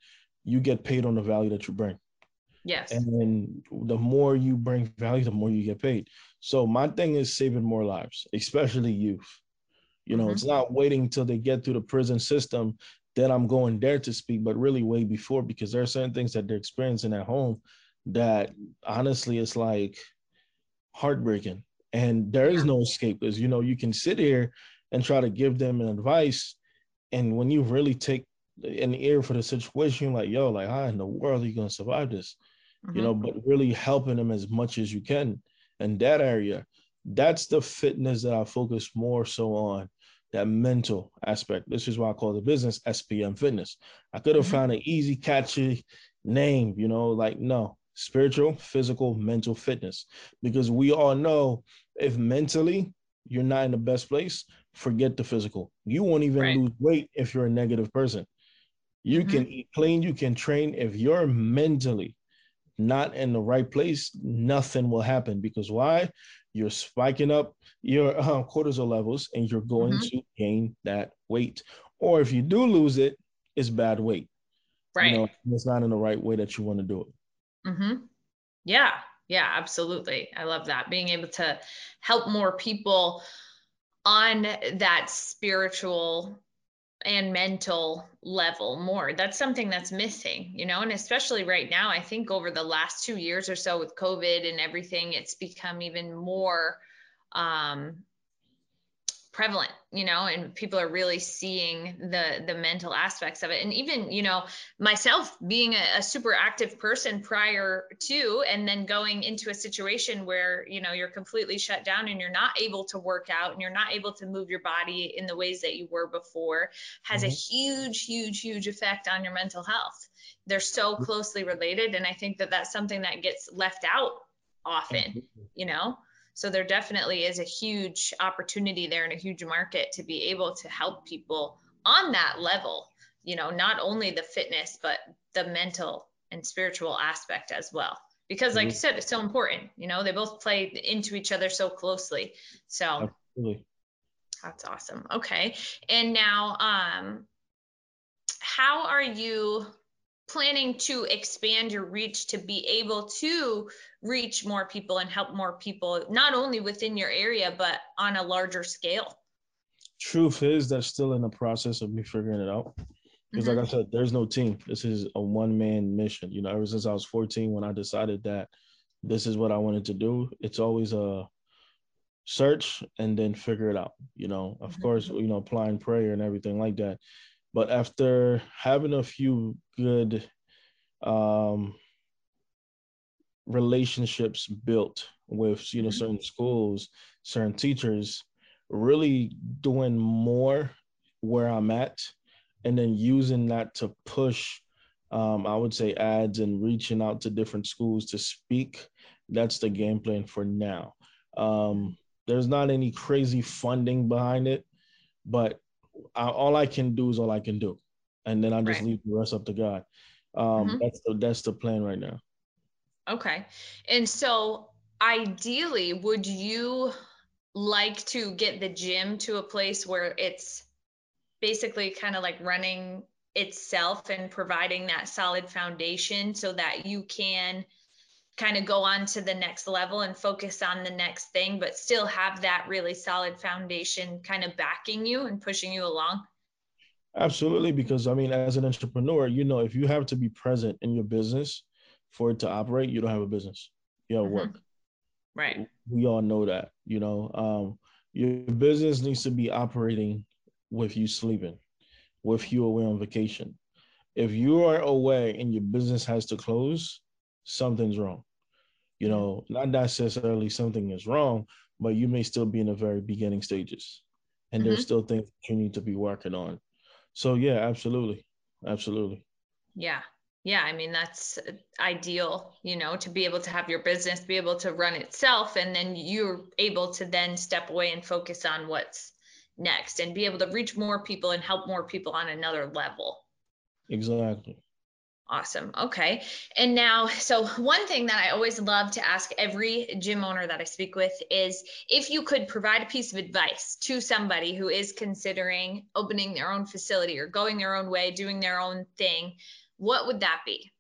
you 0.44 0.60
get 0.60 0.84
paid 0.84 1.06
on 1.06 1.16
the 1.16 1.22
value 1.22 1.50
that 1.50 1.68
you 1.68 1.74
bring. 1.74 1.98
Yes. 2.64 2.92
And 2.92 3.06
then 3.06 3.64
the 3.88 3.98
more 3.98 4.36
you 4.36 4.58
bring 4.58 4.92
value, 4.98 5.24
the 5.24 5.32
more 5.32 5.50
you 5.50 5.64
get 5.64 5.82
paid. 5.82 6.08
So 6.40 6.68
my 6.68 6.88
thing 6.90 7.16
is 7.16 7.36
saving 7.36 7.64
more 7.64 7.86
lives, 7.86 8.28
especially 8.34 8.92
youth. 8.92 9.28
You 10.06 10.18
know, 10.18 10.26
mm-hmm. 10.26 10.34
it's 10.34 10.46
not 10.46 10.74
waiting 10.74 11.02
until 11.02 11.26
they 11.26 11.38
get 11.38 11.64
through 11.64 11.76
the 11.76 11.82
prison 11.82 12.20
system, 12.20 12.78
then 13.16 13.32
I'm 13.32 13.48
going 13.48 13.80
there 13.80 14.00
to 14.00 14.14
speak, 14.14 14.44
but 14.44 14.56
really 14.56 14.84
way 14.84 15.04
before 15.04 15.42
because 15.42 15.72
there 15.72 15.82
are 15.82 15.88
certain 15.88 16.14
things 16.14 16.34
that 16.34 16.48
they're 16.48 16.58
experiencing 16.58 17.14
at 17.14 17.26
home 17.26 17.62
that 18.12 18.52
honestly 18.86 19.38
it's 19.38 19.56
like 19.56 19.98
heartbreaking. 20.92 21.64
And 21.94 22.32
there 22.32 22.50
is 22.50 22.66
no 22.66 22.82
escape 22.82 23.20
because 23.20 23.40
you 23.40 23.48
know 23.48 23.62
you 23.62 23.78
can 23.78 23.94
sit 23.94 24.20
here 24.20 24.52
and 24.92 25.04
try 25.04 25.22
to 25.22 25.30
give 25.30 25.58
them 25.58 25.82
an 25.82 25.90
advice. 25.90 26.56
And 27.12 27.38
when 27.38 27.50
you 27.50 27.62
really 27.62 27.94
take 27.94 28.26
an 28.64 28.94
ear 28.94 29.22
for 29.22 29.34
the 29.34 29.44
situation, 29.44 30.14
like, 30.14 30.30
yo, 30.30 30.50
like 30.50 30.70
how 30.70 30.84
in 30.84 30.98
the 30.98 31.06
world 31.06 31.44
are 31.44 31.46
you 31.46 31.56
gonna 31.56 31.70
survive 31.70 32.12
this? 32.12 32.36
Mm-hmm. 32.86 32.98
You 32.98 33.04
know, 33.04 33.14
but 33.14 33.36
really 33.46 33.74
helping 33.74 34.18
them 34.18 34.32
as 34.32 34.50
much 34.50 34.78
as 34.78 34.94
you 34.94 35.02
can 35.02 35.42
in 35.80 35.98
that 36.00 36.22
area. 36.22 36.66
That's 37.06 37.48
the 37.48 37.62
fitness 37.62 38.22
that 38.24 38.34
I 38.34 38.44
focus 38.44 38.92
more 38.94 39.26
so 39.26 39.54
on 39.54 39.90
that 40.34 40.48
mental 40.48 41.12
aspect. 41.26 41.70
This 41.70 41.88
is 41.88 41.98
why 41.98 42.10
I 42.10 42.14
call 42.14 42.34
the 42.34 42.42
business 42.42 42.80
SPM 42.80 43.38
Fitness. 43.38 43.78
I 44.14 44.20
could 44.20 44.36
have 44.36 44.46
mm-hmm. 44.46 44.56
found 44.56 44.72
an 44.74 44.82
easy, 44.84 45.16
catchy 45.16 45.86
name, 46.26 46.74
you 46.78 46.88
know, 46.88 47.10
like 47.10 47.40
no, 47.40 47.77
spiritual, 47.98 48.56
physical, 48.58 49.16
mental 49.16 49.56
fitness. 49.56 50.06
Because 50.44 50.70
we 50.70 50.92
all 50.92 51.16
know 51.16 51.64
if 51.96 52.16
mentally 52.18 52.94
you're 53.28 53.44
not 53.44 53.66
in 53.66 53.72
the 53.72 53.78
best 53.78 54.08
place, 54.08 54.46
forget 54.74 55.18
the 55.18 55.24
physical. 55.24 55.72
You 55.86 56.04
won't 56.04 56.24
even 56.24 56.42
right. 56.42 56.58
lose 56.58 56.72
weight 56.80 57.10
if 57.16 57.34
you're 57.34 57.48
a 57.48 57.50
negative 57.50 57.92
person. 57.92 58.26
You 59.04 59.22
mm-hmm. 59.22 59.30
can 59.30 59.48
eat 59.48 59.70
clean, 59.74 60.04
you 60.04 60.14
can 60.14 60.36
train. 60.36 60.76
If 60.76 60.96
you're 60.96 61.26
mentally 61.26 62.16
not 62.78 63.16
in 63.16 63.34
the 63.34 63.42
right 63.42 63.70
place, 63.70 64.12
nothing 64.22 64.90
will 64.92 65.02
happen. 65.02 65.42
Because 65.42 65.72
why? 65.72 66.10
You're 66.54 66.70
spiking 66.70 67.32
up 67.32 67.54
your 67.82 68.18
uh, 68.20 68.44
cortisol 68.44 68.88
levels 68.88 69.30
and 69.34 69.50
you're 69.50 69.62
going 69.62 69.94
mm-hmm. 69.94 70.18
to 70.18 70.22
gain 70.38 70.76
that 70.84 71.10
weight. 71.30 71.64
Or 72.00 72.22
if 72.22 72.32
you 72.32 72.44
do 72.44 72.64
lose 72.64 73.00
it, 73.00 73.18
it's 73.56 73.72
bad 73.72 74.00
weight. 74.00 74.30
Right. 74.96 75.12
You 75.12 75.18
know, 75.18 75.28
it's 75.52 75.66
not 75.66 75.82
in 75.82 75.90
the 75.90 75.96
right 75.96 76.22
way 76.22 76.36
that 76.36 76.58
you 76.58 76.64
want 76.64 76.80
to 76.80 76.86
do 76.86 77.02
it. 77.02 77.08
Mm-hmm. 77.68 77.94
Yeah. 78.66 78.92
Yeah, 79.28 79.50
absolutely. 79.58 80.30
I 80.38 80.46
love 80.46 80.68
that. 80.68 80.90
Being 80.90 81.10
able 81.10 81.28
to 81.30 81.60
help 82.00 82.30
more 82.30 82.58
people 82.58 83.22
on 84.06 84.44
that 84.44 85.08
spiritual 85.10 86.40
and 87.06 87.34
mental 87.34 88.08
level 88.24 88.80
more. 88.80 89.14
That's 89.14 89.38
something 89.38 89.70
that's 89.70 89.92
missing, 89.92 90.54
you 90.56 90.66
know, 90.66 90.82
and 90.82 90.92
especially 90.92 91.44
right 91.44 91.70
now, 91.70 91.90
I 91.90 92.02
think 92.02 92.32
over 92.32 92.52
the 92.52 92.64
last 92.64 93.04
two 93.04 93.18
years 93.18 93.50
or 93.50 93.56
so 93.56 93.80
with 93.80 93.96
COVID 93.96 94.50
and 94.50 94.60
everything, 94.60 95.14
it's 95.14 95.36
become 95.36 95.82
even 95.82 96.14
more 96.16 96.78
um, 97.34 98.04
prevalent 99.38 99.70
you 99.92 100.04
know 100.04 100.26
and 100.26 100.56
people 100.56 100.80
are 100.80 100.88
really 100.88 101.20
seeing 101.20 101.96
the 102.00 102.44
the 102.48 102.56
mental 102.56 102.92
aspects 102.92 103.44
of 103.44 103.52
it. 103.52 103.64
And 103.64 103.72
even 103.72 104.12
you 104.12 104.24
know 104.24 104.46
myself 104.80 105.38
being 105.46 105.76
a, 105.76 106.00
a, 106.00 106.02
super 106.02 106.34
active 106.34 106.80
person 106.80 107.22
prior 107.22 107.84
to 108.08 108.44
and 108.50 108.68
then 108.68 108.88
going 108.88 109.22
into 109.22 109.52
a 109.52 109.54
situation 109.54 110.26
where 110.26 110.66
you 110.68 110.82
know 110.82 110.92
you're 110.92 111.12
completely 111.12 111.60
shut 111.60 111.86
down 111.86 112.08
and 112.08 112.20
you're 112.20 112.32
not 112.32 112.60
able 112.60 112.86
to 112.86 112.98
work 112.98 113.28
out 113.30 113.52
and 113.52 113.62
you're 113.62 113.70
not 113.70 113.94
able 113.94 114.14
to 114.14 114.26
move 114.26 114.50
your 114.50 114.62
body 114.62 115.14
in 115.16 115.28
the 115.28 115.38
ways 115.38 115.62
that 115.62 115.76
you 115.76 115.88
were 115.92 116.08
before 116.08 116.72
has 117.04 117.22
mm-hmm. 117.22 117.30
a 117.30 117.34
huge 117.34 118.06
huge 118.06 118.42
huge 118.42 118.68
effect 118.68 119.08
on 119.08 119.24
your 119.24 119.36
mental 119.36 119.64
health. 119.64 120.10
They're 120.48 120.60
so 120.60 120.96
closely 120.96 121.44
related. 121.44 121.94
And 121.94 122.08
i 122.08 122.14
think 122.14 122.40
that 122.40 122.50
that's 122.50 122.72
something 122.72 123.04
that 123.04 123.22
gets 123.22 123.50
left 123.54 123.86
out 123.86 124.14
often 124.66 125.24
you 125.56 125.66
know 125.66 125.96
so 126.38 126.52
there 126.52 126.64
definitely 126.64 127.24
is 127.26 127.40
a 127.40 127.44
huge 127.44 128.14
opportunity 128.20 128.86
there 128.86 129.04
and 129.04 129.12
a 129.12 129.16
huge 129.16 129.44
market 129.44 129.92
to 129.94 130.04
be 130.04 130.26
able 130.26 130.54
to 130.54 130.70
help 130.70 131.04
people 131.04 131.58
on 131.84 132.12
that 132.12 132.36
level, 132.40 132.90
you 133.24 133.36
know, 133.36 133.50
not 133.50 133.80
only 133.82 134.12
the 134.12 134.22
fitness, 134.22 134.78
but 134.80 135.00
the 135.34 135.46
mental 135.46 136.06
and 136.30 136.46
spiritual 136.46 136.96
aspect 136.96 137.52
as 137.52 137.72
well. 137.74 137.98
Because 138.30 138.54
like 138.54 138.68
mm-hmm. 138.68 138.70
you 138.70 138.76
said, 138.76 138.98
it's 138.98 139.08
so 139.08 139.20
important, 139.20 139.64
you 139.78 139.88
know, 139.88 140.04
they 140.04 140.12
both 140.12 140.40
play 140.40 140.66
into 140.66 141.16
each 141.16 141.32
other 141.32 141.50
so 141.50 141.72
closely. 141.72 142.34
So 142.68 143.10
Absolutely. 143.36 143.66
that's 144.44 144.64
awesome. 144.64 145.08
Okay. 145.12 145.56
And 145.90 146.14
now 146.14 146.56
um 146.60 147.26
how 148.40 148.86
are 148.86 149.02
you 149.02 149.66
planning 150.28 150.78
to 150.78 151.06
expand 151.06 151.72
your 151.72 151.86
reach 151.86 152.28
to 152.28 152.38
be 152.38 152.66
able 152.82 153.04
to 153.20 153.70
reach 154.02 154.46
more 154.46 154.68
people 154.68 154.98
and 154.98 155.10
help 155.10 155.34
more 155.34 155.58
people, 155.58 156.06
not 156.10 156.34
only 156.34 156.60
within 156.60 156.98
your 156.98 157.10
area, 157.10 157.54
but 157.58 157.80
on 157.98 158.16
a 158.16 158.24
larger 158.24 158.64
scale? 158.64 159.18
Truth 160.00 160.44
is, 160.44 160.70
that's 160.70 160.88
still 160.88 161.14
in 161.14 161.22
the 161.22 161.30
process 161.30 161.82
of 161.82 161.92
me 161.92 162.04
figuring 162.04 162.42
it 162.42 162.50
out. 162.50 162.74
Because, 163.32 163.48
mm-hmm. 163.48 163.58
like 163.58 163.68
I 163.68 163.70
said, 163.70 163.88
there's 163.92 164.14
no 164.14 164.26
team. 164.26 164.58
This 164.68 164.86
is 164.86 165.08
a 165.16 165.22
one 165.22 165.58
man 165.58 165.96
mission. 165.96 166.32
You 166.32 166.42
know, 166.42 166.50
ever 166.50 166.66
since 166.66 166.86
I 166.86 166.94
was 166.94 167.06
14, 167.06 167.52
when 167.52 167.64
I 167.64 167.72
decided 167.72 168.24
that 168.24 168.50
this 169.04 169.28
is 169.28 169.38
what 169.38 169.52
I 169.52 169.58
wanted 169.58 169.86
to 169.86 169.94
do, 169.94 170.30
it's 170.40 170.60
always 170.60 170.94
a 170.94 171.28
search 172.26 172.84
and 173.00 173.18
then 173.18 173.34
figure 173.34 173.70
it 173.70 173.78
out. 173.78 173.94
You 174.16 174.28
know, 174.28 174.58
of 174.62 174.74
mm-hmm. 174.74 174.82
course, 174.82 175.08
you 175.08 175.28
know, 175.28 175.38
applying 175.38 175.80
prayer 175.80 176.14
and 176.14 176.22
everything 176.22 176.60
like 176.60 176.78
that. 176.78 177.00
But 177.54 177.72
after 177.72 178.42
having 178.56 178.94
a 178.94 179.04
few 179.04 179.58
good 179.78 180.24
um, 181.02 181.76
relationships 183.46 184.48
built 184.48 185.08
with 185.28 185.74
you 185.74 185.82
know 185.82 185.90
mm-hmm. 185.90 185.98
certain 185.98 186.22
schools, 186.22 186.90
certain 187.24 187.54
teachers, 187.54 188.24
really 188.70 189.32
doing 189.62 189.98
more 189.98 190.72
where 191.22 191.48
I'm 191.48 191.72
at, 191.72 192.00
and 192.64 192.78
then 192.78 192.94
using 192.94 193.48
that 193.48 193.76
to 193.76 193.94
push. 194.06 194.60
Um, 195.10 195.48
I 195.48 195.56
would 195.56 195.74
say 195.74 195.94
ads 195.94 196.40
and 196.40 196.62
reaching 196.62 197.02
out 197.02 197.22
to 197.22 197.30
different 197.30 197.66
schools 197.66 198.08
to 198.08 198.18
speak. 198.18 198.86
That's 199.30 199.58
the 199.58 199.70
game 199.70 200.00
plan 200.02 200.26
for 200.26 200.44
now. 200.44 200.96
Um, 201.38 201.98
there's 202.28 202.48
not 202.48 202.70
any 202.70 202.92
crazy 202.92 203.42
funding 203.42 204.10
behind 204.10 204.50
it, 204.50 204.66
but 205.26 205.62
I, 206.16 206.28
all 206.28 206.56
I 206.56 206.66
can 206.66 206.96
do 206.96 207.10
is 207.10 207.20
all 207.20 207.32
I 207.32 207.40
can 207.40 207.60
do, 207.60 207.80
and 208.26 208.44
then 208.44 208.54
I 208.54 208.62
just 208.62 208.80
right. 208.80 208.88
leave 208.88 209.00
the 209.06 209.16
rest 209.16 209.34
up 209.34 209.46
to 209.46 209.54
God. 209.54 209.86
Um, 210.36 210.46
mm-hmm. 210.46 210.78
That's 210.82 211.02
the 211.06 211.14
that's 211.16 211.42
the 211.42 211.54
plan 211.54 211.84
right 211.84 212.00
now. 212.00 212.20
Okay, 213.08 213.46
and 213.88 214.08
so 214.08 214.70
ideally, 215.02 215.94
would 215.94 216.26
you 216.26 216.92
like 217.54 218.06
to 218.06 218.32
get 218.32 218.60
the 218.60 218.70
gym 218.70 219.18
to 219.18 219.38
a 219.38 219.44
place 219.44 219.86
where 219.86 220.14
it's 220.18 220.64
basically 221.42 221.92
kind 221.92 222.16
of 222.16 222.24
like 222.24 222.38
running 222.42 223.04
itself 223.36 224.10
and 224.10 224.32
providing 224.32 224.88
that 224.88 225.08
solid 225.08 225.50
foundation 225.50 226.34
so 226.36 226.54
that 226.54 226.86
you 226.86 227.04
can 227.04 227.66
kind 228.38 228.56
of 228.56 228.66
go 228.66 228.84
on 228.84 229.06
to 229.08 229.22
the 229.22 229.34
next 229.34 229.68
level 229.68 230.02
and 230.02 230.16
focus 230.16 230.62
on 230.62 230.84
the 230.84 230.92
next 230.92 231.32
thing, 231.32 231.60
but 231.60 231.76
still 231.76 232.06
have 232.06 232.42
that 232.42 232.66
really 232.68 232.94
solid 232.94 233.40
foundation 233.40 234.20
kind 234.24 234.44
of 234.44 234.56
backing 234.56 235.06
you 235.06 235.26
and 235.26 235.42
pushing 235.42 235.74
you 235.74 235.84
along? 235.84 236.22
Absolutely, 237.18 237.72
because 237.72 238.08
I 238.08 238.14
mean, 238.14 238.32
as 238.32 238.56
an 238.58 238.66
entrepreneur, 238.66 239.26
you 239.26 239.44
know, 239.44 239.60
if 239.60 239.74
you 239.74 239.88
have 239.88 240.06
to 240.08 240.16
be 240.16 240.30
present 240.30 240.78
in 240.82 240.94
your 240.94 241.04
business 241.04 241.64
for 242.12 242.30
it 242.30 242.40
to 242.40 242.50
operate, 242.50 242.92
you 242.92 243.02
don't 243.02 243.10
have 243.10 243.22
a 243.22 243.28
business. 243.28 243.72
You 244.08 244.18
have 244.18 244.26
mm-hmm. 244.26 244.36
work. 244.36 244.60
Right. 245.36 245.68
We 245.90 246.06
all 246.06 246.22
know 246.22 246.46
that. 246.46 246.70
You 246.86 247.00
know, 247.00 247.32
um, 247.34 247.80
your 248.14 248.54
business 248.56 249.02
needs 249.02 249.24
to 249.24 249.32
be 249.32 249.50
operating 249.50 250.26
with 250.70 250.96
you 250.96 251.08
sleeping, 251.08 251.58
with 252.22 252.52
you 252.52 252.66
away 252.66 252.86
on 252.86 253.00
vacation. 253.00 253.58
If 254.16 254.32
you 254.32 254.64
are 254.64 254.80
away 254.80 255.38
and 255.40 255.54
your 255.54 255.64
business 255.64 256.06
has 256.06 256.26
to 256.28 256.38
close, 256.38 257.02
something's 257.44 257.98
wrong 257.98 258.24
you 259.00 259.10
know, 259.10 259.44
not 259.50 259.70
necessarily 259.70 260.50
something 260.50 260.92
is 260.92 261.08
wrong, 261.08 261.46
but 261.80 261.96
you 261.96 262.08
may 262.08 262.24
still 262.24 262.46
be 262.46 262.60
in 262.60 262.68
the 262.68 262.74
very 262.74 263.02
beginning 263.02 263.42
stages. 263.42 264.02
And 264.52 264.62
mm-hmm. 264.62 264.70
there's 264.70 264.84
still 264.84 265.04
things 265.04 265.26
that 265.26 265.50
you 265.50 265.56
need 265.56 265.74
to 265.76 265.82
be 265.82 265.96
working 265.96 266.34
on. 266.34 266.60
So 267.14 267.36
yeah, 267.36 267.60
absolutely. 267.60 268.26
Absolutely. 268.66 269.24
Yeah. 269.76 270.02
Yeah, 270.44 270.62
I 270.62 270.72
mean 270.72 270.94
that's 270.94 271.38
ideal, 271.80 272.54
you 272.64 272.78
know, 272.78 272.96
to 272.96 273.10
be 273.10 273.26
able 273.26 273.42
to 273.42 273.50
have 273.50 273.68
your 273.68 273.84
business 273.84 274.22
be 274.22 274.38
able 274.38 274.56
to 274.58 274.72
run 274.72 274.94
itself 274.94 275.58
and 275.58 275.76
then 275.76 275.96
you're 275.96 276.46
able 276.58 276.94
to 276.94 277.06
then 277.06 277.36
step 277.36 277.70
away 277.70 277.92
and 277.92 278.06
focus 278.06 278.46
on 278.46 278.68
what's 278.68 279.12
next 279.58 280.00
and 280.00 280.16
be 280.16 280.26
able 280.26 280.40
to 280.40 280.48
reach 280.48 280.78
more 280.78 281.04
people 281.04 281.32
and 281.32 281.44
help 281.44 281.68
more 281.68 281.84
people 281.84 282.14
on 282.14 282.30
another 282.30 282.72
level. 282.74 283.26
Exactly. 283.90 284.58
Awesome. 285.30 285.72
Okay. 285.78 286.24
And 286.56 286.74
now, 286.74 287.08
so 287.08 287.46
one 287.46 287.86
thing 287.88 288.06
that 288.06 288.24
I 288.24 288.30
always 288.30 288.62
love 288.62 288.92
to 288.92 289.06
ask 289.06 289.32
every 289.38 289.98
gym 290.00 290.24
owner 290.24 290.48
that 290.48 290.62
I 290.62 290.64
speak 290.64 290.96
with 290.96 291.12
is 291.30 291.64
if 291.90 292.10
you 292.10 292.24
could 292.24 292.48
provide 292.48 292.82
a 292.84 292.86
piece 292.86 293.12
of 293.12 293.20
advice 293.20 293.76
to 293.82 294.00
somebody 294.00 294.56
who 294.56 294.70
is 294.70 294.94
considering 294.94 295.86
opening 295.96 296.34
their 296.34 296.50
own 296.52 296.66
facility 296.66 297.20
or 297.20 297.28
going 297.28 297.58
their 297.58 297.76
own 297.76 297.90
way, 297.90 298.12
doing 298.12 298.40
their 298.40 298.62
own 298.62 298.86
thing, 298.98 299.34
what 299.76 300.08
would 300.08 300.22
that 300.22 300.42
be? 300.46 300.72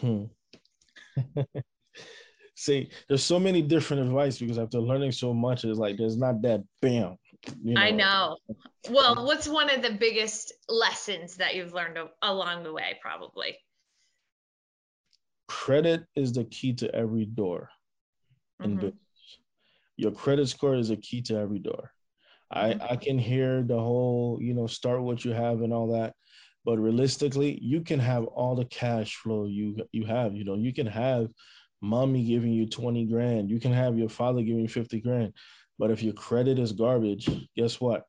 Hmm. 0.00 0.24
See, 2.56 2.90
there's 3.06 3.22
so 3.22 3.38
many 3.38 3.62
different 3.62 4.02
advice 4.02 4.38
because 4.38 4.58
after 4.58 4.80
learning 4.80 5.12
so 5.12 5.32
much, 5.32 5.64
it's 5.64 5.78
like 5.78 5.96
there's 5.96 6.16
not 6.16 6.42
that 6.42 6.64
bam, 6.80 7.18
you 7.62 7.74
know, 7.74 7.80
I 7.80 7.90
know. 7.90 8.38
Well, 8.90 9.14
what's 9.26 9.46
one 9.46 9.70
of 9.70 9.82
the 9.82 9.92
biggest 9.92 10.54
lessons 10.68 11.36
that 11.36 11.54
you've 11.54 11.74
learned 11.74 11.98
along 12.22 12.64
the 12.64 12.72
way, 12.72 12.98
probably? 13.00 13.56
Credit 15.48 16.04
is 16.14 16.32
the 16.32 16.44
key 16.44 16.72
to 16.74 16.94
every 16.94 17.24
door 17.24 17.70
in 18.62 18.70
mm-hmm. 18.70 18.80
business. 18.80 19.00
Your 19.96 20.12
credit 20.12 20.48
score 20.48 20.76
is 20.76 20.90
a 20.90 20.96
key 20.96 21.22
to 21.22 21.38
every 21.38 21.58
door. 21.58 21.90
Mm-hmm. 22.54 22.82
I, 22.82 22.92
I 22.92 22.96
can 22.96 23.18
hear 23.18 23.62
the 23.62 23.78
whole, 23.78 24.38
you 24.40 24.54
know, 24.54 24.66
start 24.66 25.02
what 25.02 25.24
you 25.24 25.32
have 25.32 25.62
and 25.62 25.72
all 25.72 25.92
that. 25.92 26.14
But 26.64 26.78
realistically, 26.78 27.58
you 27.62 27.80
can 27.80 28.00
have 28.00 28.24
all 28.24 28.56
the 28.56 28.64
cash 28.64 29.14
flow 29.14 29.46
you 29.46 29.76
you 29.92 30.04
have. 30.04 30.34
You 30.34 30.44
know, 30.44 30.56
you 30.56 30.74
can 30.74 30.86
have 30.86 31.28
mommy 31.80 32.24
giving 32.24 32.52
you 32.52 32.66
20 32.66 33.04
grand. 33.06 33.50
You 33.50 33.60
can 33.60 33.72
have 33.72 33.96
your 33.96 34.08
father 34.08 34.42
giving 34.42 34.62
you 34.62 34.68
50 34.68 35.00
grand. 35.00 35.32
But 35.78 35.90
if 35.90 36.02
your 36.02 36.14
credit 36.14 36.58
is 36.58 36.72
garbage, 36.72 37.28
guess 37.56 37.80
what? 37.80 38.04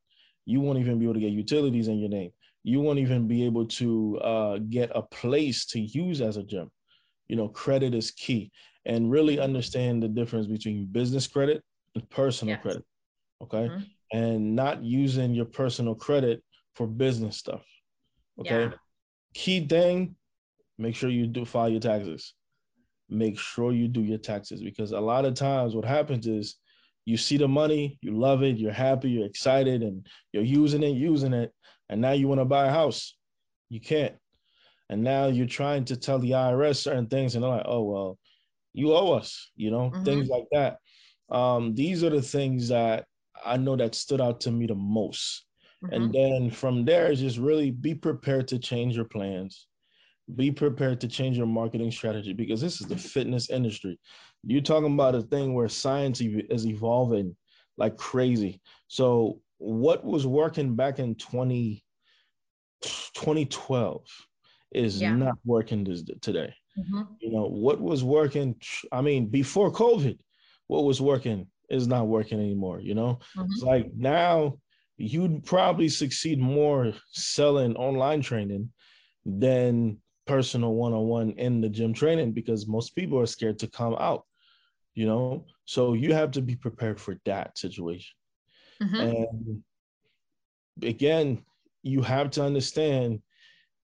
You 0.46 0.62
won't 0.62 0.80
even 0.80 0.98
be 0.98 1.06
able 1.06 1.16
to 1.16 1.20
get 1.20 1.32
utilities 1.32 1.88
in 1.88 2.00
your 2.00 2.10
name. 2.10 2.32
You 2.64 2.80
won't 2.80 3.00
even 3.00 3.28
be 3.28 3.46
able 3.46 3.68
to 3.68 4.18
uh, 4.20 4.58
get 4.70 4.92
a 4.96 5.02
place 5.02 5.66
to 5.68 5.80
use 5.80 6.22
as 6.22 6.38
a 6.38 6.44
gym. 6.44 6.72
You 7.28 7.36
know, 7.36 7.48
credit 7.48 7.94
is 7.94 8.12
key. 8.12 8.52
And 8.86 9.12
really 9.12 9.38
understand 9.40 10.02
the 10.02 10.08
difference 10.08 10.48
between 10.48 10.86
business 10.86 11.28
credit 11.28 11.62
and 11.96 12.10
personal 12.10 12.56
yes. 12.56 12.62
credit. 12.62 12.84
Okay. 13.44 13.68
Mm-hmm. 13.68 14.18
And 14.18 14.56
not 14.56 14.82
using 14.82 15.34
your 15.34 15.46
personal 15.46 15.94
credit 15.94 16.42
for 16.76 16.88
business 16.88 17.36
stuff. 17.36 17.66
Okay. 18.40 18.66
Yeah. 18.66 18.72
Key 19.34 19.68
thing, 19.68 20.16
make 20.78 20.96
sure 20.96 21.10
you 21.10 21.28
do 21.28 21.44
file 21.44 21.70
your 21.70 21.82
taxes. 21.82 22.34
Make 23.10 23.38
sure 23.38 23.72
you 23.74 23.88
do 23.88 24.02
your 24.02 24.18
taxes 24.18 24.62
because 24.62 24.92
a 24.92 25.00
lot 25.00 25.26
of 25.26 25.34
times 25.34 25.76
what 25.76 25.86
happens 25.86 26.28
is 26.28 26.56
you 27.06 27.18
see 27.18 27.38
the 27.38 27.48
money, 27.48 27.98
you 28.02 28.18
love 28.18 28.44
it, 28.44 28.58
you're 28.58 28.72
happy, 28.72 29.10
you're 29.10 29.26
excited, 29.26 29.82
and 29.82 30.06
you're 30.34 30.44
using 30.44 30.84
it, 30.84 30.90
using 30.90 31.34
it, 31.34 31.54
and 31.90 32.02
now 32.02 32.12
you 32.12 32.28
want 32.28 32.42
to 32.42 32.46
buy 32.46 32.68
a 32.68 32.72
house. 32.72 33.16
You 33.70 33.80
can't. 33.80 34.16
And 34.90 35.04
now 35.04 35.28
you're 35.28 35.46
trying 35.46 35.86
to 35.86 35.98
tell 35.98 36.20
the 36.20 36.32
IRS 36.32 36.78
certain 36.78 37.08
things, 37.08 37.36
and 37.36 37.44
they're 37.44 37.52
like, 37.52 37.66
oh, 37.66 37.84
well, 37.84 38.18
you 38.74 38.94
owe 38.94 39.14
us, 39.14 39.52
you 39.56 39.72
know, 39.72 39.92
mm-hmm. 39.92 40.04
things 40.04 40.30
like 40.30 40.46
that. 40.52 40.78
Um, 41.30 41.76
these 41.76 42.04
are 42.04 42.10
the 42.10 42.22
things 42.22 42.70
that 42.70 43.06
I 43.46 43.58
know 43.58 43.76
that 43.76 43.96
stood 43.96 44.22
out 44.22 44.40
to 44.42 44.52
me 44.52 44.66
the 44.66 44.76
most. 44.76 45.46
Mm-hmm. 45.84 45.94
And 45.94 46.14
then 46.14 46.52
from 46.52 46.86
there, 46.86 47.14
just 47.14 47.38
really 47.38 47.72
be 47.72 47.94
prepared 47.94 48.48
to 48.50 48.60
change 48.60 48.96
your 48.96 49.06
plans. 49.06 49.68
Be 50.36 50.52
prepared 50.52 51.02
to 51.02 51.08
change 51.08 51.38
your 51.38 51.48
marketing 51.48 51.92
strategy 51.92 52.34
because 52.34 52.62
this 52.62 52.82
is 52.82 52.88
the 52.88 52.98
fitness 52.98 53.50
industry 53.50 54.00
you're 54.44 54.62
talking 54.62 54.94
about 54.94 55.16
a 55.16 55.22
thing 55.22 55.54
where 55.54 55.68
science 55.68 56.22
is 56.22 56.66
evolving 56.66 57.36
like 57.78 57.98
crazy. 57.98 58.62
So 58.88 59.42
what 59.58 60.04
was 60.06 60.26
working 60.26 60.76
back 60.76 61.00
in 61.00 61.16
20, 61.16 61.84
2012 62.82 64.08
is 64.72 65.02
yeah. 65.02 65.16
not 65.16 65.38
working 65.46 65.84
this, 65.84 66.04
today. 66.22 66.54
Mm-hmm. 66.78 67.02
You 67.20 67.32
know, 67.32 67.46
what 67.46 67.80
was 67.80 68.04
working, 68.04 68.56
I 68.92 69.02
mean, 69.02 69.28
before 69.28 69.72
COVID, 69.72 70.18
what 70.68 70.84
was 70.84 71.02
working 71.02 71.48
is 71.70 71.88
not 71.88 72.08
working 72.08 72.40
anymore. 72.40 72.80
You 72.80 72.96
know, 72.96 73.20
mm-hmm. 73.38 73.48
it's 73.52 73.64
like 73.64 73.92
now 73.96 74.60
you'd 74.98 75.46
probably 75.46 75.90
succeed 75.90 76.40
more 76.40 76.94
selling 77.12 77.76
online 77.76 78.22
training 78.22 78.70
than 79.26 79.98
personal 80.26 80.74
one-on-one 80.74 81.32
in 81.32 81.62
the 81.62 81.70
gym 81.70 81.94
training 81.94 82.32
because 82.32 82.68
most 82.68 82.96
people 82.96 83.20
are 83.20 83.26
scared 83.26 83.58
to 83.60 83.68
come 83.68 83.96
out 84.00 84.26
you 84.94 85.06
know 85.06 85.46
so 85.66 85.94
you 85.94 86.14
have 86.14 86.32
to 86.32 86.42
be 86.42 86.56
prepared 86.56 87.00
for 87.00 87.18
that 87.26 87.58
situation 87.58 88.14
mm-hmm. 88.82 88.96
and 88.96 89.64
again 90.84 91.42
you 91.84 92.02
have 92.02 92.30
to 92.30 92.44
understand 92.44 93.22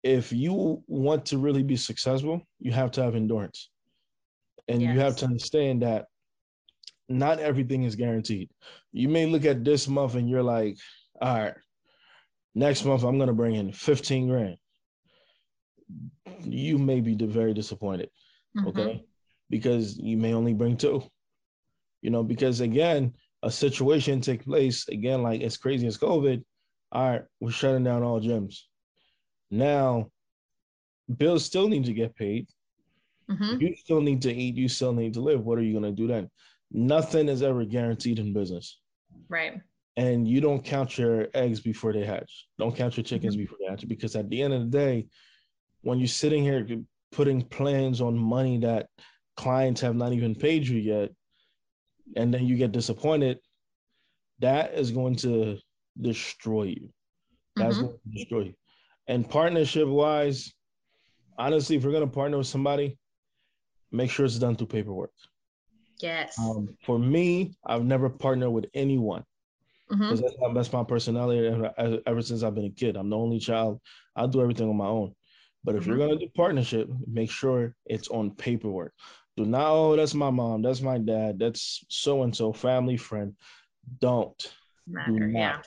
if 0.04 0.32
you 0.32 0.82
want 0.86 1.26
to 1.26 1.38
really 1.38 1.62
be 1.62 1.76
successful 1.76 2.40
you 2.60 2.70
have 2.70 2.90
to 2.92 3.02
have 3.02 3.16
endurance 3.16 3.70
and 4.68 4.80
yes. 4.80 4.94
you 4.94 5.00
have 5.00 5.16
to 5.16 5.24
understand 5.24 5.82
that 5.82 6.06
not 7.08 7.40
everything 7.40 7.82
is 7.82 7.96
guaranteed 7.96 8.48
you 8.92 9.08
may 9.08 9.26
look 9.26 9.44
at 9.44 9.64
this 9.64 9.88
month 9.88 10.14
and 10.14 10.28
you're 10.28 10.42
like 10.42 10.76
all 11.20 11.34
right 11.34 11.54
next 12.54 12.84
month 12.84 13.02
i'm 13.02 13.16
going 13.16 13.28
to 13.28 13.34
bring 13.34 13.56
in 13.56 13.72
15 13.72 14.28
grand 14.28 14.56
you 16.42 16.78
may 16.78 17.00
be 17.00 17.16
very 17.16 17.52
disappointed 17.52 18.08
mm-hmm. 18.56 18.68
okay 18.68 19.04
because 19.50 19.96
you 19.98 20.16
may 20.16 20.34
only 20.34 20.52
bring 20.52 20.76
two. 20.76 21.02
You 22.02 22.10
know, 22.10 22.22
because 22.22 22.60
again, 22.60 23.14
a 23.42 23.50
situation 23.50 24.20
take 24.20 24.44
place 24.44 24.88
again, 24.88 25.22
like 25.22 25.42
as 25.42 25.56
crazy 25.56 25.86
as 25.86 25.98
COVID. 25.98 26.42
All 26.92 27.10
right, 27.10 27.22
we're 27.40 27.50
shutting 27.50 27.84
down 27.84 28.02
all 28.02 28.20
gyms. 28.20 28.58
Now, 29.50 30.10
bills 31.16 31.44
still 31.44 31.68
need 31.68 31.84
to 31.84 31.92
get 31.92 32.16
paid. 32.16 32.48
Mm-hmm. 33.30 33.60
You 33.60 33.76
still 33.76 34.00
need 34.00 34.22
to 34.22 34.32
eat. 34.32 34.56
You 34.56 34.68
still 34.68 34.92
need 34.92 35.14
to 35.14 35.20
live. 35.20 35.44
What 35.44 35.58
are 35.58 35.62
you 35.62 35.72
going 35.72 35.84
to 35.84 36.02
do 36.02 36.06
then? 36.06 36.30
Nothing 36.70 37.28
is 37.28 37.42
ever 37.42 37.64
guaranteed 37.64 38.18
in 38.18 38.32
business. 38.32 38.80
Right. 39.28 39.60
And 39.96 40.26
you 40.26 40.40
don't 40.40 40.64
count 40.64 40.98
your 40.98 41.28
eggs 41.34 41.60
before 41.60 41.92
they 41.92 42.04
hatch. 42.04 42.46
Don't 42.58 42.76
count 42.76 42.96
your 42.96 43.04
chickens 43.04 43.34
mm-hmm. 43.34 43.44
before 43.44 43.58
they 43.60 43.70
hatch 43.70 43.86
because 43.86 44.16
at 44.16 44.28
the 44.28 44.42
end 44.42 44.52
of 44.52 44.60
the 44.62 44.78
day, 44.78 45.06
when 45.82 45.98
you're 45.98 46.08
sitting 46.08 46.42
here 46.42 46.66
putting 47.12 47.42
plans 47.42 48.00
on 48.00 48.18
money 48.18 48.58
that 48.58 48.88
clients 49.36 49.80
have 49.80 49.94
not 49.94 50.12
even 50.12 50.34
paid 50.34 50.66
you 50.66 50.78
yet, 50.80 51.10
and 52.16 52.32
then 52.34 52.46
you 52.46 52.56
get 52.56 52.72
disappointed, 52.72 53.38
that 54.40 54.74
is 54.74 54.90
going 54.90 55.16
to 55.16 55.58
destroy 56.00 56.64
you. 56.64 56.88
That's 57.56 57.76
mm-hmm. 57.76 57.86
going 57.86 57.98
to 57.98 58.18
destroy 58.18 58.40
you. 58.40 58.54
And 59.06 59.28
partnership 59.28 59.86
wise, 59.86 60.52
honestly, 61.38 61.76
if 61.76 61.82
you're 61.82 61.92
going 61.92 62.08
to 62.08 62.14
partner 62.14 62.38
with 62.38 62.46
somebody, 62.46 62.98
make 63.92 64.10
sure 64.10 64.24
it's 64.24 64.38
done 64.38 64.56
through 64.56 64.68
paperwork. 64.68 65.12
Yes. 66.00 66.38
Um, 66.38 66.76
for 66.84 66.98
me, 66.98 67.54
I've 67.64 67.84
never 67.84 68.08
partnered 68.08 68.52
with 68.52 68.66
anyone 68.74 69.24
because 69.88 70.20
mm-hmm. 70.20 70.44
that's, 70.54 70.54
that's, 70.54 70.72
my 70.72 70.82
personality 70.82 71.46
ever, 71.46 72.00
ever, 72.06 72.22
since 72.22 72.42
I've 72.42 72.54
been 72.54 72.64
a 72.64 72.70
kid. 72.70 72.96
I'm 72.96 73.10
the 73.10 73.16
only 73.16 73.38
child. 73.38 73.80
I 74.16 74.26
do 74.26 74.40
everything 74.40 74.68
on 74.68 74.76
my 74.76 74.86
own. 74.86 75.14
But 75.62 75.74
if 75.74 75.82
mm-hmm. 75.82 75.90
you're 75.90 75.98
going 75.98 76.18
to 76.18 76.24
do 76.24 76.30
partnership, 76.34 76.88
make 77.06 77.30
sure 77.30 77.74
it's 77.86 78.08
on 78.08 78.30
paperwork. 78.32 78.92
Do 79.36 79.44
not, 79.44 79.70
oh, 79.70 79.96
that's 79.96 80.14
my 80.14 80.30
mom, 80.30 80.62
that's 80.62 80.80
my 80.80 80.98
dad, 80.98 81.38
that's 81.40 81.84
so 81.88 82.22
and 82.22 82.34
so, 82.34 82.52
family 82.52 82.96
friend. 82.96 83.34
Don't. 84.00 84.52
Matter, 84.86 85.12
do 85.12 85.18
not. 85.18 85.38
Yeah. 85.38 85.58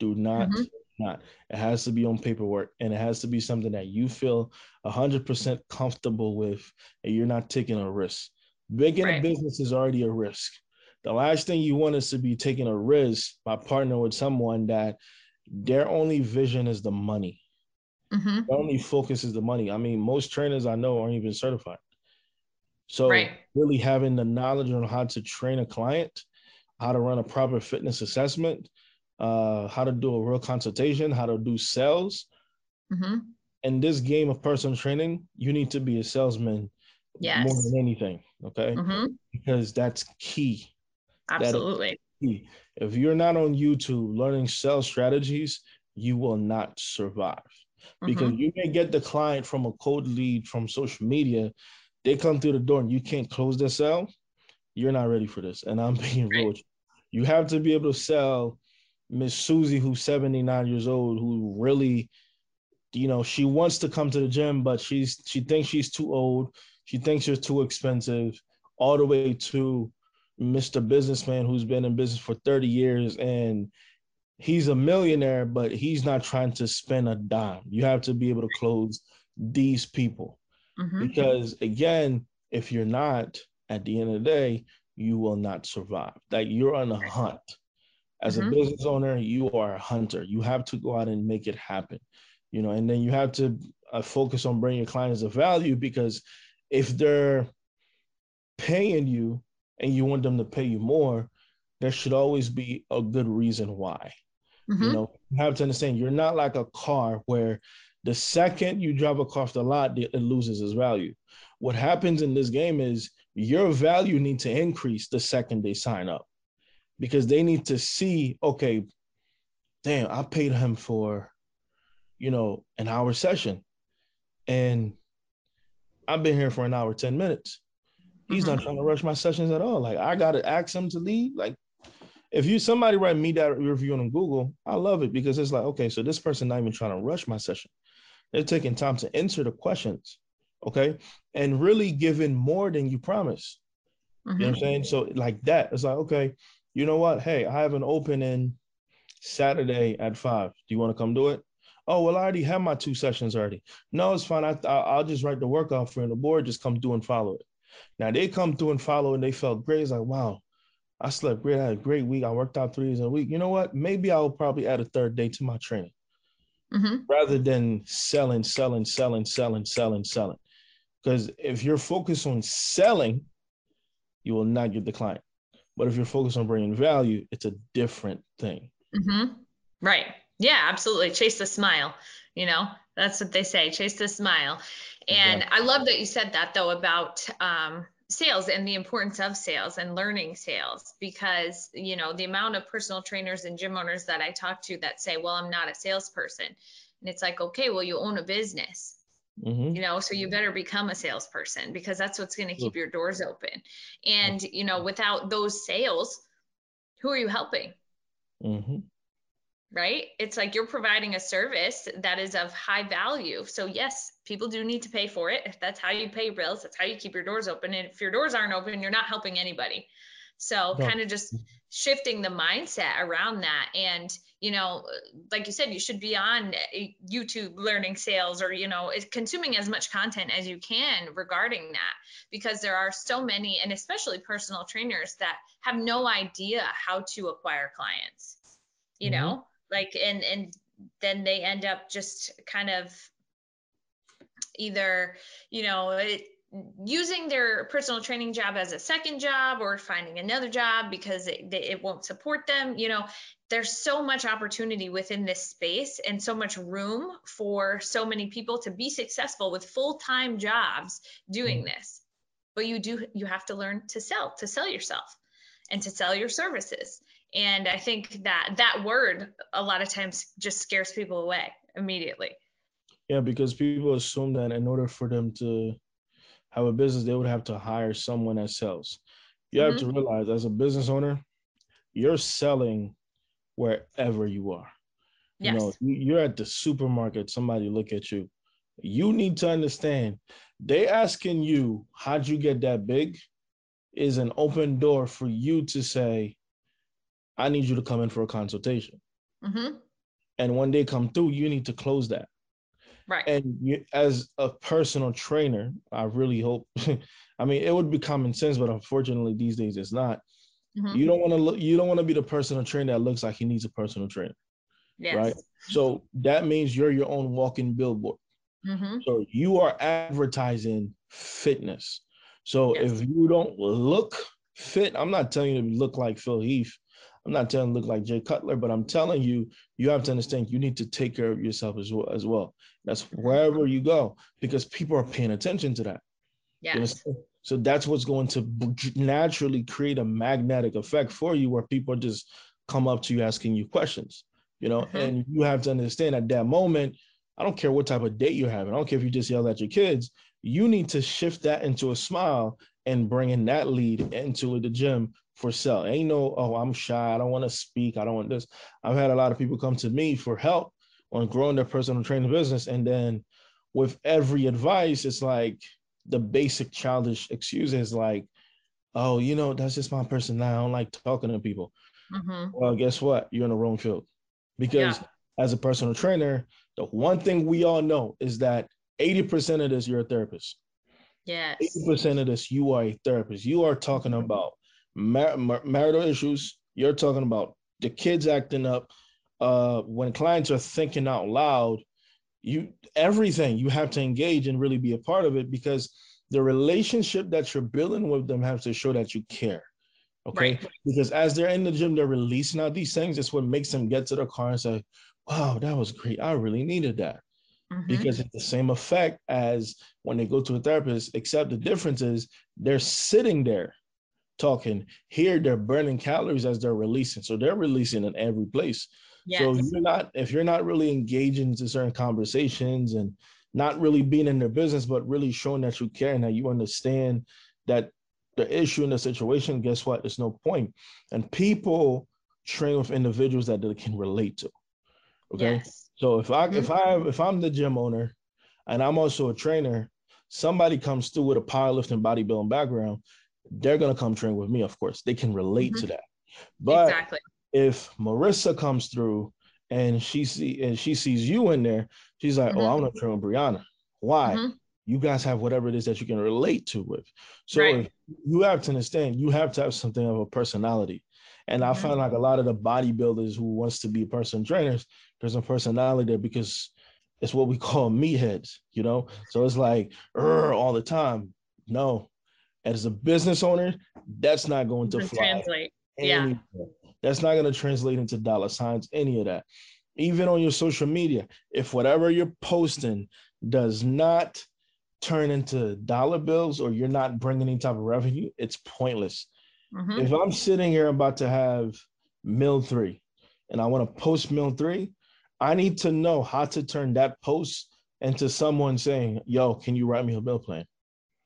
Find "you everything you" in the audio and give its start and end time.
392.42-393.68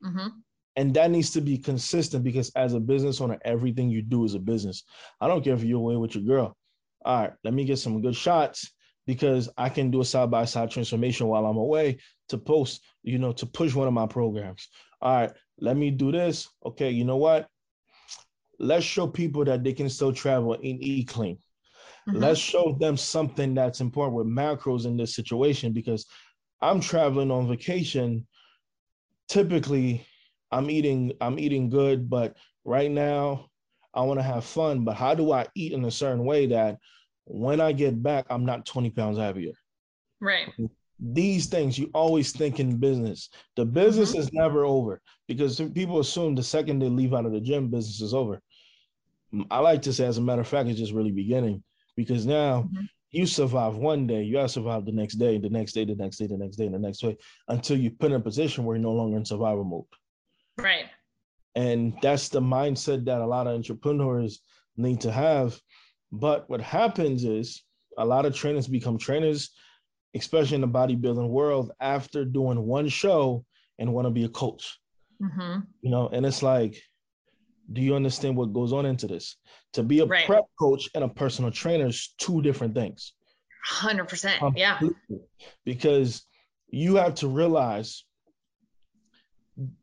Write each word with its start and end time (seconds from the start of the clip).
Mm-hmm. 0.05 0.28
And 0.76 0.94
that 0.94 1.10
needs 1.10 1.30
to 1.32 1.40
be 1.40 1.58
consistent 1.58 2.24
because 2.24 2.50
as 2.56 2.72
a 2.72 2.80
business 2.80 3.20
owner, 3.20 3.38
everything 3.44 3.90
you 3.90 4.02
do 4.02 4.24
is 4.24 4.34
a 4.34 4.38
business. 4.38 4.84
I 5.20 5.28
don't 5.28 5.44
care 5.44 5.54
if 5.54 5.62
you're 5.62 5.78
away 5.78 5.96
with 5.96 6.14
your 6.14 6.24
girl. 6.24 6.56
All 7.04 7.20
right, 7.20 7.32
let 7.44 7.52
me 7.52 7.64
get 7.64 7.78
some 7.78 8.00
good 8.00 8.16
shots 8.16 8.72
because 9.06 9.48
I 9.58 9.68
can 9.68 9.90
do 9.90 10.00
a 10.00 10.04
side 10.04 10.30
by 10.30 10.44
side 10.44 10.70
transformation 10.70 11.26
while 11.26 11.44
I'm 11.44 11.56
away 11.56 11.98
to 12.28 12.38
post, 12.38 12.82
you 13.02 13.18
know, 13.18 13.32
to 13.32 13.46
push 13.46 13.74
one 13.74 13.88
of 13.88 13.94
my 13.94 14.06
programs. 14.06 14.68
All 15.00 15.14
right, 15.14 15.32
let 15.60 15.76
me 15.76 15.90
do 15.90 16.12
this. 16.12 16.48
Okay, 16.64 16.90
you 16.90 17.04
know 17.04 17.16
what? 17.16 17.48
Let's 18.58 18.84
show 18.84 19.08
people 19.08 19.44
that 19.44 19.64
they 19.64 19.72
can 19.72 19.88
still 19.88 20.12
travel 20.12 20.54
in 20.54 20.78
e 20.80 21.04
clean. 21.04 21.38
Mm-hmm. 22.08 22.18
Let's 22.18 22.40
show 22.40 22.76
them 22.80 22.96
something 22.96 23.54
that's 23.54 23.80
important 23.80 24.16
with 24.16 24.26
macros 24.26 24.86
in 24.86 24.96
this 24.96 25.14
situation 25.14 25.72
because 25.72 26.06
I'm 26.60 26.80
traveling 26.80 27.30
on 27.30 27.48
vacation. 27.48 28.26
Typically, 29.28 30.06
I'm 30.53 30.70
eating 30.70 31.12
I'm 31.20 31.38
eating 31.38 31.70
good, 31.70 32.09
but 32.09 32.36
right 32.64 32.90
now 32.90 33.48
I 33.94 34.03
want 34.03 34.20
to 34.20 34.24
have 34.24 34.44
fun. 34.44 34.84
But 34.84 34.96
how 34.96 35.14
do 35.14 35.32
I 35.32 35.46
eat 35.55 35.72
in 35.72 35.84
a 35.84 35.90
certain 35.90 36.24
way 36.24 36.46
that 36.46 36.78
when 37.24 37.61
I 37.61 37.72
get 37.72 38.03
back, 38.03 38.26
I'm 38.30 38.44
not 38.44 38.66
20 38.66 38.90
pounds 38.90 39.18
heavier? 39.18 39.53
Right. 40.20 40.53
These 41.00 41.46
things 41.46 41.78
you 41.78 41.90
always 41.94 42.32
think 42.32 42.61
in 42.61 42.76
business. 42.76 43.28
The 43.57 43.64
business 43.64 44.12
mm-hmm. 44.12 44.20
is 44.20 44.32
never 44.32 44.64
over 44.64 45.00
because 45.26 45.61
people 45.74 45.98
assume 45.98 46.34
the 46.34 46.42
second 46.42 46.78
they 46.78 46.88
leave 46.88 47.12
out 47.12 47.26
of 47.26 47.32
the 47.32 47.40
gym, 47.40 47.68
business 47.68 48.00
is 48.00 48.14
over. 48.14 48.40
I 49.50 49.59
like 49.59 49.82
to 49.82 49.92
say, 49.92 50.05
as 50.05 50.18
a 50.18 50.20
matter 50.20 50.42
of 50.42 50.48
fact, 50.48 50.68
it's 50.68 50.78
just 50.78 50.92
really 50.92 51.11
beginning 51.11 51.62
because 51.96 52.26
now 52.26 52.62
mm-hmm. 52.62 52.84
you 53.11 53.26
survive 53.26 53.76
one 53.76 54.07
day, 54.07 54.22
you 54.22 54.36
have 54.36 54.48
to 54.48 54.53
survive 54.53 54.84
the 54.84 54.92
next 54.92 55.14
day, 55.14 55.38
the 55.38 55.48
next 55.48 55.72
day, 55.72 55.84
the 55.84 55.94
next 55.94 56.18
day, 56.18 56.26
the 56.26 56.36
next 56.36 56.57
day, 56.57 56.68
the 56.68 56.78
next 56.78 56.98
day, 56.98 57.16
until 57.48 57.78
you 57.78 57.90
put 57.90 58.11
in 58.11 58.16
a 58.16 58.20
position 58.20 58.64
where 58.64 58.76
you're 58.76 58.82
no 58.82 58.92
longer 58.92 59.16
in 59.16 59.24
survival 59.24 59.64
mode. 59.64 59.84
Right. 60.59 60.86
And 61.55 61.94
that's 62.03 62.28
the 62.28 62.40
mindset 62.40 63.05
that 63.05 63.20
a 63.20 63.26
lot 63.26 63.46
of 63.46 63.55
entrepreneurs 63.55 64.40
need 64.76 65.00
to 65.03 65.12
have. 65.12 65.59
But 66.11 66.48
what 66.48 66.61
happens 66.61 67.24
is 67.24 67.62
a 67.98 68.05
lot 68.05 68.26
of 68.26 68.34
trainers 68.34 68.66
become 68.66 68.98
trainers, 68.98 69.50
especially 70.14 70.57
in 70.57 70.61
the 70.61 70.68
bodybuilding 70.68 71.28
world, 71.28 71.72
after 71.80 72.24
doing 72.24 72.62
one 72.62 72.88
show 72.88 73.44
and 73.78 73.92
want 73.92 74.07
to 74.07 74.11
be 74.11 74.24
a 74.24 74.28
coach. 74.28 74.78
Mm-hmm. 75.22 75.61
You 75.82 75.90
know, 75.90 76.09
and 76.09 76.24
it's 76.26 76.42
like, 76.42 76.80
do 77.72 77.80
you 77.80 77.94
understand 77.94 78.36
what 78.36 78.53
goes 78.53 78.72
on 78.72 78.86
into 78.86 79.07
this? 79.07 79.36
To 79.74 79.82
be 79.82 80.00
a 80.00 80.07
right. 80.07 80.26
prep 80.26 80.44
coach 80.59 80.88
and 80.94 81.05
a 81.05 81.09
personal 81.09 81.50
trainer 81.50 81.86
is 81.86 82.14
two 82.18 82.42
different 82.42 82.74
things. 82.74 83.14
100%. 83.70 84.53
Yeah. 84.57 84.80
Because 85.64 86.26
you 86.68 86.96
have 86.96 87.14
to 87.16 87.28
realize 87.28 88.05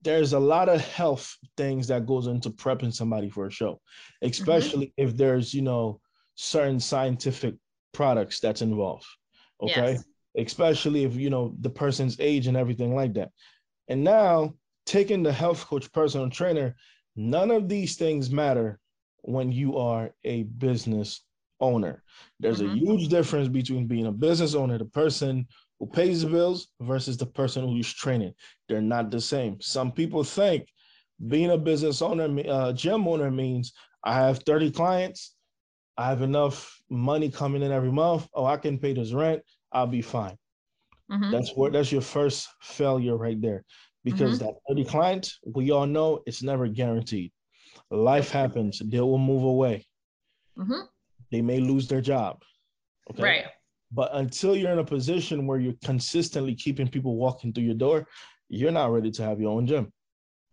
there's 0.02 0.34
a 0.34 0.40
lot 0.40 0.70
of 0.70 0.82
health 0.82 1.36
things 1.56 1.88
that 1.88 2.08
goes 2.08 2.28
into 2.28 2.50
prepping 2.50 2.94
somebody 2.94 3.30
for 3.30 3.48
a 3.48 3.52
show 3.52 3.74
mm-hmm. 3.74 4.28
especially 4.28 4.88
mm-hmm. 4.88 5.08
if 5.08 5.18
there's 5.18 5.54
you 5.54 5.62
know 5.62 6.00
certain 6.36 6.80
scientific 6.80 7.56
products 7.94 8.40
that's 8.40 8.62
involved 8.62 9.06
okay 9.62 9.94
yes. 9.94 10.04
especially 10.38 11.04
if 11.04 11.16
you 11.16 11.30
know 11.30 11.54
the 11.62 11.70
person's 11.70 12.20
age 12.20 12.48
and 12.48 12.58
everything 12.58 12.96
like 12.96 13.14
that 13.14 13.30
and 13.88 14.04
now 14.04 14.54
taking 14.86 15.22
the 15.22 15.34
health 15.34 15.66
coach 15.66 15.92
personal 15.92 16.30
trainer 16.30 16.76
none 17.16 17.52
of 17.52 17.68
these 17.68 17.96
things 17.96 18.32
matter 18.32 18.80
when 19.22 19.52
you 19.52 19.78
are 19.78 20.12
a 20.24 20.44
business 20.44 21.22
owner 21.60 22.04
there's 22.40 22.62
mm-hmm. 22.62 22.74
a 22.74 22.80
huge 22.80 23.10
difference 23.10 23.50
between 23.50 23.86
being 23.86 24.08
a 24.08 24.12
business 24.12 24.56
owner 24.56 24.78
the 24.78 24.86
person 24.86 25.46
who 25.80 25.88
pays 25.88 26.22
the 26.22 26.30
bills 26.30 26.68
versus 26.82 27.18
the 27.18 27.26
person 27.26 27.68
who's 27.68 27.92
training. 27.94 28.34
They're 28.68 28.82
not 28.82 29.12
the 29.12 29.22
same. 29.22 29.60
Some 29.62 29.92
people 29.92 30.24
think 30.24 30.68
being 31.28 31.52
a 31.52 31.58
business 31.58 32.02
owner, 32.02 32.30
uh, 32.48 32.74
gym 32.74 33.08
owner 33.08 33.32
means 33.32 33.74
I 34.04 34.14
have 34.14 34.40
30 34.40 34.72
clients, 34.72 35.36
I 35.98 36.08
have 36.08 36.22
enough 36.22 36.82
money 36.90 37.30
coming 37.30 37.62
in 37.62 37.72
every 37.72 37.92
month. 37.92 38.28
Oh, 38.34 38.46
I 38.46 38.58
can 38.58 38.78
pay 38.78 38.94
this 38.94 39.14
rent, 39.14 39.42
I'll 39.72 39.88
be 39.88 40.02
fine. 40.02 40.38
Mm-hmm. 41.12 41.32
That's 41.32 41.52
what 41.56 41.74
that's 41.74 41.92
your 41.92 42.02
first 42.02 42.48
failure 42.62 43.18
right 43.18 43.42
there. 43.42 43.64
Because 44.04 44.40
mm-hmm. 44.40 44.48
that 44.48 44.56
30 44.70 44.86
clients, 44.86 45.40
we 45.46 45.72
all 45.72 45.86
know 45.86 46.22
it's 46.26 46.42
never 46.44 46.68
guaranteed. 46.68 47.32
Life 47.92 48.32
happens, 48.32 48.82
they 48.86 49.00
will 49.00 49.18
move 49.18 49.44
away. 49.44 49.86
Mm-hmm. 50.58 50.82
They 51.32 51.42
may 51.42 51.60
lose 51.60 51.88
their 51.88 52.02
job. 52.02 52.42
Okay. 53.12 53.24
Right. 53.24 53.46
But 53.92 54.12
until 54.14 54.56
you're 54.56 54.72
in 54.72 54.80
a 54.80 54.84
position 54.84 55.48
where 55.48 55.60
you're 55.60 55.74
consistently 55.84 56.56
keeping 56.56 56.88
people 56.88 57.16
walking 57.16 57.54
through 57.54 57.64
your 57.64 57.76
door, 57.76 58.08
you're 58.50 58.72
not 58.72 58.92
ready 58.92 59.12
to 59.12 59.24
have 59.24 59.40
your 59.40 59.52
own 59.52 59.66
gym. 59.66 59.92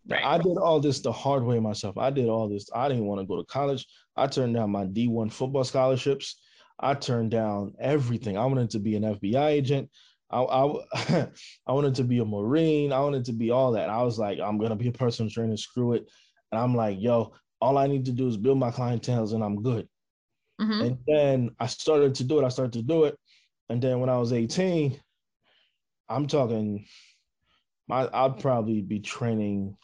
Right. 0.07 0.23
I 0.23 0.37
did 0.37 0.57
all 0.57 0.79
this 0.79 1.01
the 1.01 1.11
hard 1.11 1.43
way 1.43 1.59
myself. 1.59 1.97
I 1.97 2.09
did 2.09 2.29
all 2.29 2.47
this. 2.47 2.69
I 2.73 2.87
didn't 2.87 3.05
want 3.05 3.21
to 3.21 3.27
go 3.27 3.37
to 3.37 3.43
college. 3.43 3.85
I 4.15 4.27
turned 4.27 4.55
down 4.55 4.71
my 4.71 4.85
D1 4.85 5.31
football 5.31 5.63
scholarships. 5.63 6.39
I 6.79 6.93
turned 6.93 7.31
down 7.31 7.73
everything. 7.79 8.37
I 8.37 8.45
wanted 8.45 8.69
to 8.71 8.79
be 8.79 8.95
an 8.95 9.03
FBI 9.03 9.47
agent. 9.47 9.89
I, 10.29 10.41
I, 10.41 11.27
I 11.67 11.71
wanted 11.71 11.95
to 11.95 12.03
be 12.03 12.19
a 12.19 12.25
Marine. 12.25 12.93
I 12.93 12.99
wanted 12.99 13.25
to 13.25 13.33
be 13.33 13.51
all 13.51 13.73
that. 13.73 13.89
I 13.89 14.01
was 14.03 14.17
like, 14.17 14.39
I'm 14.39 14.57
going 14.57 14.69
to 14.69 14.75
be 14.75 14.87
a 14.87 14.93
personal 14.93 15.29
trainer. 15.29 15.57
Screw 15.57 15.93
it. 15.93 16.07
And 16.51 16.61
I'm 16.61 16.75
like, 16.75 16.97
yo, 16.99 17.33
all 17.59 17.77
I 17.77 17.87
need 17.87 18.05
to 18.05 18.11
do 18.11 18.27
is 18.27 18.37
build 18.37 18.59
my 18.59 18.71
clientele 18.71 19.33
and 19.33 19.43
I'm 19.43 19.61
good. 19.61 19.87
Mm-hmm. 20.61 20.81
And 20.81 20.97
then 21.07 21.49
I 21.59 21.67
started 21.67 22.15
to 22.15 22.23
do 22.23 22.39
it. 22.39 22.45
I 22.45 22.49
started 22.49 22.73
to 22.73 22.81
do 22.81 23.05
it. 23.05 23.17
And 23.69 23.81
then 23.81 23.99
when 23.99 24.09
I 24.09 24.17
was 24.17 24.33
18, 24.33 24.99
I'm 26.09 26.27
talking, 26.27 26.85
my 27.87 28.09
I'd 28.13 28.39
probably 28.39 28.81
be 28.81 28.99
training 28.99 29.75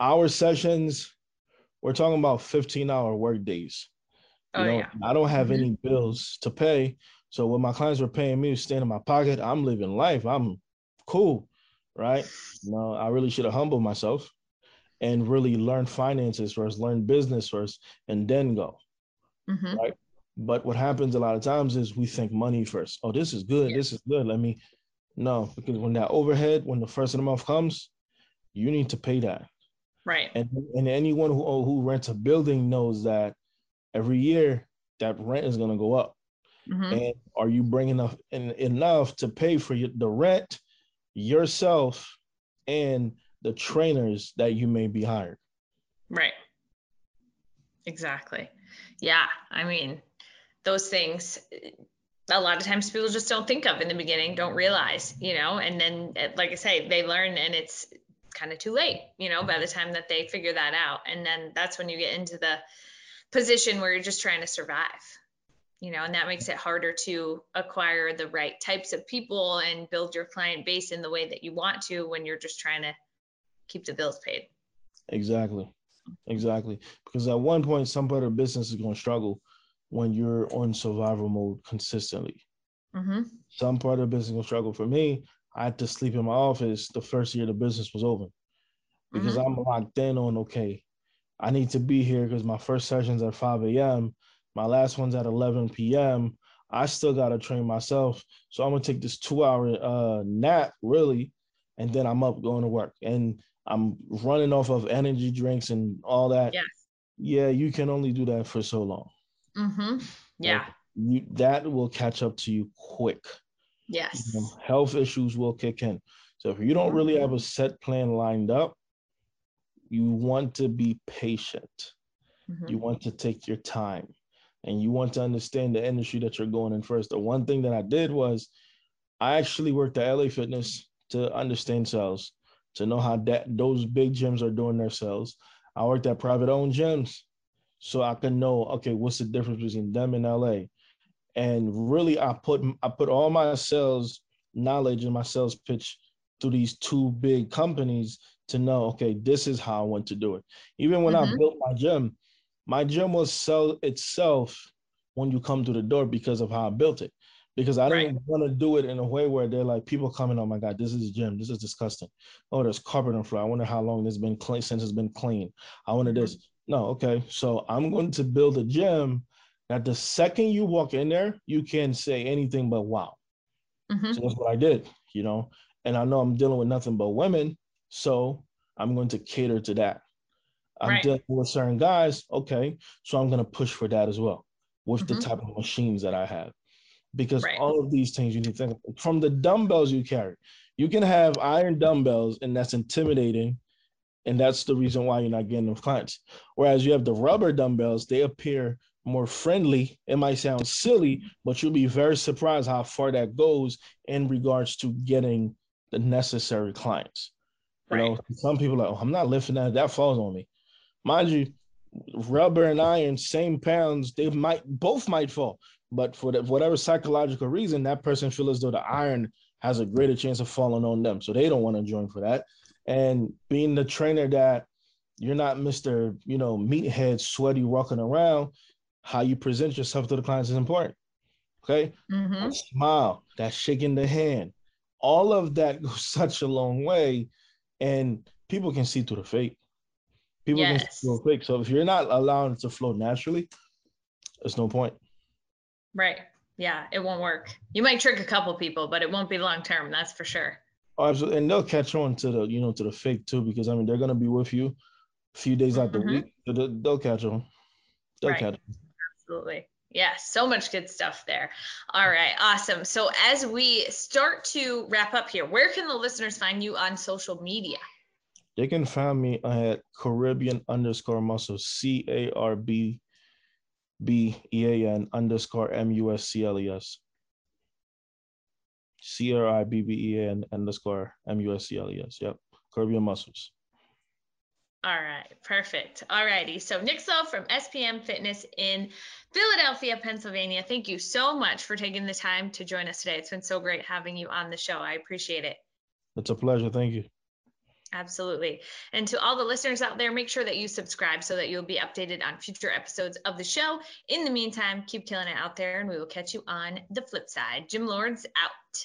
hour 0.00 0.28
sessions. 0.28 1.12
We're 1.82 1.92
talking 1.92 2.18
about 2.18 2.42
15 2.42 2.90
hour 2.90 3.14
work 3.14 3.44
days. 3.44 3.88
You 4.54 4.62
oh, 4.62 4.64
know, 4.64 4.78
yeah. 4.78 4.86
I 5.02 5.12
don't 5.12 5.28
have 5.28 5.48
mm-hmm. 5.48 5.62
any 5.62 5.78
bills 5.82 6.38
to 6.42 6.50
pay. 6.50 6.96
So 7.30 7.46
when 7.46 7.60
my 7.60 7.72
clients 7.72 8.00
were 8.00 8.08
paying 8.08 8.40
me, 8.40 8.56
staying 8.56 8.82
in 8.82 8.88
my 8.88 9.00
pocket, 9.06 9.38
I'm 9.40 9.64
living 9.64 9.96
life. 9.96 10.24
I'm 10.24 10.60
cool, 11.06 11.48
right? 11.94 12.26
You 12.62 12.72
know, 12.72 12.94
I 12.94 13.08
really 13.08 13.30
should 13.30 13.44
have 13.44 13.54
humbled 13.54 13.82
myself 13.82 14.30
and 15.00 15.28
really 15.28 15.56
learn 15.56 15.86
finances 15.86 16.52
first, 16.52 16.78
learn 16.78 17.02
business 17.02 17.48
first, 17.48 17.82
and 18.08 18.26
then 18.26 18.54
go. 18.54 18.78
Mm-hmm. 19.48 19.76
Right. 19.76 19.94
But 20.38 20.64
what 20.64 20.76
happens 20.76 21.16
a 21.16 21.18
lot 21.18 21.34
of 21.34 21.42
times 21.42 21.76
is 21.76 21.96
we 21.96 22.06
think 22.06 22.30
money 22.30 22.64
first. 22.64 23.00
Oh, 23.02 23.10
this 23.10 23.32
is 23.32 23.42
good. 23.42 23.70
Yeah. 23.70 23.76
This 23.76 23.92
is 23.92 24.00
good. 24.08 24.26
Let 24.26 24.38
me 24.38 24.58
no, 25.16 25.52
because 25.56 25.76
when 25.76 25.94
that 25.94 26.10
overhead, 26.10 26.64
when 26.64 26.78
the 26.78 26.86
first 26.86 27.12
of 27.12 27.18
the 27.18 27.24
month 27.24 27.44
comes, 27.44 27.90
you 28.54 28.70
need 28.70 28.88
to 28.90 28.96
pay 28.96 29.18
that. 29.20 29.46
Right. 30.04 30.30
And 30.36 30.48
and 30.74 30.86
anyone 30.86 31.30
who 31.30 31.64
who 31.64 31.82
rents 31.82 32.08
a 32.08 32.14
building 32.14 32.70
knows 32.70 33.02
that 33.02 33.34
every 33.94 34.18
year 34.18 34.68
that 35.00 35.16
rent 35.18 35.44
is 35.44 35.56
going 35.56 35.70
to 35.70 35.76
go 35.76 35.94
up. 35.94 36.14
Mm-hmm. 36.70 36.92
And 36.92 37.14
are 37.36 37.48
you 37.48 37.64
bringing 37.64 37.98
enough 37.98 38.16
enough 38.30 39.16
to 39.16 39.28
pay 39.28 39.58
for 39.58 39.74
the 39.74 40.08
rent, 40.08 40.60
yourself, 41.14 42.16
and 42.68 43.12
the 43.42 43.52
trainers 43.52 44.32
that 44.36 44.54
you 44.54 44.68
may 44.68 44.86
be 44.86 45.02
hired? 45.02 45.38
Right. 46.10 46.32
Exactly. 47.86 48.48
Yeah. 49.00 49.26
I 49.50 49.64
mean, 49.64 50.00
those 50.68 50.88
things 50.88 51.38
a 52.30 52.40
lot 52.40 52.58
of 52.58 52.62
times 52.62 52.90
people 52.90 53.08
just 53.08 53.28
don't 53.28 53.48
think 53.48 53.66
of 53.66 53.80
in 53.80 53.88
the 53.88 53.94
beginning, 53.94 54.34
don't 54.34 54.54
realize, 54.54 55.14
you 55.18 55.34
know, 55.34 55.58
and 55.58 55.80
then, 55.80 56.12
eh, 56.16 56.28
like 56.36 56.52
I 56.52 56.56
say, 56.56 56.86
they 56.86 57.02
learn 57.02 57.38
and 57.38 57.54
it's 57.54 57.86
kind 58.34 58.52
of 58.52 58.58
too 58.58 58.72
late, 58.72 59.00
you 59.16 59.30
know, 59.30 59.42
by 59.44 59.58
the 59.58 59.66
time 59.66 59.94
that 59.94 60.10
they 60.10 60.28
figure 60.28 60.52
that 60.52 60.74
out. 60.74 61.00
And 61.10 61.24
then 61.24 61.52
that's 61.54 61.78
when 61.78 61.88
you 61.88 61.96
get 61.96 62.18
into 62.18 62.36
the 62.36 62.56
position 63.32 63.80
where 63.80 63.92
you're 63.92 64.02
just 64.02 64.20
trying 64.20 64.42
to 64.42 64.46
survive 64.46 65.02
you 65.80 65.92
know 65.92 66.02
and 66.02 66.14
that 66.14 66.26
makes 66.26 66.48
it 66.48 66.56
harder 66.56 66.92
to 66.92 67.42
acquire 67.54 68.16
the 68.16 68.26
right 68.28 68.54
types 68.60 68.92
of 68.92 69.06
people 69.06 69.58
and 69.58 69.88
build 69.90 70.14
your 70.14 70.24
client 70.24 70.66
base 70.66 70.90
in 70.92 71.02
the 71.02 71.10
way 71.10 71.28
that 71.28 71.44
you 71.44 71.54
want 71.54 71.82
to 71.82 72.08
when 72.08 72.26
you're 72.26 72.38
just 72.38 72.58
trying 72.58 72.82
to 72.82 72.92
keep 73.68 73.84
the 73.84 73.92
bills 73.92 74.18
paid. 74.24 74.48
Exactly. 75.10 75.68
Exactly. 76.26 76.80
Because 77.04 77.28
at 77.28 77.38
one 77.38 77.62
point 77.62 77.86
some 77.86 78.08
part 78.08 78.24
of 78.24 78.36
business 78.36 78.70
is 78.70 78.76
going 78.76 78.94
to 78.94 79.00
struggle 79.00 79.40
when 79.90 80.12
you're 80.12 80.52
on 80.52 80.72
survival 80.74 81.28
mode 81.28 81.58
consistently 81.64 82.36
mm-hmm. 82.94 83.22
some 83.48 83.78
part 83.78 83.98
of 83.98 84.10
the 84.10 84.16
business 84.16 84.34
will 84.34 84.42
struggle 84.42 84.72
for 84.72 84.86
me 84.86 85.24
i 85.56 85.64
had 85.64 85.78
to 85.78 85.86
sleep 85.86 86.14
in 86.14 86.24
my 86.24 86.32
office 86.32 86.88
the 86.88 87.00
first 87.00 87.34
year 87.34 87.46
the 87.46 87.52
business 87.52 87.92
was 87.94 88.04
open 88.04 88.30
because 89.12 89.36
mm-hmm. 89.36 89.58
i'm 89.58 89.64
locked 89.64 89.98
in 89.98 90.18
on 90.18 90.38
okay 90.38 90.82
i 91.40 91.50
need 91.50 91.70
to 91.70 91.80
be 91.80 92.02
here 92.02 92.26
because 92.26 92.44
my 92.44 92.58
first 92.58 92.88
session's 92.88 93.22
at 93.22 93.34
5 93.34 93.62
a.m 93.64 94.14
my 94.58 94.64
last 94.64 94.98
one's 94.98 95.14
at 95.14 95.24
11 95.24 95.68
p.m. 95.68 96.36
I 96.68 96.86
still 96.86 97.12
got 97.12 97.28
to 97.28 97.38
train 97.38 97.64
myself. 97.64 98.24
So 98.50 98.64
I'm 98.64 98.70
going 98.70 98.82
to 98.82 98.92
take 98.92 99.00
this 99.00 99.16
two 99.16 99.44
hour 99.44 99.68
uh, 99.80 100.24
nap, 100.26 100.72
really, 100.82 101.30
and 101.78 101.92
then 101.92 102.08
I'm 102.08 102.24
up 102.24 102.42
going 102.42 102.62
to 102.62 102.68
work. 102.68 102.92
And 103.00 103.40
I'm 103.68 103.96
running 104.10 104.52
off 104.52 104.68
of 104.68 104.88
energy 104.88 105.30
drinks 105.30 105.70
and 105.70 106.00
all 106.02 106.30
that. 106.30 106.54
Yes. 106.54 106.64
Yeah, 107.18 107.48
you 107.48 107.70
can 107.70 107.88
only 107.88 108.10
do 108.10 108.24
that 108.26 108.48
for 108.48 108.60
so 108.60 108.82
long. 108.82 109.08
Mm-hmm. 109.58 109.98
Yeah. 110.38 110.58
Like 110.58 110.66
you, 110.96 111.26
that 111.32 111.70
will 111.70 111.88
catch 111.88 112.22
up 112.22 112.36
to 112.38 112.52
you 112.52 112.70
quick. 112.76 113.24
Yes. 113.88 114.30
You 114.32 114.40
know, 114.40 114.48
health 114.62 114.94
issues 114.94 115.36
will 115.36 115.54
kick 115.54 115.82
in. 115.82 116.00
So 116.38 116.50
if 116.50 116.60
you 116.60 116.74
don't 116.74 116.94
really 116.94 117.18
have 117.18 117.32
a 117.32 117.40
set 117.40 117.80
plan 117.80 118.14
lined 118.14 118.50
up, 118.50 118.74
you 119.88 120.04
want 120.04 120.54
to 120.54 120.68
be 120.68 120.98
patient. 121.06 121.92
Mm-hmm. 122.50 122.68
You 122.68 122.78
want 122.78 123.00
to 123.02 123.10
take 123.10 123.46
your 123.46 123.56
time 123.56 124.08
and 124.64 124.82
you 124.82 124.90
want 124.90 125.14
to 125.14 125.22
understand 125.22 125.74
the 125.74 125.84
industry 125.84 126.20
that 126.20 126.38
you're 126.38 126.46
going 126.46 126.72
in 126.72 126.82
first. 126.82 127.10
The 127.10 127.18
one 127.18 127.46
thing 127.46 127.62
that 127.62 127.72
I 127.72 127.82
did 127.82 128.10
was 128.10 128.48
I 129.20 129.38
actually 129.38 129.72
worked 129.72 129.98
at 129.98 130.12
LA 130.12 130.28
Fitness 130.28 130.88
to 131.10 131.32
understand 131.34 131.88
sales, 131.88 132.32
to 132.74 132.86
know 132.86 133.00
how 133.00 133.16
that 133.16 133.44
those 133.48 133.84
big 133.84 134.14
gyms 134.14 134.42
are 134.42 134.50
doing 134.50 134.76
their 134.76 134.90
sales. 134.90 135.36
I 135.74 135.84
worked 135.84 136.06
at 136.06 136.18
private 136.18 136.48
owned 136.48 136.74
gyms 136.74 137.20
so 137.78 138.02
I 138.02 138.14
can 138.14 138.38
know, 138.38 138.64
okay, 138.64 138.94
what's 138.94 139.18
the 139.18 139.24
difference 139.24 139.62
between 139.62 139.92
them 139.92 140.14
and 140.14 140.24
LA? 140.24 140.62
And 141.36 141.90
really 141.90 142.18
I 142.18 142.32
put 142.32 142.62
I 142.82 142.88
put 142.88 143.08
all 143.08 143.30
my 143.30 143.54
sales 143.54 144.20
knowledge 144.54 145.04
and 145.04 145.14
my 145.14 145.22
sales 145.22 145.54
pitch 145.54 145.96
through 146.40 146.50
these 146.50 146.76
two 146.78 147.12
big 147.20 147.50
companies 147.50 148.18
to 148.48 148.58
know, 148.58 148.84
okay, 148.84 149.16
this 149.22 149.46
is 149.46 149.60
how 149.60 149.80
I 149.80 149.86
want 149.86 150.06
to 150.06 150.14
do 150.14 150.36
it. 150.36 150.44
Even 150.78 151.02
when 151.02 151.14
mm-hmm. 151.14 151.32
I 151.32 151.36
built 151.36 151.56
my 151.60 151.74
gym, 151.74 152.16
my 152.66 152.84
gym 152.84 153.12
will 153.12 153.26
sell 153.26 153.78
itself 153.82 154.72
when 155.14 155.30
you 155.30 155.40
come 155.40 155.64
to 155.64 155.72
the 155.72 155.82
door 155.82 156.06
because 156.06 156.40
of 156.40 156.50
how 156.50 156.68
I 156.68 156.70
built 156.70 157.02
it. 157.02 157.12
Because 157.56 157.76
I 157.76 157.88
didn't 157.88 158.14
right. 158.14 158.22
want 158.26 158.44
to 158.44 158.54
do 158.54 158.76
it 158.76 158.84
in 158.84 159.00
a 159.00 159.04
way 159.04 159.26
where 159.26 159.48
they're 159.48 159.64
like 159.64 159.84
people 159.84 160.10
coming, 160.10 160.38
oh 160.38 160.46
my 160.46 160.58
God, 160.58 160.78
this 160.78 160.92
is 160.92 161.10
a 161.10 161.12
gym. 161.12 161.38
This 161.38 161.50
is 161.50 161.58
disgusting. 161.58 162.08
Oh, 162.52 162.62
there's 162.62 162.78
carpet 162.78 163.14
on 163.14 163.22
the 163.22 163.28
floor. 163.28 163.42
I 163.42 163.46
wonder 163.46 163.64
how 163.64 163.80
long 163.80 164.04
this 164.04 164.14
has 164.14 164.20
been 164.20 164.36
clean 164.36 164.62
since 164.62 164.80
it's 164.80 164.92
been 164.92 165.08
clean. 165.08 165.52
I 165.84 165.92
wanted 165.92 166.14
this. 166.14 166.36
No, 166.68 166.86
okay. 166.86 167.24
So 167.28 167.64
I'm 167.68 167.90
going 167.90 168.10
to 168.12 168.24
build 168.24 168.58
a 168.58 168.64
gym 168.64 169.24
that 169.68 169.84
the 169.84 169.94
second 169.94 170.48
you 170.48 170.64
walk 170.64 170.94
in 170.94 171.08
there, 171.08 171.34
you 171.46 171.62
can 171.62 171.92
say 171.92 172.24
anything 172.24 172.70
but 172.70 172.82
wow. 172.82 173.14
Mm-hmm. 173.90 174.12
So 174.12 174.20
that's 174.20 174.36
what 174.36 174.50
I 174.50 174.56
did, 174.56 174.88
you 175.14 175.22
know. 175.22 175.50
And 175.84 175.96
I 175.96 176.04
know 176.04 176.20
I'm 176.20 176.36
dealing 176.36 176.58
with 176.58 176.68
nothing 176.68 176.96
but 176.96 177.08
women. 177.08 177.56
So 177.88 178.44
I'm 178.76 178.94
going 178.94 179.08
to 179.08 179.18
cater 179.18 179.60
to 179.60 179.74
that. 179.74 180.02
I'm 180.80 180.90
right. 180.90 181.02
dealing 181.02 181.22
with 181.28 181.48
certain 181.48 181.76
guys. 181.76 182.24
Okay, 182.30 182.76
so 183.02 183.20
I'm 183.20 183.30
gonna 183.30 183.44
push 183.44 183.72
for 183.72 183.88
that 183.88 184.08
as 184.08 184.20
well 184.20 184.44
with 184.86 185.02
mm-hmm. 185.02 185.14
the 185.14 185.20
type 185.20 185.40
of 185.40 185.56
machines 185.56 186.02
that 186.02 186.14
I 186.14 186.24
have, 186.24 186.52
because 187.14 187.42
right. 187.42 187.58
all 187.58 187.80
of 187.80 187.90
these 187.90 188.14
things 188.14 188.34
you 188.34 188.40
need 188.40 188.56
to 188.56 188.66
think 188.66 188.78
of. 188.86 188.98
from 188.98 189.20
the 189.20 189.30
dumbbells 189.30 189.92
you 189.92 190.04
carry. 190.04 190.36
You 190.76 190.88
can 190.88 191.02
have 191.02 191.36
iron 191.38 191.78
dumbbells, 191.78 192.38
and 192.42 192.56
that's 192.56 192.74
intimidating, 192.74 193.58
and 194.26 194.38
that's 194.38 194.64
the 194.64 194.74
reason 194.74 195.04
why 195.04 195.20
you're 195.20 195.30
not 195.30 195.48
getting 195.48 195.66
those 195.66 195.80
clients. 195.80 196.20
Whereas 196.54 196.84
you 196.84 196.92
have 196.92 197.04
the 197.04 197.14
rubber 197.14 197.52
dumbbells, 197.52 198.06
they 198.06 198.22
appear 198.22 198.78
more 199.04 199.26
friendly. 199.26 199.98
It 200.06 200.16
might 200.16 200.38
sound 200.38 200.66
silly, 200.66 201.22
but 201.44 201.62
you'll 201.62 201.72
be 201.72 201.86
very 201.86 202.16
surprised 202.16 202.68
how 202.68 202.82
far 202.82 203.10
that 203.12 203.36
goes 203.36 203.78
in 204.06 204.28
regards 204.28 204.76
to 204.78 204.92
getting 204.92 205.54
the 205.92 205.98
necessary 205.98 206.72
clients. 206.72 207.32
You 207.90 207.96
right. 207.96 208.10
know, 208.10 208.18
some 208.32 208.58
people 208.58 208.74
are 208.74 208.88
like, 208.88 208.88
oh, 208.90 208.98
I'm 209.00 209.10
not 209.10 209.28
lifting 209.28 209.54
that. 209.54 209.72
That 209.72 209.90
falls 209.90 210.18
on 210.18 210.34
me 210.34 210.46
mind 211.08 211.30
you, 211.30 211.46
rubber 212.14 212.64
and 212.64 212.80
iron, 212.80 213.16
same 213.16 213.58
pounds, 213.58 214.12
they 214.12 214.30
might 214.30 214.62
both 214.64 215.08
might 215.08 215.30
fall. 215.30 215.58
But 215.90 216.14
for 216.14 216.32
the, 216.32 216.42
whatever 216.42 216.76
psychological 216.76 217.48
reason, 217.48 217.82
that 217.84 218.04
person 218.04 218.30
feels 218.30 218.56
as 218.56 218.60
though 218.60 218.70
the 218.70 218.86
iron 218.86 219.32
has 219.60 219.80
a 219.80 219.86
greater 219.86 220.14
chance 220.14 220.38
of 220.38 220.48
falling 220.48 220.84
on 220.84 221.02
them. 221.02 221.20
So 221.22 221.32
they 221.32 221.48
don't 221.48 221.62
want 221.62 221.76
to 221.76 221.82
join 221.82 222.08
for 222.08 222.20
that. 222.20 222.44
And 222.88 223.34
being 223.50 223.74
the 223.74 223.84
trainer 223.84 224.26
that 224.28 224.64
you're 225.18 225.34
not 225.34 225.58
Mr. 225.58 226.16
You 226.24 226.38
know, 226.38 226.56
meathead, 226.56 227.20
sweaty, 227.20 227.62
walking 227.62 228.00
around, 228.00 228.52
how 229.02 229.20
you 229.20 229.36
present 229.36 229.76
yourself 229.76 230.08
to 230.08 230.16
the 230.16 230.22
clients 230.22 230.48
is 230.48 230.56
important. 230.56 230.94
Okay. 231.62 231.92
Mm-hmm. 232.10 232.50
smile, 232.50 233.24
that 233.36 233.52
shaking 233.52 233.94
the 233.94 234.06
hand, 234.06 234.54
all 235.00 235.34
of 235.34 235.54
that 235.56 235.82
goes 235.82 236.06
such 236.06 236.40
a 236.40 236.46
long 236.46 236.82
way. 236.82 237.28
And 237.78 238.26
people 238.48 238.72
can 238.72 238.86
see 238.86 239.02
through 239.02 239.18
the 239.18 239.24
fake. 239.24 239.58
People 240.46 240.62
yes. 240.62 241.00
can 241.00 241.18
quick. 241.18 241.44
So 241.44 241.60
if 241.60 241.68
you're 241.68 241.84
not 241.84 242.06
allowing 242.10 242.52
it 242.52 242.60
to 242.60 242.70
flow 242.70 242.92
naturally, 242.92 243.50
there's 244.40 244.56
no 244.56 244.66
point. 244.66 244.94
Right. 245.94 246.20
Yeah, 246.56 246.84
it 246.90 247.00
won't 247.00 247.20
work. 247.20 247.54
You 247.74 247.82
might 247.82 248.00
trick 248.00 248.18
a 248.18 248.24
couple 248.24 248.54
people, 248.54 248.88
but 248.88 249.02
it 249.02 249.10
won't 249.10 249.28
be 249.28 249.36
long 249.36 249.62
term. 249.62 249.90
That's 249.90 250.12
for 250.12 250.24
sure. 250.24 250.58
Oh, 250.98 251.06
absolutely. 251.06 251.38
And 251.38 251.50
they'll 251.50 251.62
catch 251.62 251.94
on 251.94 252.16
to 252.16 252.30
the, 252.32 252.42
you 252.42 252.60
know, 252.60 252.72
to 252.72 252.82
the 252.82 252.92
fake 252.92 253.24
too, 253.26 253.40
because 253.40 253.68
I 253.68 253.74
mean 253.74 253.86
they're 253.86 253.96
gonna 253.96 254.14
be 254.14 254.26
with 254.26 254.52
you 254.52 254.76
a 255.34 255.38
few 255.38 255.54
days 255.54 255.78
out 255.78 255.92
the 255.92 256.00
mm-hmm. 256.00 256.08
week. 256.08 256.32
They'll, 256.46 256.68
they'll 256.82 256.98
catch 256.98 257.24
on. 257.24 257.44
They'll 258.20 258.32
right. 258.32 258.40
catch 258.40 258.54
on. 258.54 258.74
Absolutely. 259.20 259.68
Yeah, 259.90 260.16
so 260.18 260.46
much 260.46 260.70
good 260.70 260.90
stuff 260.90 261.24
there. 261.26 261.50
All 261.94 262.08
right, 262.08 262.34
awesome. 262.38 262.84
So 262.84 263.08
as 263.26 263.46
we 263.46 263.86
start 263.86 264.44
to 264.52 264.86
wrap 264.90 265.14
up 265.14 265.30
here, 265.30 265.46
where 265.46 265.72
can 265.72 265.88
the 265.88 265.94
listeners 265.94 266.36
find 266.36 266.62
you 266.62 266.76
on 266.76 266.96
social 266.96 267.42
media? 267.42 267.78
They 268.56 268.66
can 268.66 268.84
find 268.84 269.22
me 269.22 269.40
at 269.44 269.80
Caribbean 269.96 270.62
underscore 270.68 271.22
muscle, 271.22 271.58
C 271.58 272.04
A 272.08 272.30
R 272.32 272.56
B 272.56 273.00
B 274.02 274.36
E 274.52 274.66
A 274.66 274.90
N 274.90 275.08
underscore 275.12 275.70
M 275.72 275.90
U 275.92 276.12
S 276.12 276.24
C 276.24 276.44
L 276.44 276.58
E 276.58 276.68
S. 276.68 276.98
C 279.08 279.32
R 279.32 279.48
I 279.48 279.64
B 279.64 279.82
B 279.82 280.14
E 280.14 280.20
N 280.20 280.44
underscore 280.52 281.14
M 281.28 281.40
U 281.40 281.54
S 281.54 281.66
C 281.66 281.78
L 281.78 281.90
E 281.90 282.02
S. 282.06 282.18
Yep. 282.20 282.36
Caribbean 282.72 283.02
muscles. 283.02 283.52
All 284.84 284.94
right, 284.94 285.26
perfect. 285.42 286.04
All 286.08 286.24
righty. 286.24 286.60
So 286.60 286.80
Nixlot 286.80 287.26
from 287.26 287.44
SPM 287.44 288.00
Fitness 288.00 288.46
in 288.56 288.90
Philadelphia, 289.32 289.98
Pennsylvania. 290.00 290.62
Thank 290.66 290.86
you 290.86 290.98
so 290.98 291.36
much 291.36 291.64
for 291.64 291.74
taking 291.74 292.06
the 292.06 292.14
time 292.14 292.50
to 292.52 292.64
join 292.64 292.86
us 292.86 293.02
today. 293.02 293.16
It's 293.16 293.30
been 293.30 293.42
so 293.42 293.58
great 293.58 293.84
having 293.84 294.16
you 294.16 294.28
on 294.28 294.50
the 294.50 294.56
show. 294.56 294.78
I 294.78 294.92
appreciate 294.92 295.44
it. 295.44 295.56
It's 296.16 296.30
a 296.30 296.34
pleasure. 296.34 296.70
Thank 296.70 296.94
you. 296.94 297.04
Absolutely. 297.92 298.60
And 298.92 299.08
to 299.08 299.20
all 299.20 299.36
the 299.36 299.44
listeners 299.44 299.82
out 299.82 299.98
there, 299.98 300.12
make 300.12 300.28
sure 300.28 300.44
that 300.44 300.58
you 300.58 300.68
subscribe 300.68 301.24
so 301.24 301.36
that 301.36 301.48
you'll 301.48 301.62
be 301.62 301.78
updated 301.78 302.22
on 302.24 302.38
future 302.38 302.70
episodes 302.70 303.16
of 303.24 303.38
the 303.38 303.44
show. 303.44 303.80
In 304.08 304.24
the 304.24 304.30
meantime, 304.30 304.84
keep 304.86 305.06
killing 305.06 305.28
it 305.28 305.36
out 305.36 305.56
there, 305.56 305.80
and 305.80 305.88
we 305.88 305.98
will 305.98 306.06
catch 306.06 306.34
you 306.34 306.44
on 306.46 306.80
the 306.90 307.02
flip 307.02 307.28
side. 307.28 307.68
Gym 307.68 307.86
Lords 307.86 308.26
out. 308.42 308.84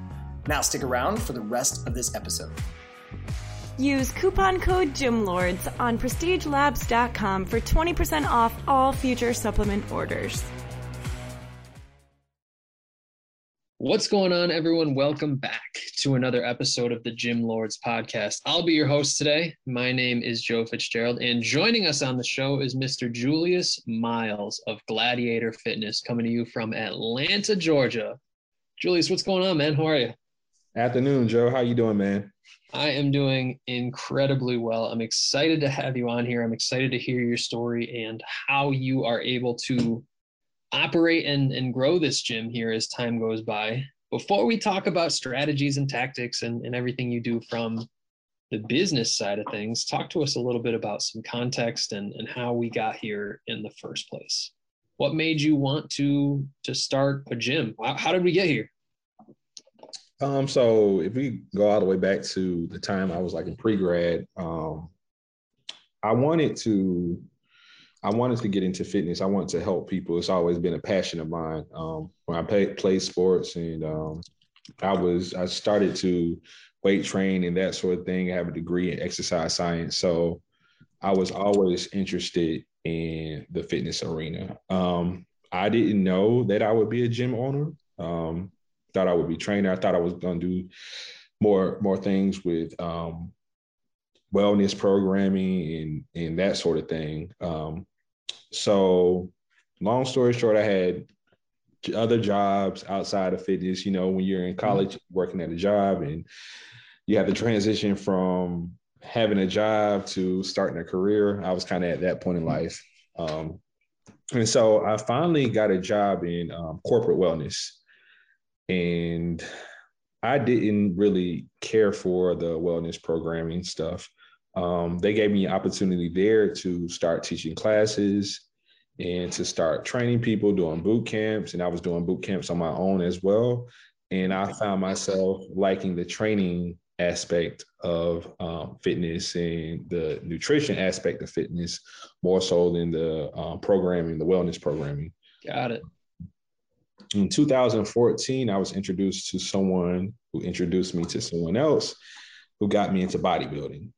Now 0.47 0.61
stick 0.61 0.83
around 0.83 1.21
for 1.21 1.33
the 1.33 1.41
rest 1.41 1.87
of 1.87 1.93
this 1.93 2.15
episode. 2.15 2.51
Use 3.77 4.11
coupon 4.11 4.59
code 4.59 4.89
GYMLORDS 4.89 5.67
on 5.79 5.97
prestigelabs.com 5.97 7.45
for 7.45 7.59
20% 7.59 8.25
off 8.25 8.53
all 8.67 8.93
future 8.93 9.33
supplement 9.33 9.89
orders. 9.91 10.43
What's 13.77 14.07
going 14.07 14.31
on, 14.31 14.51
everyone? 14.51 14.93
Welcome 14.93 15.37
back 15.37 15.71
to 16.01 16.13
another 16.13 16.45
episode 16.45 16.91
of 16.91 17.03
the 17.03 17.09
Gym 17.09 17.41
Lords 17.41 17.79
podcast. 17.83 18.39
I'll 18.45 18.61
be 18.61 18.73
your 18.73 18.85
host 18.85 19.17
today. 19.17 19.55
My 19.65 19.91
name 19.91 20.21
is 20.21 20.43
Joe 20.43 20.67
Fitzgerald, 20.67 21.19
and 21.19 21.41
joining 21.41 21.87
us 21.87 22.03
on 22.03 22.15
the 22.15 22.23
show 22.23 22.59
is 22.59 22.75
Mr. 22.75 23.11
Julius 23.11 23.81
Miles 23.87 24.61
of 24.67 24.85
Gladiator 24.87 25.51
Fitness, 25.51 26.01
coming 26.01 26.25
to 26.25 26.31
you 26.31 26.45
from 26.45 26.75
Atlanta, 26.75 27.55
Georgia. 27.55 28.19
Julius, 28.79 29.09
what's 29.09 29.23
going 29.23 29.43
on, 29.47 29.57
man? 29.57 29.73
How 29.73 29.87
are 29.87 29.97
you? 29.97 30.13
Afternoon, 30.77 31.27
Joe. 31.27 31.49
How 31.49 31.59
you 31.59 31.75
doing, 31.75 31.97
man? 31.97 32.31
I 32.73 32.91
am 32.91 33.11
doing 33.11 33.59
incredibly 33.67 34.55
well. 34.55 34.85
I'm 34.85 35.01
excited 35.01 35.59
to 35.59 35.69
have 35.69 35.97
you 35.97 36.09
on 36.09 36.25
here. 36.25 36.43
I'm 36.43 36.53
excited 36.53 36.91
to 36.91 36.97
hear 36.97 37.19
your 37.19 37.35
story 37.35 38.05
and 38.05 38.23
how 38.47 38.71
you 38.71 39.03
are 39.03 39.21
able 39.21 39.55
to 39.65 40.01
operate 40.71 41.25
and, 41.25 41.51
and 41.51 41.73
grow 41.73 41.99
this 41.99 42.21
gym 42.21 42.49
here 42.49 42.71
as 42.71 42.87
time 42.87 43.19
goes 43.19 43.41
by. 43.41 43.83
Before 44.11 44.45
we 44.45 44.57
talk 44.57 44.87
about 44.87 45.11
strategies 45.11 45.75
and 45.75 45.89
tactics 45.89 46.41
and, 46.41 46.65
and 46.65 46.73
everything 46.73 47.11
you 47.11 47.19
do 47.19 47.41
from 47.49 47.85
the 48.49 48.59
business 48.59 49.17
side 49.17 49.39
of 49.39 49.47
things, 49.51 49.83
talk 49.83 50.09
to 50.11 50.23
us 50.23 50.37
a 50.37 50.41
little 50.41 50.61
bit 50.61 50.73
about 50.73 51.01
some 51.01 51.21
context 51.23 51.91
and, 51.91 52.13
and 52.13 52.29
how 52.29 52.53
we 52.53 52.69
got 52.69 52.95
here 52.95 53.41
in 53.47 53.61
the 53.61 53.71
first 53.81 54.09
place. 54.09 54.51
What 54.95 55.15
made 55.15 55.41
you 55.41 55.57
want 55.57 55.89
to 55.91 56.47
to 56.63 56.73
start 56.73 57.23
a 57.29 57.35
gym? 57.35 57.75
How, 57.83 57.97
how 57.97 58.11
did 58.13 58.23
we 58.23 58.31
get 58.31 58.47
here? 58.47 58.71
Um, 60.21 60.47
so 60.47 61.01
if 61.01 61.15
we 61.15 61.41
go 61.55 61.69
all 61.69 61.79
the 61.79 61.85
way 61.85 61.97
back 61.97 62.21
to 62.23 62.67
the 62.67 62.79
time 62.79 63.11
I 63.11 63.17
was 63.17 63.33
like 63.33 63.47
in 63.47 63.55
pre-grad, 63.55 64.27
um, 64.37 64.89
I 66.03 66.11
wanted 66.11 66.55
to 66.57 67.21
I 68.03 68.09
wanted 68.09 68.39
to 68.39 68.47
get 68.47 68.63
into 68.63 68.83
fitness. 68.83 69.21
I 69.21 69.25
wanted 69.25 69.49
to 69.49 69.63
help 69.63 69.87
people. 69.87 70.17
It's 70.17 70.29
always 70.29 70.57
been 70.57 70.73
a 70.73 70.79
passion 70.79 71.19
of 71.19 71.29
mine. 71.29 71.63
Um, 71.75 72.09
when 72.25 72.37
I 72.37 72.41
played 72.41 72.77
play 72.77 72.97
sports 72.97 73.55
and 73.55 73.83
um, 73.83 74.21
I 74.81 74.93
was 74.93 75.33
I 75.33 75.45
started 75.45 75.95
to 75.97 76.39
weight 76.83 77.05
train 77.05 77.43
and 77.43 77.55
that 77.57 77.75
sort 77.75 77.99
of 77.99 78.05
thing. 78.05 78.31
I 78.31 78.35
have 78.35 78.47
a 78.47 78.53
degree 78.53 78.91
in 78.91 78.99
exercise 78.99 79.53
science, 79.53 79.97
so 79.97 80.41
I 81.01 81.11
was 81.11 81.31
always 81.31 81.87
interested 81.93 82.63
in 82.83 83.45
the 83.51 83.63
fitness 83.63 84.03
arena. 84.03 84.57
Um, 84.69 85.25
I 85.51 85.69
didn't 85.69 86.03
know 86.03 86.43
that 86.45 86.61
I 86.61 86.71
would 86.71 86.89
be 86.89 87.05
a 87.05 87.09
gym 87.09 87.35
owner. 87.35 87.71
Um, 87.99 88.51
thought 88.93 89.07
I 89.07 89.13
would 89.13 89.27
be 89.27 89.37
trainer. 89.37 89.71
I 89.71 89.75
thought 89.75 89.95
I 89.95 89.99
was 89.99 90.13
going 90.13 90.39
to 90.39 90.47
do 90.47 90.69
more 91.39 91.77
more 91.81 91.97
things 91.97 92.45
with 92.45 92.79
um, 92.79 93.31
wellness 94.33 94.77
programming 94.77 95.75
and 95.75 96.03
and 96.23 96.39
that 96.39 96.57
sort 96.57 96.77
of 96.77 96.87
thing. 96.87 97.31
Um, 97.41 97.85
so, 98.51 99.31
long 99.79 100.05
story 100.05 100.33
short, 100.33 100.57
I 100.57 100.63
had 100.63 101.05
other 101.95 102.19
jobs 102.19 102.83
outside 102.87 103.33
of 103.33 103.43
fitness. 103.43 103.85
You 103.85 103.91
know, 103.91 104.09
when 104.09 104.25
you're 104.25 104.47
in 104.47 104.55
college, 104.55 104.99
working 105.11 105.41
at 105.41 105.49
a 105.49 105.55
job, 105.55 106.01
and 106.01 106.25
you 107.07 107.17
have 107.17 107.27
to 107.27 107.33
transition 107.33 107.95
from 107.95 108.73
having 109.01 109.39
a 109.39 109.47
job 109.47 110.05
to 110.05 110.43
starting 110.43 110.79
a 110.79 110.83
career. 110.83 111.41
I 111.41 111.51
was 111.51 111.65
kind 111.65 111.83
of 111.83 111.89
at 111.89 112.01
that 112.01 112.21
point 112.21 112.37
in 112.37 112.45
life. 112.45 112.81
Um, 113.17 113.59
and 114.33 114.47
so 114.47 114.85
I 114.85 114.97
finally 114.97 115.49
got 115.49 115.71
a 115.71 115.79
job 115.79 116.23
in 116.23 116.51
um, 116.51 116.79
corporate 116.85 117.17
wellness. 117.17 117.71
And 118.71 119.43
I 120.23 120.37
didn't 120.37 120.95
really 120.95 121.47
care 121.59 121.91
for 121.91 122.35
the 122.35 122.57
wellness 122.57 123.01
programming 123.01 123.63
stuff. 123.63 124.09
Um, 124.55 124.97
they 124.97 125.13
gave 125.13 125.31
me 125.31 125.45
an 125.45 125.51
opportunity 125.51 126.09
there 126.09 126.53
to 126.55 126.87
start 126.87 127.23
teaching 127.23 127.53
classes 127.53 128.47
and 128.97 129.29
to 129.33 129.43
start 129.43 129.83
training 129.83 130.21
people, 130.21 130.53
doing 130.53 130.81
boot 130.81 131.05
camps. 131.05 131.53
And 131.53 131.61
I 131.61 131.67
was 131.67 131.81
doing 131.81 132.05
boot 132.05 132.23
camps 132.23 132.49
on 132.49 132.59
my 132.59 132.69
own 132.69 133.01
as 133.01 133.21
well. 133.21 133.67
And 134.09 134.33
I 134.33 134.53
found 134.53 134.79
myself 134.79 135.43
liking 135.53 135.95
the 135.95 136.05
training 136.05 136.77
aspect 136.99 137.65
of 137.81 138.31
um, 138.39 138.77
fitness 138.81 139.35
and 139.35 139.89
the 139.89 140.21
nutrition 140.23 140.77
aspect 140.77 141.21
of 141.23 141.29
fitness 141.29 141.81
more 142.23 142.39
so 142.41 142.71
than 142.71 142.91
the 142.91 143.35
um, 143.35 143.59
programming, 143.59 144.17
the 144.17 144.25
wellness 144.25 144.61
programming. 144.61 145.11
Got 145.45 145.71
it. 145.71 145.81
In 147.13 147.27
2014, 147.27 148.49
I 148.49 148.57
was 148.57 148.73
introduced 148.73 149.29
to 149.31 149.39
someone 149.39 150.13
who 150.31 150.41
introduced 150.41 150.95
me 150.95 151.03
to 151.05 151.21
someone 151.21 151.57
else 151.57 151.95
who 152.59 152.67
got 152.67 152.93
me 152.93 153.01
into 153.01 153.19
bodybuilding. 153.19 153.89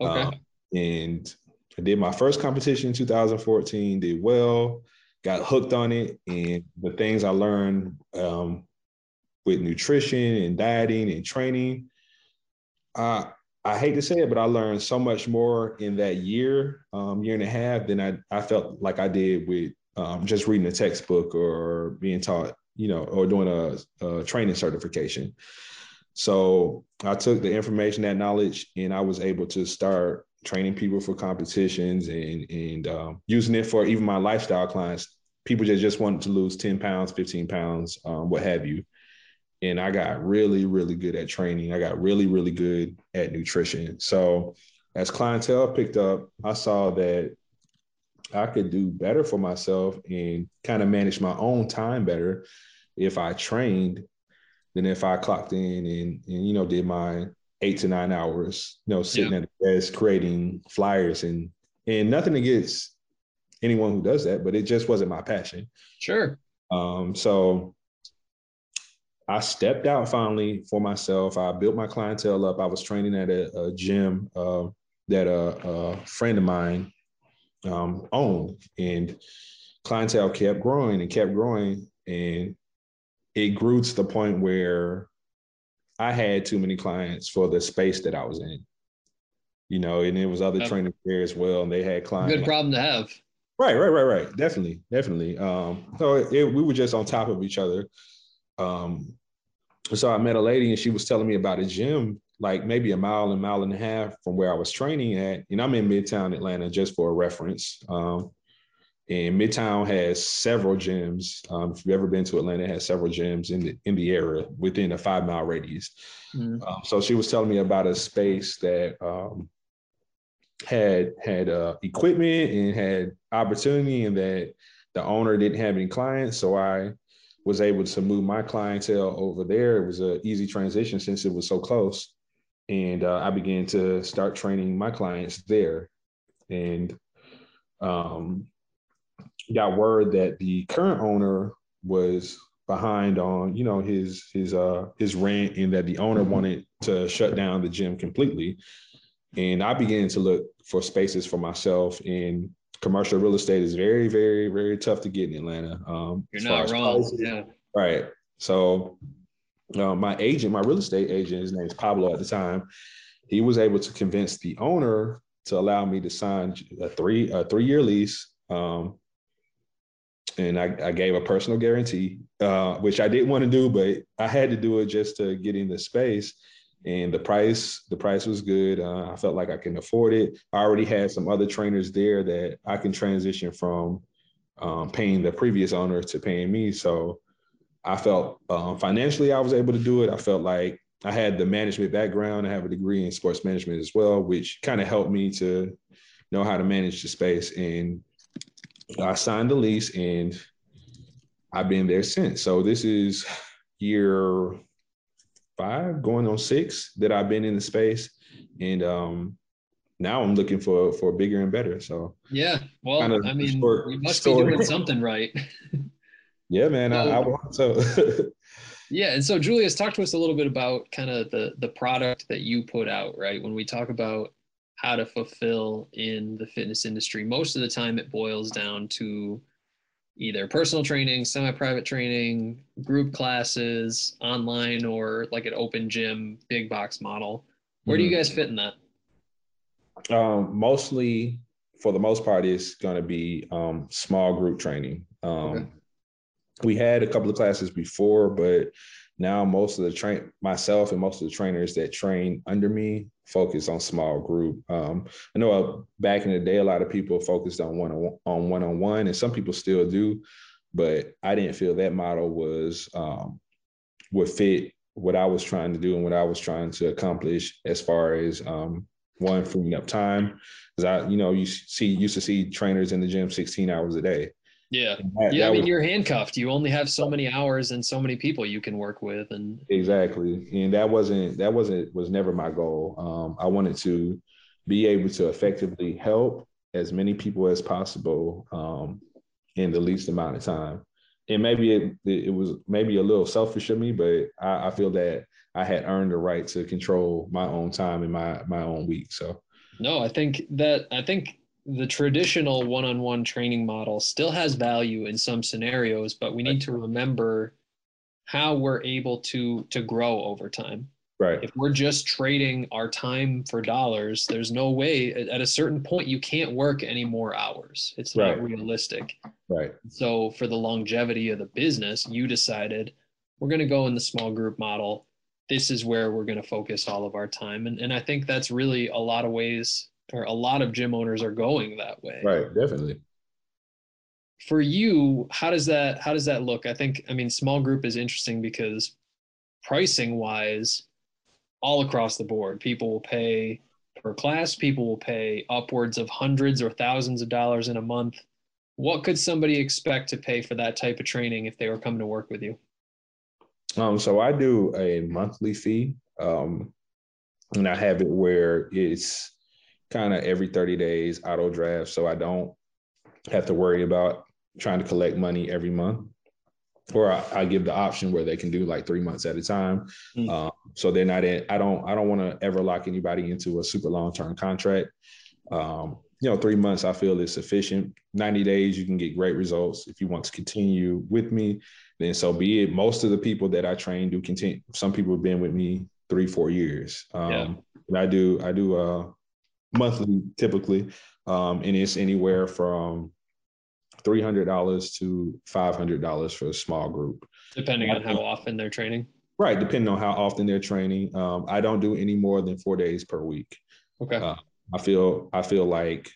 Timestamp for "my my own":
298.10-298.86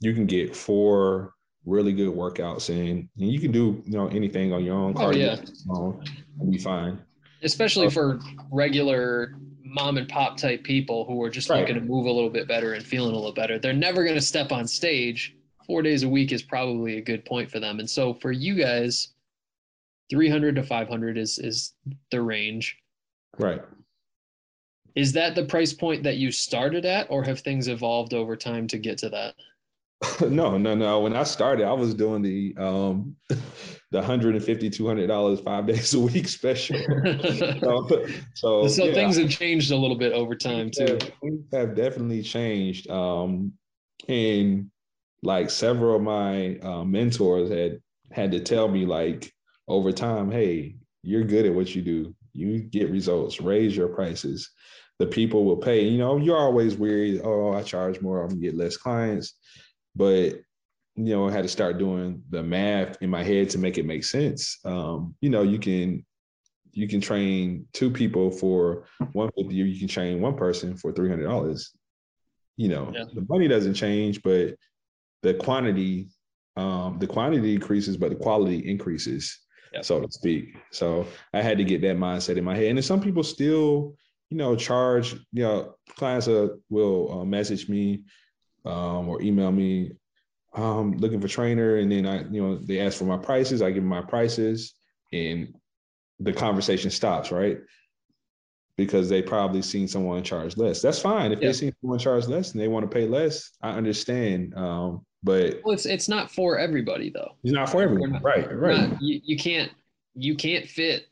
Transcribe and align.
you 0.00 0.14
can 0.14 0.26
get 0.26 0.54
four 0.54 1.34
really 1.64 1.92
good 1.92 2.14
workouts 2.14 2.70
in 2.70 3.08
and 3.18 3.32
you 3.32 3.40
can 3.40 3.50
do, 3.50 3.82
you 3.84 3.96
know, 3.96 4.08
anything 4.08 4.52
on 4.52 4.64
your 4.64 4.76
own. 4.76 4.94
Oh, 4.96 5.10
yeah. 5.10 5.36
Own, 5.70 6.02
be 6.50 6.58
fine. 6.58 6.98
Especially 7.42 7.88
uh, 7.88 7.90
for 7.90 8.20
regular 8.50 9.34
mom 9.76 9.98
and 9.98 10.08
pop 10.08 10.38
type 10.38 10.64
people 10.64 11.04
who 11.04 11.22
are 11.22 11.30
just 11.30 11.50
right. 11.50 11.60
looking 11.60 11.74
to 11.74 11.80
move 11.82 12.06
a 12.06 12.10
little 12.10 12.30
bit 12.30 12.48
better 12.48 12.72
and 12.72 12.84
feeling 12.84 13.12
a 13.12 13.14
little 13.14 13.32
better. 13.32 13.58
They're 13.58 13.74
never 13.74 14.02
going 14.02 14.16
to 14.16 14.22
step 14.22 14.50
on 14.50 14.66
stage 14.66 15.36
four 15.66 15.82
days 15.82 16.02
a 16.02 16.08
week 16.08 16.32
is 16.32 16.42
probably 16.42 16.96
a 16.96 17.02
good 17.02 17.24
point 17.24 17.50
for 17.50 17.60
them. 17.60 17.78
And 17.78 17.88
so 17.88 18.14
for 18.14 18.32
you 18.32 18.54
guys, 18.54 19.08
300 20.08 20.56
to 20.56 20.62
500 20.62 21.18
is 21.18 21.38
is 21.38 21.74
the 22.10 22.22
range. 22.22 22.78
Right. 23.38 23.60
Is 24.94 25.12
that 25.12 25.34
the 25.34 25.44
price 25.44 25.74
point 25.74 26.02
that 26.04 26.16
you 26.16 26.32
started 26.32 26.86
at, 26.86 27.06
or 27.10 27.22
have 27.22 27.40
things 27.40 27.68
evolved 27.68 28.14
over 28.14 28.34
time 28.34 28.66
to 28.68 28.78
get 28.78 28.96
to 28.98 29.10
that? 29.10 29.34
no, 30.30 30.56
no, 30.56 30.74
no. 30.74 31.00
When 31.00 31.14
I 31.14 31.24
started, 31.24 31.66
I 31.66 31.72
was 31.72 31.94
doing 31.94 32.22
the 32.22 32.54
um 32.58 33.14
the 33.96 34.02
150 34.02 34.68
200 34.68 35.06
dollars 35.06 35.40
five 35.40 35.66
days 35.66 35.94
a 35.94 36.00
week 36.00 36.28
special. 36.28 36.76
so, 37.60 38.06
so, 38.34 38.68
so 38.68 38.84
yeah. 38.84 38.92
things 38.92 39.16
have 39.16 39.30
changed 39.30 39.70
a 39.70 39.76
little 39.76 39.96
bit 39.96 40.12
over 40.12 40.34
time 40.34 40.70
too. 40.70 40.98
Things 41.22 41.46
have 41.50 41.74
definitely 41.74 42.22
changed. 42.22 42.90
Um, 42.90 43.54
and 44.06 44.70
like 45.22 45.48
several 45.48 45.96
of 45.96 46.02
my 46.02 46.58
uh, 46.58 46.84
mentors 46.84 47.50
had 47.50 47.80
had 48.12 48.30
to 48.32 48.40
tell 48.40 48.68
me 48.68 48.84
like 48.84 49.32
over 49.66 49.92
time, 49.92 50.30
hey, 50.30 50.76
you're 51.02 51.24
good 51.24 51.46
at 51.46 51.54
what 51.54 51.74
you 51.74 51.80
do. 51.80 52.14
You 52.34 52.58
get 52.58 52.90
results. 52.90 53.40
Raise 53.40 53.74
your 53.74 53.88
prices. 53.88 54.50
The 54.98 55.06
people 55.06 55.46
will 55.46 55.56
pay. 55.56 55.84
You 55.84 55.96
know, 55.96 56.18
you're 56.18 56.36
always 56.36 56.76
worried. 56.76 57.22
Oh, 57.24 57.54
I 57.54 57.62
charge 57.62 58.02
more. 58.02 58.20
I'm 58.20 58.28
gonna 58.28 58.42
get 58.42 58.56
less 58.56 58.76
clients. 58.76 59.38
But 59.94 60.40
you 60.96 61.14
know, 61.14 61.28
I 61.28 61.32
had 61.32 61.42
to 61.42 61.48
start 61.48 61.78
doing 61.78 62.22
the 62.30 62.42
math 62.42 63.00
in 63.02 63.10
my 63.10 63.22
head 63.22 63.50
to 63.50 63.58
make 63.58 63.78
it 63.78 63.86
make 63.86 64.04
sense. 64.04 64.58
Um, 64.64 65.14
you 65.20 65.30
know, 65.30 65.42
you 65.42 65.58
can 65.58 66.04
you 66.72 66.88
can 66.88 67.00
train 67.00 67.66
two 67.72 67.90
people 67.90 68.30
for 68.30 68.86
one 69.12 69.30
fifty. 69.36 69.54
You 69.54 69.78
can 69.78 69.88
train 69.88 70.20
one 70.20 70.36
person 70.36 70.76
for 70.76 70.92
three 70.92 71.08
hundred 71.08 71.26
dollars. 71.26 71.72
You 72.56 72.68
know, 72.68 72.90
yeah. 72.94 73.04
the 73.14 73.26
money 73.28 73.48
doesn't 73.48 73.74
change, 73.74 74.22
but 74.22 74.56
the 75.22 75.34
quantity 75.34 76.08
um, 76.56 76.98
the 76.98 77.06
quantity 77.06 77.54
increases, 77.54 77.96
but 77.96 78.10
the 78.10 78.16
quality 78.16 78.68
increases, 78.68 79.40
yep. 79.72 79.84
so 79.84 80.00
to 80.00 80.10
speak. 80.10 80.56
So 80.70 81.06
I 81.34 81.42
had 81.42 81.58
to 81.58 81.64
get 81.64 81.82
that 81.82 81.96
mindset 81.96 82.38
in 82.38 82.44
my 82.44 82.56
head. 82.56 82.66
And 82.66 82.78
then 82.78 82.82
some 82.82 83.00
people 83.00 83.22
still, 83.22 83.94
you 84.30 84.36
know, 84.36 84.56
charge. 84.56 85.12
You 85.32 85.42
know, 85.42 85.74
clients 85.96 86.28
uh, 86.28 86.48
will 86.70 87.20
uh, 87.20 87.24
message 87.24 87.68
me 87.68 88.04
um, 88.64 89.08
or 89.08 89.20
email 89.20 89.52
me, 89.52 89.92
um, 90.56 90.96
looking 90.98 91.20
for 91.20 91.28
trainer, 91.28 91.76
and 91.76 91.90
then 91.90 92.06
I, 92.06 92.24
you 92.30 92.42
know, 92.42 92.56
they 92.56 92.80
ask 92.80 92.98
for 92.98 93.04
my 93.04 93.18
prices. 93.18 93.62
I 93.62 93.70
give 93.70 93.82
them 93.82 93.88
my 93.88 94.02
prices, 94.02 94.74
and 95.12 95.54
the 96.18 96.32
conversation 96.32 96.90
stops. 96.90 97.30
Right 97.30 97.58
because 98.76 99.08
they 99.08 99.22
probably 99.22 99.62
seen 99.62 99.88
someone 99.88 100.22
charge 100.22 100.56
less. 100.56 100.82
That's 100.82 101.00
fine. 101.00 101.32
If 101.32 101.40
yeah. 101.40 101.48
they 101.48 101.52
see 101.52 101.72
someone 101.80 101.98
charge 101.98 102.26
less 102.26 102.52
and 102.52 102.60
they 102.60 102.68
want 102.68 102.88
to 102.88 102.94
pay 102.94 103.06
less, 103.06 103.52
I 103.62 103.70
understand. 103.70 104.54
Um, 104.54 105.04
but 105.22 105.60
well, 105.64 105.74
it's 105.74 105.86
it's 105.86 106.08
not 106.08 106.30
for 106.30 106.58
everybody 106.58 107.10
though. 107.10 107.36
It's 107.42 107.52
not 107.52 107.70
for 107.70 107.82
everyone. 107.82 108.12
Not, 108.12 108.22
right, 108.22 108.54
right. 108.54 108.90
Not, 108.90 109.02
you, 109.02 109.20
you 109.24 109.36
can't 109.36 109.72
you 110.14 110.34
can't 110.34 110.66
fit 110.66 111.06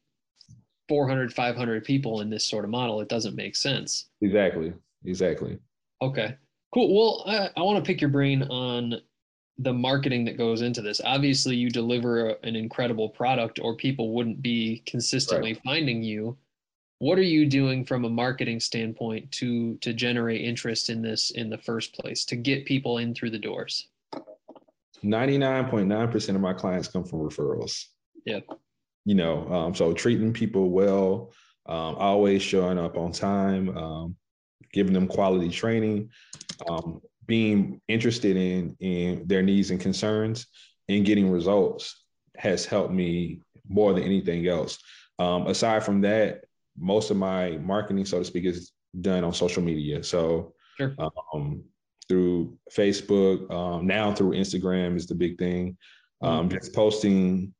400 0.88 1.32
500 1.32 1.84
people 1.84 2.20
in 2.20 2.30
this 2.30 2.44
sort 2.44 2.64
of 2.64 2.70
model. 2.70 3.00
It 3.00 3.08
doesn't 3.08 3.34
make 3.34 3.56
sense. 3.56 4.10
Exactly. 4.20 4.72
Exactly. 5.04 5.58
Okay. 6.02 6.36
Cool. 6.72 6.94
Well, 6.94 7.24
I, 7.26 7.60
I 7.60 7.62
want 7.62 7.82
to 7.82 7.86
pick 7.86 8.00
your 8.00 8.10
brain 8.10 8.42
on 8.42 9.00
the 9.58 9.72
marketing 9.72 10.24
that 10.24 10.36
goes 10.36 10.62
into 10.62 10.82
this. 10.82 11.00
Obviously, 11.04 11.56
you 11.56 11.70
deliver 11.70 12.30
a, 12.30 12.36
an 12.42 12.56
incredible 12.56 13.08
product, 13.08 13.60
or 13.62 13.76
people 13.76 14.12
wouldn't 14.12 14.42
be 14.42 14.82
consistently 14.86 15.52
right. 15.52 15.62
finding 15.64 16.02
you 16.02 16.36
what 16.98 17.18
are 17.18 17.22
you 17.22 17.44
doing 17.44 17.84
from 17.84 18.04
a 18.04 18.08
marketing 18.08 18.60
standpoint 18.60 19.30
to 19.32 19.76
to 19.78 19.92
generate 19.92 20.40
interest 20.40 20.90
in 20.90 21.02
this 21.02 21.30
in 21.32 21.50
the 21.50 21.58
first 21.58 21.94
place 21.94 22.24
to 22.24 22.36
get 22.36 22.64
people 22.64 22.98
in 22.98 23.14
through 23.14 23.30
the 23.30 23.38
doors 23.38 23.88
99.9% 25.04 26.34
of 26.34 26.40
my 26.40 26.54
clients 26.54 26.88
come 26.88 27.04
from 27.04 27.18
referrals 27.18 27.86
yeah 28.24 28.40
you 29.04 29.14
know 29.14 29.46
um, 29.52 29.74
so 29.74 29.92
treating 29.92 30.32
people 30.32 30.70
well 30.70 31.32
um, 31.66 31.94
always 31.96 32.42
showing 32.42 32.78
up 32.78 32.96
on 32.96 33.12
time 33.12 33.76
um, 33.76 34.16
giving 34.72 34.92
them 34.92 35.06
quality 35.06 35.50
training 35.50 36.08
um, 36.68 37.00
being 37.26 37.80
interested 37.88 38.36
in 38.36 38.76
in 38.80 39.26
their 39.26 39.42
needs 39.42 39.70
and 39.70 39.80
concerns 39.80 40.46
and 40.88 41.04
getting 41.04 41.30
results 41.30 42.04
has 42.36 42.64
helped 42.66 42.92
me 42.92 43.40
more 43.68 43.92
than 43.94 44.02
anything 44.02 44.46
else 44.46 44.78
um, 45.18 45.46
aside 45.46 45.84
from 45.84 46.00
that 46.02 46.44
most 46.76 47.10
of 47.10 47.16
my 47.16 47.58
marketing, 47.58 48.04
so 48.04 48.18
to 48.18 48.24
speak, 48.24 48.44
is 48.44 48.72
done 49.00 49.24
on 49.24 49.32
social 49.32 49.62
media. 49.62 50.02
So 50.02 50.52
sure. 50.76 50.94
um, 51.32 51.62
through 52.08 52.58
Facebook, 52.72 53.50
um, 53.52 53.86
now 53.86 54.12
through 54.12 54.32
Instagram 54.32 54.96
is 54.96 55.06
the 55.06 55.14
big 55.14 55.38
thing. 55.38 55.76
Um, 56.22 56.48
mm-hmm. 56.48 56.58
Just 56.58 56.74
posting 56.74 57.54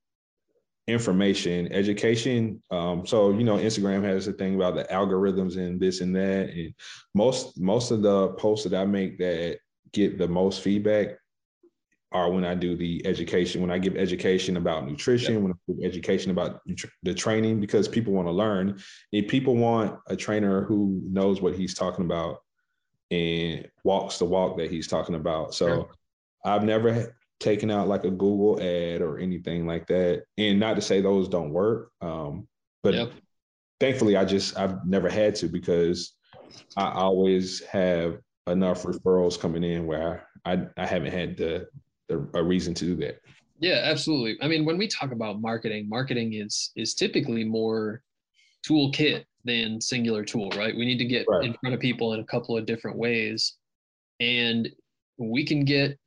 information, 0.86 1.72
education. 1.72 2.62
Um, 2.70 3.06
so 3.06 3.30
you 3.32 3.44
know, 3.44 3.56
Instagram 3.56 4.02
has 4.04 4.28
a 4.28 4.32
thing 4.32 4.54
about 4.54 4.74
the 4.74 4.84
algorithms 4.84 5.56
and 5.56 5.80
this 5.80 6.00
and 6.00 6.14
that. 6.16 6.50
And 6.50 6.74
most 7.14 7.60
most 7.60 7.90
of 7.90 8.02
the 8.02 8.28
posts 8.34 8.68
that 8.68 8.78
I 8.78 8.84
make 8.84 9.18
that 9.18 9.58
get 9.92 10.18
the 10.18 10.28
most 10.28 10.60
feedback 10.60 11.16
are 12.12 12.30
when 12.30 12.44
I 12.44 12.54
do 12.54 12.76
the 12.76 13.04
education, 13.06 13.60
when 13.60 13.72
I 13.72 13.78
give 13.78 13.96
education 13.96 14.56
about 14.56 14.86
nutrition, 14.86 15.42
when 15.42 15.52
I 15.52 15.56
give 15.66 15.84
education 15.84 16.30
about 16.30 16.60
the 17.02 17.12
training, 17.12 17.60
because 17.60 17.88
people 17.88 18.12
want 18.12 18.28
to 18.28 18.32
learn. 18.32 18.80
If 19.10 19.26
people 19.28 19.56
want 19.56 19.98
a 20.06 20.14
trainer 20.14 20.64
who 20.64 21.02
knows 21.10 21.40
what 21.40 21.56
he's 21.56 21.74
talking 21.74 22.04
about 22.04 22.42
and 23.10 23.68
walks 23.82 24.18
the 24.18 24.26
walk 24.26 24.56
that 24.58 24.70
he's 24.70 24.86
talking 24.86 25.16
about. 25.16 25.54
So 25.54 25.66
sure. 25.66 25.90
I've 26.44 26.62
never 26.62 27.16
taken 27.44 27.70
out 27.70 27.86
like 27.86 28.04
a 28.04 28.10
Google 28.10 28.60
ad 28.60 29.02
or 29.02 29.18
anything 29.18 29.66
like 29.66 29.86
that. 29.88 30.24
And 30.38 30.58
not 30.58 30.74
to 30.76 30.82
say 30.82 31.00
those 31.00 31.28
don't 31.28 31.50
work, 31.50 31.90
um, 32.00 32.48
but 32.82 32.94
yep. 32.94 33.12
thankfully 33.78 34.16
I 34.16 34.24
just 34.24 34.58
I've 34.58 34.84
never 34.86 35.10
had 35.10 35.34
to 35.36 35.48
because 35.48 36.14
I 36.76 36.90
always 36.90 37.62
have 37.64 38.18
enough 38.46 38.82
referrals 38.82 39.38
coming 39.38 39.62
in 39.62 39.86
where 39.86 40.26
I, 40.44 40.66
I 40.76 40.86
haven't 40.86 41.12
had 41.12 41.36
the, 41.36 41.68
the 42.08 42.28
a 42.34 42.42
reason 42.42 42.74
to 42.74 42.84
do 42.84 42.96
that. 42.96 43.20
Yeah, 43.60 43.82
absolutely. 43.84 44.36
I 44.42 44.48
mean, 44.48 44.64
when 44.64 44.78
we 44.78 44.88
talk 44.88 45.12
about 45.12 45.40
marketing, 45.40 45.88
marketing 45.88 46.34
is 46.34 46.70
is 46.76 46.94
typically 46.94 47.44
more 47.44 48.02
toolkit 48.66 49.24
than 49.44 49.80
singular 49.80 50.24
tool, 50.24 50.50
right? 50.56 50.74
We 50.74 50.84
need 50.84 50.98
to 50.98 51.04
get 51.04 51.26
right. 51.28 51.44
in 51.44 51.54
front 51.60 51.74
of 51.74 51.80
people 51.80 52.14
in 52.14 52.20
a 52.20 52.24
couple 52.24 52.56
of 52.56 52.66
different 52.66 52.96
ways, 52.96 53.54
and 54.20 54.68
we 55.18 55.46
can 55.46 55.64
get 55.64 55.98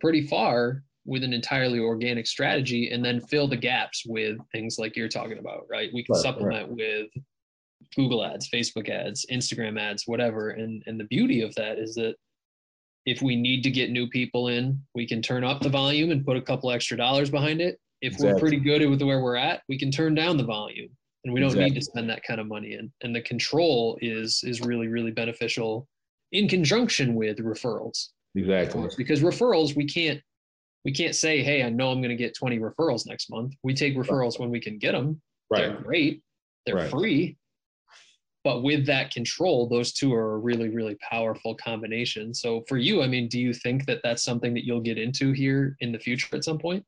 pretty 0.00 0.26
far 0.26 0.82
with 1.04 1.22
an 1.22 1.32
entirely 1.32 1.78
organic 1.78 2.26
strategy, 2.26 2.90
and 2.90 3.04
then 3.04 3.20
fill 3.20 3.46
the 3.46 3.56
gaps 3.56 4.02
with 4.06 4.38
things 4.52 4.76
like 4.78 4.96
you're 4.96 5.08
talking 5.08 5.38
about, 5.38 5.66
right? 5.70 5.90
We 5.94 6.04
can 6.04 6.14
right, 6.14 6.22
supplement 6.22 6.68
right. 6.68 6.76
with 6.76 7.24
Google 7.94 8.24
ads, 8.24 8.50
Facebook 8.50 8.88
ads, 8.88 9.24
Instagram 9.30 9.80
ads, 9.80 10.04
whatever. 10.06 10.50
And 10.50 10.82
and 10.86 10.98
the 10.98 11.04
beauty 11.04 11.42
of 11.42 11.54
that 11.54 11.78
is 11.78 11.94
that 11.94 12.16
if 13.04 13.22
we 13.22 13.36
need 13.36 13.62
to 13.62 13.70
get 13.70 13.90
new 13.90 14.08
people 14.08 14.48
in, 14.48 14.80
we 14.94 15.06
can 15.06 15.22
turn 15.22 15.44
up 15.44 15.60
the 15.60 15.68
volume 15.68 16.10
and 16.10 16.26
put 16.26 16.36
a 16.36 16.42
couple 16.42 16.70
extra 16.72 16.96
dollars 16.96 17.30
behind 17.30 17.60
it. 17.60 17.78
If 18.02 18.14
exactly. 18.14 18.32
we're 18.32 18.40
pretty 18.40 18.60
good 18.60 18.90
with 18.90 19.00
where 19.02 19.22
we're 19.22 19.36
at, 19.36 19.62
we 19.68 19.78
can 19.78 19.90
turn 19.90 20.14
down 20.14 20.36
the 20.36 20.44
volume 20.44 20.90
and 21.24 21.32
we 21.32 21.40
don't 21.40 21.50
exactly. 21.50 21.70
need 21.70 21.78
to 21.78 21.84
spend 21.84 22.10
that 22.10 22.24
kind 22.24 22.40
of 22.40 22.46
money 22.46 22.74
in. 22.74 22.92
And 23.02 23.14
the 23.14 23.22
control 23.22 23.96
is 24.02 24.42
is 24.44 24.60
really, 24.60 24.88
really 24.88 25.12
beneficial 25.12 25.88
in 26.32 26.48
conjunction 26.48 27.14
with 27.14 27.38
referrals. 27.38 28.08
Exactly. 28.36 28.88
Because 28.96 29.22
referrals, 29.22 29.74
we 29.74 29.86
can't 29.86 30.20
we 30.84 30.92
can't 30.92 31.16
say, 31.16 31.42
hey, 31.42 31.64
I 31.64 31.68
know 31.68 31.90
I'm 31.90 31.98
going 31.98 32.10
to 32.10 32.16
get 32.16 32.36
20 32.36 32.60
referrals 32.60 33.08
next 33.08 33.28
month. 33.28 33.54
We 33.64 33.74
take 33.74 33.96
referrals 33.96 34.38
when 34.38 34.50
we 34.50 34.60
can 34.60 34.78
get 34.78 34.92
them. 34.92 35.20
Right. 35.50 35.62
They're 35.62 35.80
great. 35.80 36.22
They're 36.64 36.76
right. 36.76 36.90
free 36.90 37.36
but 38.46 38.62
with 38.62 38.86
that 38.86 39.10
control, 39.10 39.66
those 39.68 39.92
two 39.92 40.14
are 40.14 40.34
a 40.34 40.38
really, 40.38 40.68
really 40.68 40.96
powerful 41.10 41.56
combination. 41.56 42.32
So 42.32 42.62
for 42.68 42.76
you, 42.76 43.02
I 43.02 43.08
mean, 43.08 43.26
do 43.26 43.40
you 43.40 43.52
think 43.52 43.86
that 43.86 44.02
that's 44.04 44.22
something 44.22 44.54
that 44.54 44.64
you'll 44.64 44.80
get 44.80 44.98
into 44.98 45.32
here 45.32 45.76
in 45.80 45.90
the 45.90 45.98
future 45.98 46.28
at 46.36 46.44
some 46.44 46.56
point? 46.56 46.84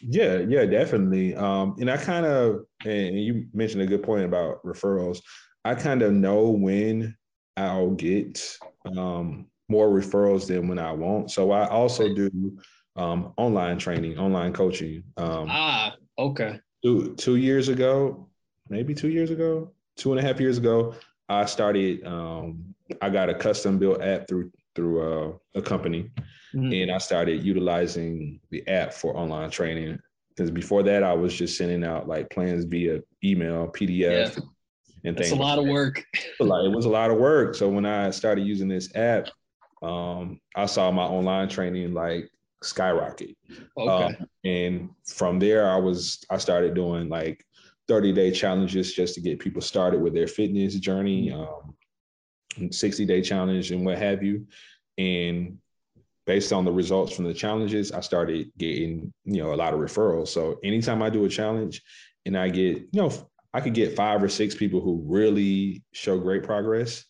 Yeah, 0.00 0.38
yeah, 0.38 0.66
definitely. 0.66 1.36
Um, 1.36 1.76
and 1.78 1.88
I 1.88 1.96
kind 1.96 2.26
of, 2.26 2.64
and 2.84 3.22
you 3.22 3.46
mentioned 3.54 3.82
a 3.82 3.86
good 3.86 4.02
point 4.02 4.24
about 4.24 4.60
referrals. 4.64 5.20
I 5.64 5.76
kind 5.76 6.02
of 6.02 6.12
know 6.12 6.48
when 6.48 7.16
I'll 7.56 7.92
get 7.92 8.58
um, 8.96 9.46
more 9.72 9.88
referrals 9.88 10.46
than 10.46 10.68
when 10.68 10.78
I 10.78 10.92
won't. 10.92 11.30
So 11.30 11.50
I 11.50 11.66
also 11.66 12.14
do 12.14 12.58
um, 12.94 13.32
online 13.38 13.78
training, 13.78 14.18
online 14.18 14.52
coaching. 14.52 15.02
Um, 15.16 15.46
ah, 15.48 15.96
okay. 16.18 16.60
Two, 16.84 17.14
two 17.16 17.36
years 17.36 17.68
ago, 17.68 18.28
maybe 18.68 18.94
two 18.94 19.08
years 19.08 19.30
ago, 19.30 19.72
two 19.96 20.12
and 20.12 20.20
a 20.20 20.22
half 20.22 20.38
years 20.38 20.58
ago, 20.58 20.94
I 21.28 21.46
started. 21.46 22.04
Um, 22.06 22.74
I 23.00 23.08
got 23.08 23.30
a 23.30 23.34
custom 23.34 23.78
built 23.78 24.02
app 24.02 24.28
through 24.28 24.52
through 24.74 25.00
uh, 25.00 25.32
a 25.54 25.62
company, 25.62 26.10
mm-hmm. 26.54 26.72
and 26.72 26.90
I 26.90 26.98
started 26.98 27.42
utilizing 27.42 28.40
the 28.50 28.66
app 28.68 28.92
for 28.92 29.16
online 29.16 29.50
training. 29.50 29.98
Because 30.30 30.50
before 30.50 30.82
that, 30.82 31.02
I 31.02 31.12
was 31.12 31.34
just 31.34 31.56
sending 31.56 31.84
out 31.84 32.08
like 32.08 32.30
plans 32.30 32.64
via 32.64 33.00
email, 33.24 33.68
PDF, 33.68 34.36
yeah. 34.36 34.42
and 35.04 35.16
things. 35.16 35.30
It's 35.30 35.32
a 35.32 35.42
lot 35.42 35.58
of 35.58 35.66
work. 35.66 36.04
it 36.40 36.74
was 36.74 36.84
a 36.84 36.90
lot 36.90 37.10
of 37.10 37.18
work. 37.18 37.54
So 37.54 37.68
when 37.68 37.86
I 37.86 38.10
started 38.10 38.46
using 38.46 38.68
this 38.68 38.94
app, 38.94 39.28
um, 39.82 40.40
I 40.54 40.66
saw 40.66 40.90
my 40.90 41.04
online 41.04 41.48
training 41.48 41.92
like 41.92 42.30
skyrocket. 42.62 43.36
Okay. 43.76 44.16
Um, 44.16 44.16
and 44.44 44.90
from 45.06 45.38
there, 45.38 45.68
I 45.68 45.76
was 45.76 46.24
I 46.30 46.38
started 46.38 46.74
doing 46.74 47.08
like 47.08 47.44
30 47.88 48.12
day 48.12 48.30
challenges 48.30 48.94
just 48.94 49.14
to 49.14 49.20
get 49.20 49.38
people 49.38 49.60
started 49.60 50.00
with 50.00 50.14
their 50.14 50.28
fitness 50.28 50.74
journey, 50.76 51.30
mm-hmm. 51.30 52.64
um, 52.64 52.72
60 52.72 53.04
day 53.04 53.22
challenge 53.22 53.70
and 53.70 53.84
what 53.84 53.98
have 53.98 54.22
you. 54.22 54.46
And 54.98 55.58
based 56.26 56.52
on 56.52 56.64
the 56.64 56.72
results 56.72 57.14
from 57.14 57.24
the 57.24 57.34
challenges, 57.34 57.90
I 57.92 58.00
started 58.00 58.52
getting, 58.56 59.12
you 59.24 59.42
know, 59.42 59.52
a 59.52 59.56
lot 59.56 59.74
of 59.74 59.80
referrals. 59.80 60.28
So 60.28 60.58
anytime 60.62 61.02
I 61.02 61.10
do 61.10 61.24
a 61.24 61.28
challenge 61.28 61.82
and 62.24 62.38
I 62.38 62.48
get, 62.48 62.78
you 62.92 63.02
know, 63.02 63.10
I 63.52 63.60
could 63.60 63.74
get 63.74 63.96
five 63.96 64.22
or 64.22 64.28
six 64.28 64.54
people 64.54 64.80
who 64.80 65.02
really 65.06 65.82
show 65.92 66.18
great 66.18 66.44
progress, 66.44 67.04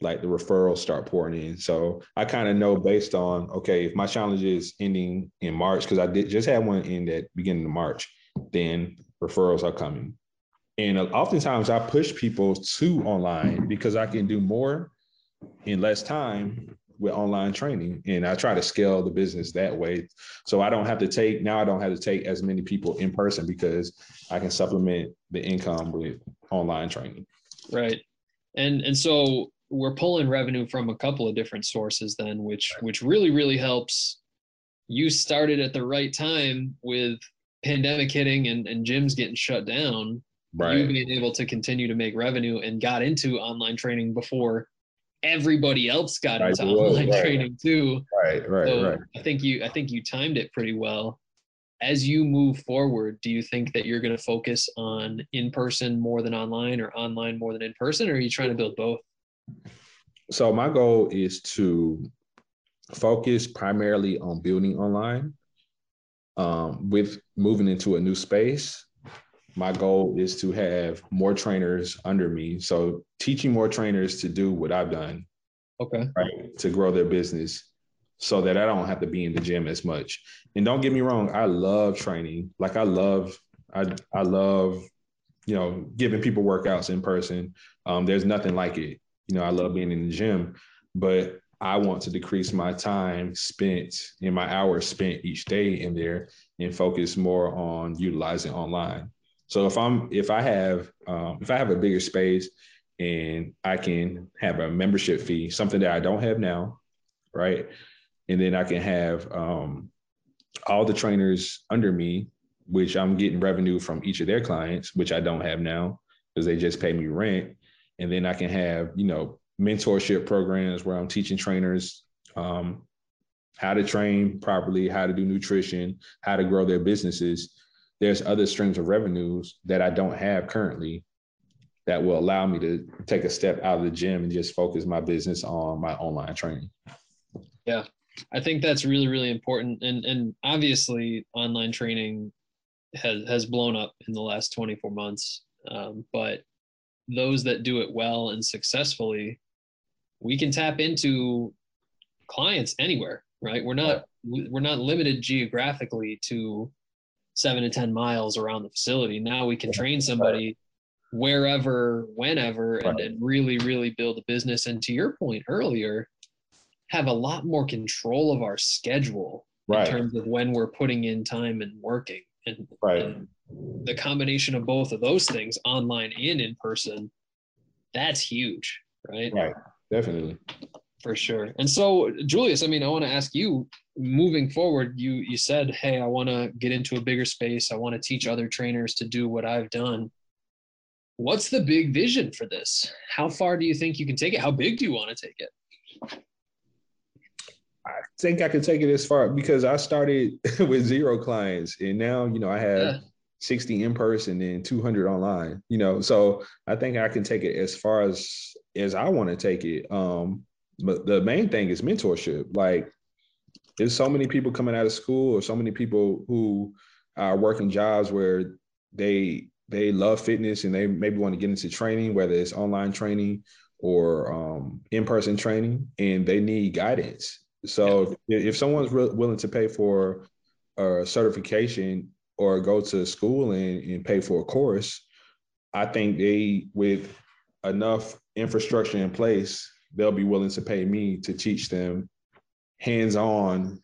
like 0.00 0.22
the 0.22 0.28
referrals 0.28 0.78
start 0.78 1.06
pouring 1.06 1.40
in. 1.40 1.56
So 1.56 2.02
I 2.16 2.24
kind 2.24 2.48
of 2.48 2.56
know 2.56 2.76
based 2.76 3.14
on, 3.14 3.50
okay, 3.50 3.84
if 3.84 3.94
my 3.94 4.06
challenge 4.06 4.42
is 4.42 4.74
ending 4.80 5.30
in 5.40 5.54
March, 5.54 5.82
because 5.82 5.98
I 5.98 6.06
did 6.06 6.28
just 6.28 6.48
had 6.48 6.64
one 6.64 6.82
in 6.82 7.04
that 7.06 7.28
beginning 7.34 7.64
of 7.64 7.70
March, 7.70 8.12
then 8.52 8.96
referrals 9.22 9.62
are 9.62 9.72
coming. 9.72 10.14
And 10.78 10.98
uh, 10.98 11.04
oftentimes 11.06 11.68
I 11.68 11.78
push 11.78 12.14
people 12.14 12.54
to 12.54 13.02
online 13.02 13.68
because 13.68 13.96
I 13.96 14.06
can 14.06 14.26
do 14.26 14.40
more 14.40 14.90
in 15.66 15.80
less 15.80 16.02
time 16.02 16.76
with 16.98 17.12
online 17.12 17.52
training. 17.52 18.02
And 18.06 18.26
I 18.26 18.34
try 18.34 18.54
to 18.54 18.62
scale 18.62 19.02
the 19.02 19.10
business 19.10 19.52
that 19.52 19.76
way. 19.76 20.08
So 20.46 20.62
I 20.62 20.70
don't 20.70 20.86
have 20.86 20.98
to 20.98 21.08
take, 21.08 21.42
now 21.42 21.60
I 21.60 21.64
don't 21.64 21.80
have 21.80 21.94
to 21.94 22.00
take 22.00 22.24
as 22.24 22.42
many 22.42 22.62
people 22.62 22.96
in 22.98 23.10
person 23.10 23.46
because 23.46 23.92
I 24.30 24.38
can 24.38 24.50
supplement 24.50 25.14
the 25.30 25.42
income 25.42 25.92
with 25.92 26.22
online 26.50 26.88
training. 26.88 27.26
Right. 27.72 28.00
And 28.56 28.80
and 28.82 28.96
so 28.96 29.52
we're 29.70 29.94
pulling 29.94 30.28
revenue 30.28 30.66
from 30.68 30.90
a 30.90 30.96
couple 30.96 31.28
of 31.28 31.34
different 31.34 31.64
sources 31.64 32.16
then, 32.18 32.42
which 32.42 32.72
which 32.80 33.02
really, 33.02 33.30
really 33.30 33.56
helps. 33.56 34.18
You 34.88 35.08
started 35.08 35.60
at 35.60 35.72
the 35.72 35.84
right 35.84 36.12
time 36.12 36.76
with 36.82 37.18
pandemic 37.64 38.10
hitting 38.10 38.48
and, 38.48 38.66
and 38.66 38.84
gyms 38.84 39.16
getting 39.16 39.36
shut 39.36 39.64
down. 39.64 40.22
Right. 40.54 40.78
You 40.78 40.88
being 40.88 41.10
able 41.10 41.32
to 41.32 41.46
continue 41.46 41.86
to 41.86 41.94
make 41.94 42.16
revenue 42.16 42.58
and 42.58 42.80
got 42.80 43.02
into 43.02 43.38
online 43.38 43.76
training 43.76 44.14
before 44.14 44.66
everybody 45.22 45.88
else 45.88 46.18
got 46.18 46.40
into 46.40 46.64
online 46.64 47.10
right. 47.10 47.22
training 47.22 47.58
too. 47.62 48.04
Right, 48.24 48.48
right, 48.48 48.66
so 48.66 48.90
right. 48.90 48.98
I 49.16 49.22
think 49.22 49.42
you 49.42 49.62
I 49.62 49.68
think 49.68 49.90
you 49.90 50.02
timed 50.02 50.36
it 50.36 50.52
pretty 50.52 50.72
well. 50.72 51.20
As 51.82 52.06
you 52.06 52.24
move 52.24 52.58
forward, 52.66 53.18
do 53.22 53.30
you 53.30 53.42
think 53.42 53.72
that 53.72 53.86
you're 53.86 54.00
going 54.00 54.16
to 54.16 54.22
focus 54.22 54.68
on 54.76 55.20
in 55.32 55.50
person 55.50 55.98
more 55.98 56.20
than 56.20 56.34
online 56.34 56.80
or 56.80 56.90
online 56.92 57.38
more 57.38 57.52
than 57.52 57.62
in 57.62 57.72
person 57.78 58.10
or 58.10 58.14
are 58.14 58.20
you 58.20 58.28
trying 58.28 58.50
to 58.50 58.54
build 58.54 58.74
both? 58.76 58.98
So 60.30 60.52
my 60.52 60.68
goal 60.68 61.08
is 61.10 61.40
to 61.42 62.04
focus 62.94 63.46
primarily 63.46 64.18
on 64.18 64.40
building 64.40 64.78
online. 64.78 65.34
Um, 66.36 66.88
with 66.88 67.20
moving 67.36 67.68
into 67.68 67.96
a 67.96 68.00
new 68.00 68.14
space, 68.14 68.86
my 69.56 69.72
goal 69.72 70.14
is 70.16 70.40
to 70.40 70.52
have 70.52 71.02
more 71.10 71.34
trainers 71.34 71.98
under 72.04 72.28
me. 72.28 72.60
So 72.60 73.04
teaching 73.18 73.52
more 73.52 73.68
trainers 73.68 74.20
to 74.22 74.28
do 74.28 74.52
what 74.52 74.72
I've 74.72 74.90
done. 74.90 75.26
Okay. 75.80 76.08
Right. 76.16 76.56
To 76.58 76.70
grow 76.70 76.92
their 76.92 77.04
business 77.04 77.64
so 78.18 78.40
that 78.42 78.56
I 78.56 78.66
don't 78.66 78.86
have 78.86 79.00
to 79.00 79.06
be 79.06 79.24
in 79.24 79.34
the 79.34 79.40
gym 79.40 79.66
as 79.66 79.84
much. 79.84 80.22
And 80.54 80.64
don't 80.64 80.80
get 80.80 80.92
me 80.92 81.00
wrong, 81.00 81.30
I 81.34 81.46
love 81.46 81.96
training. 81.96 82.50
Like 82.58 82.76
I 82.76 82.82
love, 82.82 83.38
I 83.74 83.86
I 84.14 84.22
love, 84.22 84.82
you 85.46 85.54
know, 85.54 85.86
giving 85.96 86.20
people 86.20 86.42
workouts 86.42 86.90
in 86.90 87.00
person. 87.02 87.54
Um, 87.86 88.06
there's 88.06 88.24
nothing 88.24 88.54
like 88.54 88.78
it. 88.78 89.00
You 89.30 89.36
know, 89.36 89.44
I 89.44 89.50
love 89.50 89.74
being 89.74 89.92
in 89.92 90.08
the 90.08 90.12
gym, 90.12 90.56
but 90.94 91.40
I 91.60 91.76
want 91.76 92.02
to 92.02 92.10
decrease 92.10 92.52
my 92.52 92.72
time 92.72 93.32
spent 93.34 93.94
in 94.20 94.34
my 94.34 94.52
hours 94.52 94.88
spent 94.88 95.24
each 95.24 95.44
day 95.44 95.74
in 95.74 95.94
there 95.94 96.28
and 96.58 96.74
focus 96.74 97.16
more 97.16 97.54
on 97.54 97.96
utilizing 97.96 98.52
online. 98.52 99.10
So 99.46 99.66
if 99.66 99.78
I'm 99.78 100.08
if 100.10 100.30
I 100.30 100.40
have 100.42 100.90
um, 101.06 101.38
if 101.40 101.50
I 101.50 101.56
have 101.56 101.70
a 101.70 101.76
bigger 101.76 102.00
space 102.00 102.48
and 102.98 103.52
I 103.62 103.76
can 103.76 104.28
have 104.40 104.58
a 104.58 104.68
membership 104.68 105.20
fee, 105.20 105.48
something 105.48 105.80
that 105.80 105.92
I 105.92 106.00
don't 106.00 106.22
have 106.22 106.40
now, 106.40 106.80
right? 107.32 107.68
And 108.28 108.40
then 108.40 108.54
I 108.56 108.64
can 108.64 108.82
have 108.82 109.30
um, 109.30 109.90
all 110.66 110.84
the 110.84 110.92
trainers 110.92 111.64
under 111.70 111.92
me, 111.92 112.28
which 112.66 112.96
I'm 112.96 113.16
getting 113.16 113.38
revenue 113.38 113.78
from 113.78 114.02
each 114.04 114.20
of 114.20 114.26
their 114.26 114.40
clients, 114.40 114.94
which 114.96 115.12
I 115.12 115.20
don't 115.20 115.42
have 115.42 115.60
now 115.60 116.00
because 116.34 116.46
they 116.46 116.56
just 116.56 116.80
pay 116.80 116.92
me 116.92 117.06
rent. 117.06 117.56
And 118.00 118.10
then 118.10 118.26
I 118.26 118.34
can 118.34 118.50
have 118.50 118.90
you 118.96 119.06
know 119.06 119.38
mentorship 119.60 120.26
programs 120.26 120.84
where 120.84 120.96
I'm 120.96 121.08
teaching 121.08 121.36
trainers 121.36 122.04
um, 122.36 122.82
how 123.56 123.74
to 123.74 123.84
train 123.84 124.40
properly, 124.40 124.88
how 124.88 125.06
to 125.06 125.12
do 125.12 125.24
nutrition, 125.24 125.98
how 126.22 126.36
to 126.36 126.44
grow 126.44 126.64
their 126.64 126.80
businesses 126.80 127.54
there's 128.00 128.22
other 128.22 128.46
streams 128.46 128.78
of 128.78 128.88
revenues 128.88 129.58
that 129.66 129.82
I 129.82 129.90
don't 129.90 130.16
have 130.16 130.46
currently 130.46 131.04
that 131.86 132.02
will 132.02 132.18
allow 132.18 132.46
me 132.46 132.58
to 132.58 132.88
take 133.06 133.24
a 133.24 133.30
step 133.30 133.62
out 133.62 133.78
of 133.78 133.84
the 133.84 133.90
gym 133.90 134.22
and 134.22 134.32
just 134.32 134.54
focus 134.54 134.86
my 134.86 135.00
business 135.00 135.44
on 135.44 135.80
my 135.80 135.94
online 135.94 136.34
training. 136.34 136.70
Yeah. 137.66 137.84
I 138.32 138.40
think 138.40 138.62
that's 138.62 138.84
really, 138.84 139.08
really 139.08 139.30
important. 139.30 139.82
And 139.82 140.04
and 140.04 140.34
obviously 140.42 141.26
online 141.34 141.72
training 141.72 142.32
has 142.94 143.26
has 143.28 143.46
blown 143.46 143.76
up 143.76 143.94
in 144.08 144.14
the 144.14 144.20
last 144.20 144.52
24 144.52 144.90
months. 144.90 145.42
Um, 145.68 146.04
but 146.12 146.42
those 147.14 147.44
that 147.44 147.62
do 147.62 147.80
it 147.80 147.92
well 147.92 148.30
and 148.30 148.44
successfully, 148.44 149.38
we 150.20 150.38
can 150.38 150.50
tap 150.50 150.80
into 150.80 151.52
clients 152.26 152.74
anywhere, 152.78 153.24
right? 153.40 153.64
We're 153.64 153.74
not 153.74 154.04
we're 154.24 154.60
not 154.60 154.78
limited 154.78 155.22
geographically 155.22 156.18
to 156.24 156.70
seven 157.34 157.62
to 157.62 157.70
10 157.70 157.92
miles 157.92 158.36
around 158.36 158.62
the 158.62 158.70
facility. 158.70 159.18
Now 159.18 159.46
we 159.46 159.56
can 159.56 159.72
train 159.72 160.00
somebody 160.00 160.56
wherever, 161.12 162.06
whenever, 162.14 162.78
and, 162.78 163.00
and 163.00 163.18
really, 163.20 163.58
really 163.58 163.90
build 163.90 164.18
a 164.18 164.22
business. 164.26 164.66
And 164.66 164.82
to 164.82 164.92
your 164.92 165.12
point 165.12 165.44
earlier, 165.48 166.08
have 166.88 167.06
a 167.06 167.12
lot 167.12 167.46
more 167.46 167.64
control 167.66 168.32
of 168.34 168.42
our 168.42 168.58
schedule 168.58 169.46
right. 169.68 169.86
in 169.86 169.92
terms 169.92 170.14
of 170.14 170.26
when 170.26 170.52
we're 170.52 170.68
putting 170.68 171.04
in 171.04 171.24
time 171.24 171.62
and 171.62 171.72
working. 171.80 172.22
And, 172.46 172.68
right. 172.82 173.02
and 173.02 173.28
the 173.84 173.94
combination 173.94 174.54
of 174.54 174.66
both 174.66 174.92
of 174.92 175.00
those 175.00 175.26
things, 175.26 175.58
online 175.64 176.12
and 176.12 176.40
in 176.40 176.56
person, 176.60 177.10
that's 177.94 178.20
huge, 178.20 178.80
right? 179.08 179.32
Right. 179.32 179.54
Definitely. 179.90 180.36
For 181.02 181.16
sure. 181.16 181.52
And 181.58 181.68
so, 181.68 182.12
Julius, 182.26 182.62
I 182.62 182.66
mean, 182.66 182.82
I 182.82 182.88
want 182.88 183.04
to 183.04 183.10
ask 183.10 183.34
you 183.34 183.66
moving 184.00 184.48
forward 184.48 184.98
you 184.98 185.12
you 185.12 185.36
said 185.36 185.70
hey 185.70 186.00
i 186.00 186.06
want 186.06 186.28
to 186.28 186.50
get 186.58 186.72
into 186.72 186.96
a 186.96 187.00
bigger 187.00 187.24
space 187.24 187.70
i 187.70 187.76
want 187.76 187.94
to 187.94 188.00
teach 188.00 188.26
other 188.26 188.48
trainers 188.48 188.94
to 188.94 189.06
do 189.06 189.28
what 189.28 189.44
i've 189.44 189.68
done 189.70 190.10
what's 191.16 191.50
the 191.50 191.60
big 191.60 191.92
vision 191.92 192.32
for 192.32 192.46
this 192.46 192.90
how 193.14 193.28
far 193.28 193.56
do 193.56 193.66
you 193.66 193.74
think 193.74 193.98
you 193.98 194.06
can 194.06 194.16
take 194.16 194.32
it 194.32 194.40
how 194.40 194.50
big 194.50 194.78
do 194.78 194.86
you 194.86 194.92
want 194.92 195.14
to 195.14 195.26
take 195.26 195.36
it 195.38 195.50
i 197.86 197.92
think 198.20 198.40
i 198.40 198.48
can 198.48 198.62
take 198.62 198.80
it 198.80 198.90
as 198.90 199.04
far 199.04 199.28
because 199.28 199.64
i 199.64 199.76
started 199.76 200.32
with 200.60 200.84
zero 200.84 201.18
clients 201.18 201.76
and 201.80 201.98
now 201.98 202.24
you 202.24 202.38
know 202.38 202.50
i 202.50 202.58
have 202.58 202.78
yeah. 202.78 202.98
60 203.40 203.84
in 203.84 203.94
person 203.94 204.40
and 204.42 204.64
200 204.64 205.08
online 205.08 205.62
you 205.68 205.78
know 205.78 206.00
so 206.00 206.44
i 206.66 206.76
think 206.76 206.96
i 206.96 207.08
can 207.08 207.22
take 207.22 207.42
it 207.42 207.56
as 207.56 207.74
far 207.74 208.02
as 208.02 208.54
as 208.76 208.94
i 208.94 209.08
want 209.08 209.28
to 209.28 209.36
take 209.36 209.64
it 209.64 209.86
um 209.90 210.42
but 210.80 211.06
the 211.06 211.20
main 211.22 211.48
thing 211.48 211.68
is 211.68 211.82
mentorship 211.82 212.54
like 212.54 212.90
there's 213.78 213.96
so 213.96 214.08
many 214.08 214.26
people 214.26 214.52
coming 214.52 214.76
out 214.76 214.84
of 214.84 214.92
school 214.92 215.34
or 215.34 215.40
so 215.40 215.56
many 215.56 215.70
people 215.70 216.24
who 216.28 216.72
are 217.16 217.36
working 217.36 217.70
jobs 217.70 218.12
where 218.12 218.56
they 218.92 219.48
they 219.70 219.92
love 219.92 220.20
fitness 220.20 220.64
and 220.64 220.74
they 220.74 220.86
maybe 220.86 221.16
want 221.16 221.32
to 221.32 221.38
get 221.38 221.48
into 221.48 221.68
training, 221.68 222.12
whether 222.12 222.32
it's 222.32 222.52
online 222.52 222.92
training 222.92 223.44
or 223.78 224.32
um, 224.32 224.80
in-person 224.90 225.36
training, 225.36 225.88
and 225.98 226.26
they 226.26 226.40
need 226.40 226.74
guidance. 226.74 227.40
So 227.64 228.16
yeah. 228.26 228.38
if, 228.38 228.46
if 228.46 228.56
someone's 228.56 228.92
re- 228.92 229.10
willing 229.10 229.36
to 229.38 229.48
pay 229.48 229.68
for 229.68 230.26
a 230.76 231.06
certification 231.06 232.10
or 232.40 232.58
go 232.58 232.80
to 232.80 233.04
school 233.04 233.52
and, 233.52 233.84
and 233.84 234.02
pay 234.02 234.18
for 234.18 234.40
a 234.40 234.44
course, 234.44 235.04
I 235.74 235.84
think 235.84 236.16
they 236.16 236.68
with 236.72 237.14
enough 237.64 238.18
infrastructure 238.34 238.96
in 238.96 239.10
place, 239.10 239.70
they'll 239.94 240.10
be 240.10 240.24
willing 240.24 240.48
to 240.48 240.62
pay 240.62 240.86
me 240.86 241.18
to 241.18 241.34
teach 241.34 241.68
them 241.68 242.08
hands-on 242.78 243.78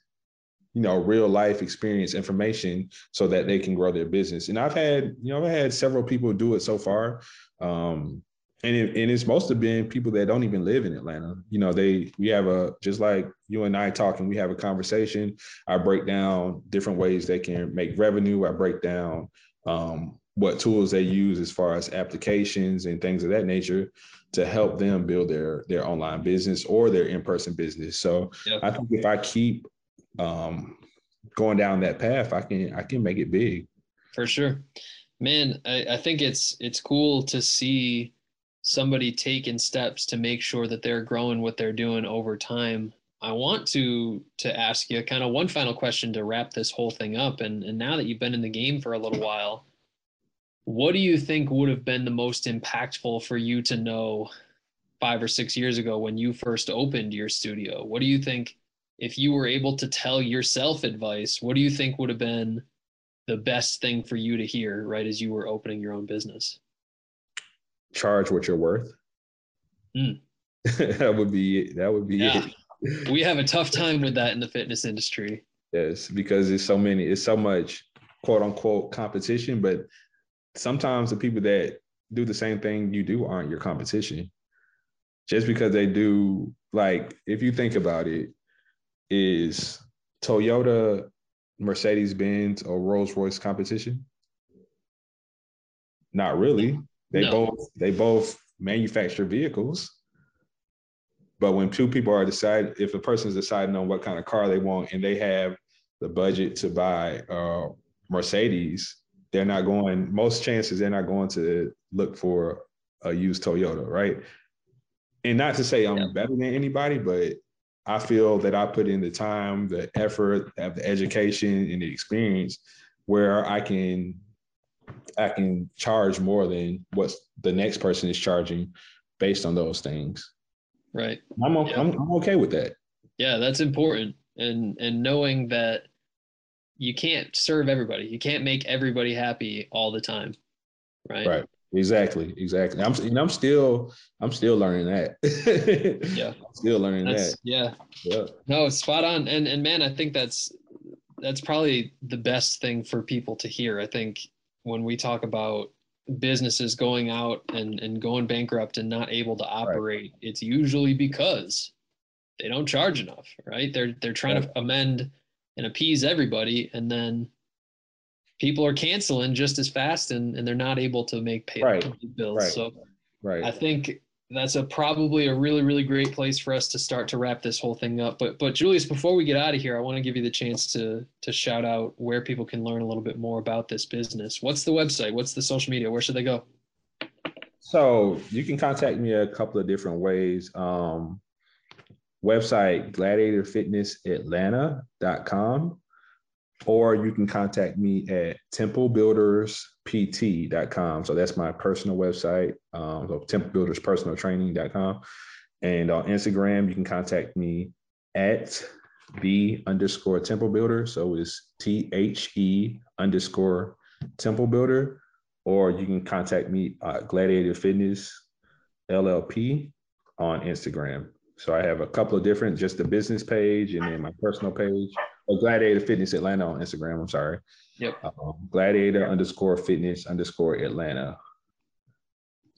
you 0.73 0.81
know 0.81 0.97
real 0.97 1.29
life 1.29 1.61
experience 1.61 2.15
information 2.15 2.89
so 3.13 3.29
that 3.29 3.47
they 3.47 3.59
can 3.59 3.75
grow 3.75 3.93
their 3.93 4.07
business. 4.07 4.49
And 4.49 4.59
i've 4.59 4.75
had 4.75 5.15
you 5.23 5.35
know 5.35 5.45
i've 5.45 5.51
had 5.51 5.75
several 5.75 6.03
people 6.03 6.33
do 6.33 6.55
it 6.55 6.61
so 6.61 6.79
far. 6.79 7.21
Um 7.61 8.23
and, 8.67 8.77
it, 8.77 8.97
and 8.97 9.11
it's 9.11 9.27
mostly 9.27 9.55
been 9.55 9.89
people 9.89 10.11
that 10.13 10.27
don't 10.27 10.45
even 10.45 10.65
live 10.65 10.85
in 10.85 10.95
atlanta 10.95 11.35
you 11.51 11.59
know 11.59 11.73
they 11.73 12.11
we 12.19 12.29
have 12.29 12.47
a 12.47 12.75
just 12.83 13.01
like 13.01 13.29
you 13.49 13.65
and 13.65 13.77
i 13.77 13.91
talking 13.91 14.29
we 14.29 14.37
have 14.37 14.51
a 14.51 14.55
conversation 14.55 15.37
i 15.69 15.77
break 15.79 16.07
down 16.07 16.63
different 16.71 16.99
ways 16.99 17.27
they 17.27 17.39
can 17.39 17.75
make 17.75 17.99
revenue 17.99 18.47
i 18.47 18.51
break 18.51 18.83
down 18.83 19.29
um, 19.67 20.19
what 20.37 20.61
tools 20.61 20.91
they 20.91 21.01
use 21.01 21.41
as 21.41 21.51
far 21.51 21.75
as 21.75 21.93
applications 21.93 22.87
and 22.87 23.01
things 23.01 23.25
of 23.25 23.31
that 23.31 23.47
nature 23.47 23.91
to 24.33 24.47
help 24.47 24.79
them 24.79 25.07
build 25.07 25.29
their 25.29 25.65
their 25.69 25.87
online 25.87 26.23
business 26.23 26.65
or 26.67 26.91
their 26.91 27.07
in-person 27.07 27.55
business. 27.55 27.99
So 27.99 28.31
yep. 28.47 28.61
I 28.63 28.71
think 28.71 28.89
if 28.91 29.07
I 29.07 29.17
keep 29.17 29.67
um, 30.19 30.77
going 31.35 31.57
down 31.57 31.81
that 31.81 31.99
path, 31.99 32.33
I 32.33 32.43
can 32.43 32.75
I 32.75 32.83
can 32.83 33.03
make 33.03 33.19
it 33.19 33.31
big. 33.31 33.67
For 34.15 34.27
sure, 34.27 34.61
man. 35.21 35.61
I, 35.65 35.87
I 35.91 35.97
think 35.97 36.21
it's 36.21 36.57
it's 36.61 36.81
cool 36.81 37.23
to 37.25 37.41
see 37.41 38.13
somebody 38.69 39.13
taking 39.13 39.61
steps 39.61 40.05
to 40.05 40.17
make 40.17 40.43
sure 40.43 40.67
that 40.67 40.83
they're 40.83 41.01
growing 41.01 41.41
what 41.41 41.57
they're 41.57 41.73
doing 41.73 42.05
over 42.05 42.37
time. 42.37 42.93
I 43.23 43.31
want 43.31 43.65
to 43.69 44.21
to 44.39 44.59
ask 44.59 44.91
you 44.91 45.05
kind 45.05 45.23
of 45.23 45.31
one 45.31 45.47
final 45.47 45.73
question 45.73 46.13
to 46.13 46.25
wrap 46.25 46.53
this 46.53 46.73
whole 46.73 46.91
thing 46.91 47.17
up. 47.17 47.41
And 47.41 47.63
and 47.63 47.79
now 47.79 47.97
that 47.97 48.07
you've 48.07 48.19
been 48.19 48.35
in 48.35 48.43
the 48.43 48.49
game 48.49 48.81
for 48.81 48.95
a 48.95 48.99
little 48.99 49.21
while, 49.21 49.67
what 50.65 50.93
do 50.93 50.99
you 50.99 51.17
think 51.17 51.49
would 51.49 51.69
have 51.69 51.85
been 51.85 52.05
the 52.05 52.11
most 52.11 52.47
impactful 52.47 53.25
for 53.25 53.37
you 53.37 53.63
to 53.63 53.77
know 53.77 54.29
five 55.01 55.23
or 55.23 55.29
six 55.29 55.57
years 55.57 55.79
ago 55.79 55.99
when 55.99 56.19
you 56.19 56.33
first 56.33 56.69
opened 56.69 57.15
your 57.15 57.29
studio? 57.29 57.85
What 57.85 58.01
do 58.01 58.07
you 58.07 58.19
think, 58.19 58.57
if 58.99 59.17
you 59.17 59.33
were 59.33 59.47
able 59.47 59.77
to 59.77 59.87
tell 59.87 60.21
yourself 60.21 60.83
advice, 60.83 61.41
what 61.41 61.55
do 61.55 61.61
you 61.61 61.71
think 61.71 61.99
would 61.99 62.09
have 62.09 62.19
been 62.19 62.63
the 63.29 63.37
best 63.37 63.81
thing 63.81 64.03
for 64.03 64.17
you 64.17 64.37
to 64.37 64.45
hear 64.45 64.89
right 64.89 65.07
as 65.07 65.21
you 65.21 65.33
were 65.33 65.47
opening 65.47 65.81
your 65.81 65.93
own 65.93 66.07
business? 66.07 66.59
Charge 67.95 68.31
what 68.31 68.47
you're 68.47 68.57
worth. 68.57 68.93
Mm. 69.97 70.21
that 70.65 71.15
would 71.15 71.31
be 71.31 71.73
that 71.75 71.93
would 71.93 72.09
be 72.09 72.17
yeah. 72.17 72.47
it. 72.83 73.09
we 73.11 73.23
have 73.23 73.39
a 73.39 73.45
tough 73.45 73.71
time 73.83 74.01
with 74.01 74.15
that 74.15 74.33
in 74.33 74.41
the 74.41 74.49
fitness 74.49 74.85
industry. 74.85 75.45
Yes, 75.73 76.09
because 76.09 76.51
it's 76.51 76.65
so 76.65 76.79
many, 76.79 77.05
it's 77.05 77.23
so 77.23 77.37
much 77.37 77.85
quote 78.25 78.43
unquote 78.43 78.93
competition, 78.93 79.61
but 79.61 79.87
sometimes 80.55 81.11
the 81.11 81.17
people 81.17 81.41
that 81.43 81.79
do 82.13 82.25
the 82.25 82.35
same 82.35 82.61
thing 82.61 82.93
you 82.93 83.03
do 83.03 83.25
aren't 83.25 83.51
your 83.51 83.61
competition. 83.61 84.31
Just 85.29 85.47
because 85.47 85.73
they 85.73 85.87
do, 85.87 86.53
like, 86.73 87.17
if 87.27 87.43
you 87.43 87.51
think 87.51 87.75
about 87.75 88.07
it, 88.07 88.31
is 89.11 89.81
Toyota, 90.23 91.09
Mercedes 91.59 92.15
Benz, 92.15 92.63
or 92.63 92.81
Rolls 92.81 93.17
Royce 93.17 93.39
competition? 93.39 94.05
Not 96.13 96.39
really. 96.39 96.79
They 97.13 97.23
no. 97.23 97.31
both 97.31 97.69
they 97.77 97.91
both 97.91 98.39
manufacture 98.59 99.25
vehicles. 99.25 99.91
But 101.39 101.53
when 101.53 101.71
two 101.71 101.87
people 101.87 102.15
are 102.15 102.25
deciding, 102.25 102.75
if 102.79 102.95
a 102.95 102.99
person's 102.99 103.35
deciding 103.35 103.77
on 103.77 103.89
what 103.89 104.03
kind 104.03 104.19
of 104.19 104.25
car 104.25 104.49
they 104.49 104.59
want 104.59 104.93
and 104.93 105.05
they 105.05 105.17
have 105.19 105.57
the 106.01 106.09
budget 106.09 106.57
to 106.57 106.71
buy 106.71 107.19
uh, 107.29 107.69
Mercedes, 108.09 108.97
they're 109.33 109.45
not 109.45 109.67
going, 109.67 110.13
most 110.15 110.43
chances 110.43 110.79
they're 110.79 110.89
not 110.89 111.07
going 111.07 111.29
to 111.29 111.73
look 111.93 112.17
for 112.17 112.63
a 113.03 113.13
used 113.13 113.43
Toyota, 113.43 113.87
right? 113.87 114.19
And 115.25 115.37
not 115.37 115.57
to 115.57 115.65
say 115.65 115.85
I'm 115.85 115.99
yeah. 115.99 116.09
better 116.15 116.35
than 116.35 116.43
anybody, 116.55 116.99
but 116.99 117.35
I 117.85 117.99
feel 117.99 118.39
that 118.39 118.55
I 118.55 118.67
put 118.67 118.89
in 118.89 119.01
the 119.01 119.11
time, 119.11 119.69
the 119.69 119.91
effort, 119.95 120.53
have 120.57 120.75
the 120.77 120.87
education 120.87 121.71
and 121.71 121.83
the 121.83 121.93
experience 121.93 122.59
where 123.05 123.47
I 123.47 123.61
can 123.61 124.15
I 125.19 125.29
can 125.31 125.71
charge 125.77 126.21
more 126.21 126.47
than 126.47 126.85
what 126.95 127.13
the 127.43 127.53
next 127.53 127.79
person 127.79 128.09
is 128.09 128.19
charging 128.19 128.73
based 129.19 129.47
on 129.47 129.55
those 129.55 129.81
things. 129.81 130.33
Right. 130.93 131.19
I'm 131.45 131.57
okay, 131.59 131.71
yeah. 131.71 131.81
I'm, 131.81 131.91
I'm 131.93 132.13
okay 132.15 132.37
with 132.37 132.51
that. 132.53 132.75
Yeah, 133.19 133.39
that's 133.39 133.61
important. 133.61 134.15
And 134.37 134.77
and 134.79 135.03
knowing 135.03 135.49
that 135.49 135.83
you 136.79 136.95
can't 136.95 137.35
serve 137.35 137.69
everybody. 137.69 138.05
You 138.05 138.19
can't 138.19 138.45
make 138.45 138.65
everybody 138.67 139.15
happy 139.15 139.69
all 139.71 139.91
the 139.91 140.01
time. 140.01 140.35
Right. 141.09 141.27
Right. 141.27 141.45
Exactly. 141.75 142.35
Exactly. 142.37 142.83
I'm 142.83 142.95
and 142.95 143.19
I'm 143.19 143.29
still 143.29 143.93
I'm 144.21 144.33
still 144.33 144.57
learning 144.57 144.87
that. 144.87 145.17
yeah. 146.15 146.29
I'm 146.29 146.55
still 146.55 146.79
learning 146.79 147.07
that's, 147.07 147.33
that. 147.33 147.39
Yeah. 147.45 147.75
Yeah. 148.05 148.27
No, 148.47 148.69
spot 148.69 149.05
on. 149.05 149.29
And 149.29 149.47
and 149.47 149.63
man, 149.63 149.83
I 149.83 149.95
think 149.95 150.13
that's 150.13 150.53
that's 151.19 151.41
probably 151.41 151.95
the 152.03 152.17
best 152.17 152.61
thing 152.61 152.85
for 152.85 153.03
people 153.03 153.37
to 153.37 153.49
hear. 153.49 153.81
I 153.81 153.87
think 153.87 154.21
when 154.67 154.83
we 154.83 154.97
talk 154.97 155.23
about 155.23 155.71
businesses 156.19 156.75
going 156.75 157.09
out 157.09 157.43
and, 157.53 157.79
and 157.81 158.03
going 158.03 158.27
bankrupt 158.27 158.79
and 158.79 158.89
not 158.89 159.13
able 159.13 159.37
to 159.37 159.45
operate, 159.45 160.13
right. 160.13 160.21
it's 160.23 160.43
usually 160.43 160.93
because 160.93 161.73
they 162.41 162.49
don't 162.49 162.67
charge 162.67 163.01
enough, 163.01 163.27
right? 163.47 163.73
They're 163.73 163.95
they're 164.03 164.13
trying 164.13 164.37
right. 164.37 164.55
to 164.55 164.59
amend 164.59 165.11
and 165.57 165.67
appease 165.67 166.05
everybody 166.05 166.71
and 166.75 166.91
then 166.91 167.29
people 168.41 168.67
are 168.67 168.75
canceling 168.75 169.35
just 169.35 169.59
as 169.59 169.69
fast 169.69 170.11
and, 170.11 170.37
and 170.37 170.47
they're 170.47 170.55
not 170.55 170.79
able 170.79 171.05
to 171.05 171.21
make 171.21 171.47
pay 171.47 171.63
right. 171.63 171.87
bills 172.17 172.53
so 172.53 172.71
right 173.23 173.43
i 173.45 173.51
think 173.51 174.03
that's 174.31 174.57
a 174.57 174.65
probably 174.65 175.29
a 175.29 175.35
really 175.35 175.63
really 175.63 175.85
great 175.85 176.13
place 176.13 176.39
for 176.39 176.53
us 176.53 176.69
to 176.69 176.79
start 176.79 177.09
to 177.09 177.17
wrap 177.19 177.41
this 177.43 177.59
whole 177.61 177.75
thing 177.75 178.01
up. 178.01 178.19
But 178.19 178.39
but 178.39 178.55
julius 178.55 178.85
before 178.85 179.15
we 179.15 179.25
get 179.25 179.37
out 179.37 179.55
of 179.55 179.61
here 179.61 179.77
i 179.77 179.81
want 179.81 179.97
to 179.97 180.03
give 180.03 180.17
you 180.17 180.23
the 180.23 180.31
chance 180.31 180.73
to 180.73 181.05
to 181.23 181.33
shout 181.33 181.65
out 181.65 181.95
where 181.97 182.21
people 182.21 182.45
can 182.45 182.65
learn 182.65 182.83
a 182.83 182.87
little 182.87 183.03
bit 183.03 183.19
more 183.19 183.39
about 183.39 183.69
this 183.69 183.87
business. 183.87 184.43
What's 184.43 184.65
the 184.65 184.73
website? 184.73 185.13
What's 185.13 185.33
the 185.33 185.43
social 185.43 185.71
media? 185.71 185.89
Where 185.91 186.01
should 186.01 186.17
they 186.17 186.25
go? 186.25 186.45
So 187.61 188.21
you 188.31 188.45
can 188.45 188.57
contact 188.57 188.99
me 188.99 189.13
a 189.13 189.27
couple 189.27 189.61
of 189.61 189.67
different 189.67 189.99
ways. 189.99 190.51
Um, 190.55 191.21
website 192.25 192.93
gladiatorfitnessatlanta.com 192.93 195.79
or 196.65 196.95
you 196.95 197.13
can 197.13 197.27
contact 197.27 197.77
me 197.77 198.09
at 198.09 198.39
templebuilderspt.com. 198.53 201.05
So 201.05 201.15
that's 201.15 201.37
my 201.37 201.53
personal 201.53 201.95
website. 201.97 202.55
Um, 202.73 203.09
so 203.09 203.19
templebuilderspersonaltraining.com. 203.29 205.01
And 205.63 205.91
on 205.91 206.05
Instagram, 206.05 206.69
you 206.69 206.75
can 206.75 206.85
contact 206.85 207.37
me 207.37 207.73
at 208.15 208.63
the 209.21 209.63
underscore 209.67 210.21
temple 210.21 210.49
builder. 210.49 210.87
So 210.87 211.17
it's 211.17 211.51
T 211.61 211.91
H 211.93 212.35
E 212.37 212.81
underscore 212.99 213.77
temple 214.17 214.47
builder. 214.47 215.03
Or 215.45 215.71
you 215.71 215.85
can 215.87 216.05
contact 216.05 216.51
me 216.51 216.77
at 216.83 217.07
Gladiator 217.07 217.55
Fitness 217.55 218.13
LLP 218.91 219.71
on 220.19 220.41
Instagram. 220.41 221.11
So 221.39 221.55
I 221.55 221.65
have 221.65 221.81
a 221.81 221.87
couple 221.87 222.17
of 222.17 222.25
different, 222.25 222.59
just 222.59 222.79
the 222.79 222.85
business 222.85 223.23
page 223.23 223.75
and 223.75 223.85
then 223.85 224.01
my 224.01 224.11
personal 224.21 224.51
page. 224.51 224.91
Oh, 225.29 225.37
Gladiator 225.37 225.81
Fitness 225.81 226.13
Atlanta 226.13 226.47
on 226.47 226.61
Instagram. 226.61 227.01
I'm 227.01 227.09
sorry. 227.09 227.39
Yep. 227.79 227.97
Um, 228.05 228.35
Gladiator 228.51 229.07
underscore 229.07 229.57
fitness 229.57 230.07
underscore 230.07 230.55
Atlanta. 230.57 231.19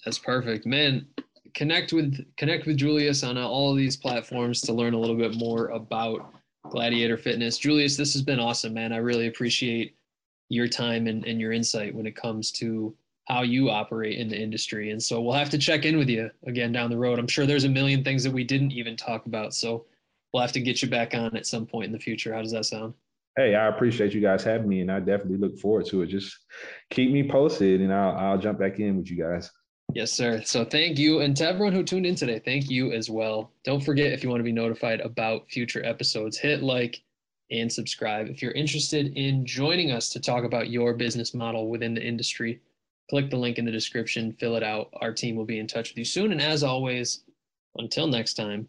That's 0.05 0.19
perfect, 0.19 0.67
man. 0.67 1.07
Connect 1.55 1.93
with 1.93 2.25
connect 2.37 2.67
with 2.67 2.77
Julius 2.77 3.25
on 3.25 3.37
all 3.39 3.71
of 3.71 3.77
these 3.77 3.97
platforms 3.97 4.61
to 4.63 4.73
learn 4.73 4.95
a 4.95 4.99
little 4.99 5.17
bit 5.17 5.35
more 5.37 5.69
about 5.69 6.33
Gladiator 6.71 7.17
Fitness. 7.17 7.59
Julius, 7.59 7.97
this 7.97 8.13
has 8.13 8.23
been 8.23 8.39
awesome, 8.39 8.75
man. 8.75 8.93
I 8.93 8.99
really 8.99 9.27
appreciate 9.27 9.97
your 10.51 10.69
time 10.69 11.07
and, 11.07 11.25
and 11.25 11.41
your 11.41 11.53
insight 11.53 11.95
when 11.95 12.07
it 12.07 12.17
comes 12.17 12.51
to 12.53 12.95
how 13.27 13.43
you 13.43 13.69
operate 13.71 14.19
in 14.19 14.29
the 14.29 14.41
industry. 14.41 14.91
And 14.91 15.03
so 15.03 15.21
we'll 15.21 15.35
have 15.35 15.51
to 15.51 15.59
check 15.59 15.85
in 15.85 15.99
with 15.99 16.09
you 16.09 16.31
again 16.47 16.73
down 16.73 16.91
the 16.91 16.97
road. 16.97 17.19
I'm 17.19 17.29
sure 17.29 17.45
there's 17.45 17.65
a 17.65 17.69
million 17.69 18.03
things 18.03 18.25
that 18.25 18.33
we 18.33 18.45
didn't 18.45 18.73
even 18.73 18.97
talk 18.97 19.27
about. 19.27 19.53
So 19.53 19.85
we'll 20.33 20.43
have 20.43 20.53
to 20.53 20.61
get 20.61 20.83
you 20.83 20.89
back 20.89 21.15
on 21.15 21.37
at 21.37 21.47
some 21.47 21.67
point 21.67 21.87
in 21.87 21.93
the 21.93 21.99
future. 21.99 22.35
How 22.35 22.43
does 22.43 22.53
that 22.53 22.67
sound? 22.67 22.95
Hey, 23.37 23.55
I 23.55 23.69
appreciate 23.69 24.13
you 24.13 24.21
guys 24.21 24.43
having 24.43 24.69
me 24.69 24.81
and 24.81 24.91
I 24.91 24.99
definitely 24.99 25.37
look 25.37 25.59
forward 25.59 25.87
to 25.87 26.03
it. 26.03 26.07
Just 26.07 26.37
keep 26.91 27.13
me 27.13 27.29
posted 27.29 27.81
and 27.81 27.93
I'll, 27.93 28.17
I'll 28.17 28.39
jump 28.39 28.59
back 28.59 28.81
in 28.81 28.97
with 28.97 29.11
you 29.11 29.17
guys. 29.17 29.51
Yes, 29.95 30.13
sir. 30.13 30.43
So 30.45 30.65
thank 30.65 30.99
you. 30.99 31.21
And 31.21 31.37
to 31.37 31.49
everyone 31.49 31.73
who 31.73 31.83
tuned 31.83 32.05
in 32.05 32.15
today, 32.15 32.41
thank 32.45 32.69
you 32.69 32.93
as 32.93 33.09
well. 33.09 33.53
Don't 33.65 33.83
forget 33.83 34.13
if 34.13 34.23
you 34.23 34.29
want 34.29 34.41
to 34.41 34.45
be 34.45 34.53
notified 34.53 35.01
about 35.01 35.49
future 35.51 35.85
episodes, 35.85 36.37
hit 36.37 36.63
like 36.63 37.01
and 37.51 37.73
subscribe. 37.73 38.29
If 38.29 38.43
you're 38.43 38.53
interested 38.53 39.17
in 39.17 39.47
joining 39.47 39.91
us 39.91 40.11
to 40.11 40.21
talk 40.21 40.45
about 40.45 40.69
your 40.69 40.93
business 40.93 41.33
model 41.33 41.69
within 41.69 41.95
the 41.95 42.07
industry, 42.07 42.61
click 43.09 43.31
the 43.31 43.39
link 43.39 43.57
in 43.57 43.65
the 43.65 43.71
description, 43.71 44.37
fill 44.39 44.57
it 44.57 44.63
out. 44.63 44.91
Our 45.01 45.13
team 45.13 45.37
will 45.37 45.47
be 45.47 45.59
in 45.59 45.67
touch 45.67 45.91
with 45.91 45.99
you 45.99 46.05
soon. 46.05 46.33
And 46.33 46.43
as 46.43 46.63
always, 46.63 47.25
until 47.77 48.07
next 48.07 48.35
time, 48.35 48.69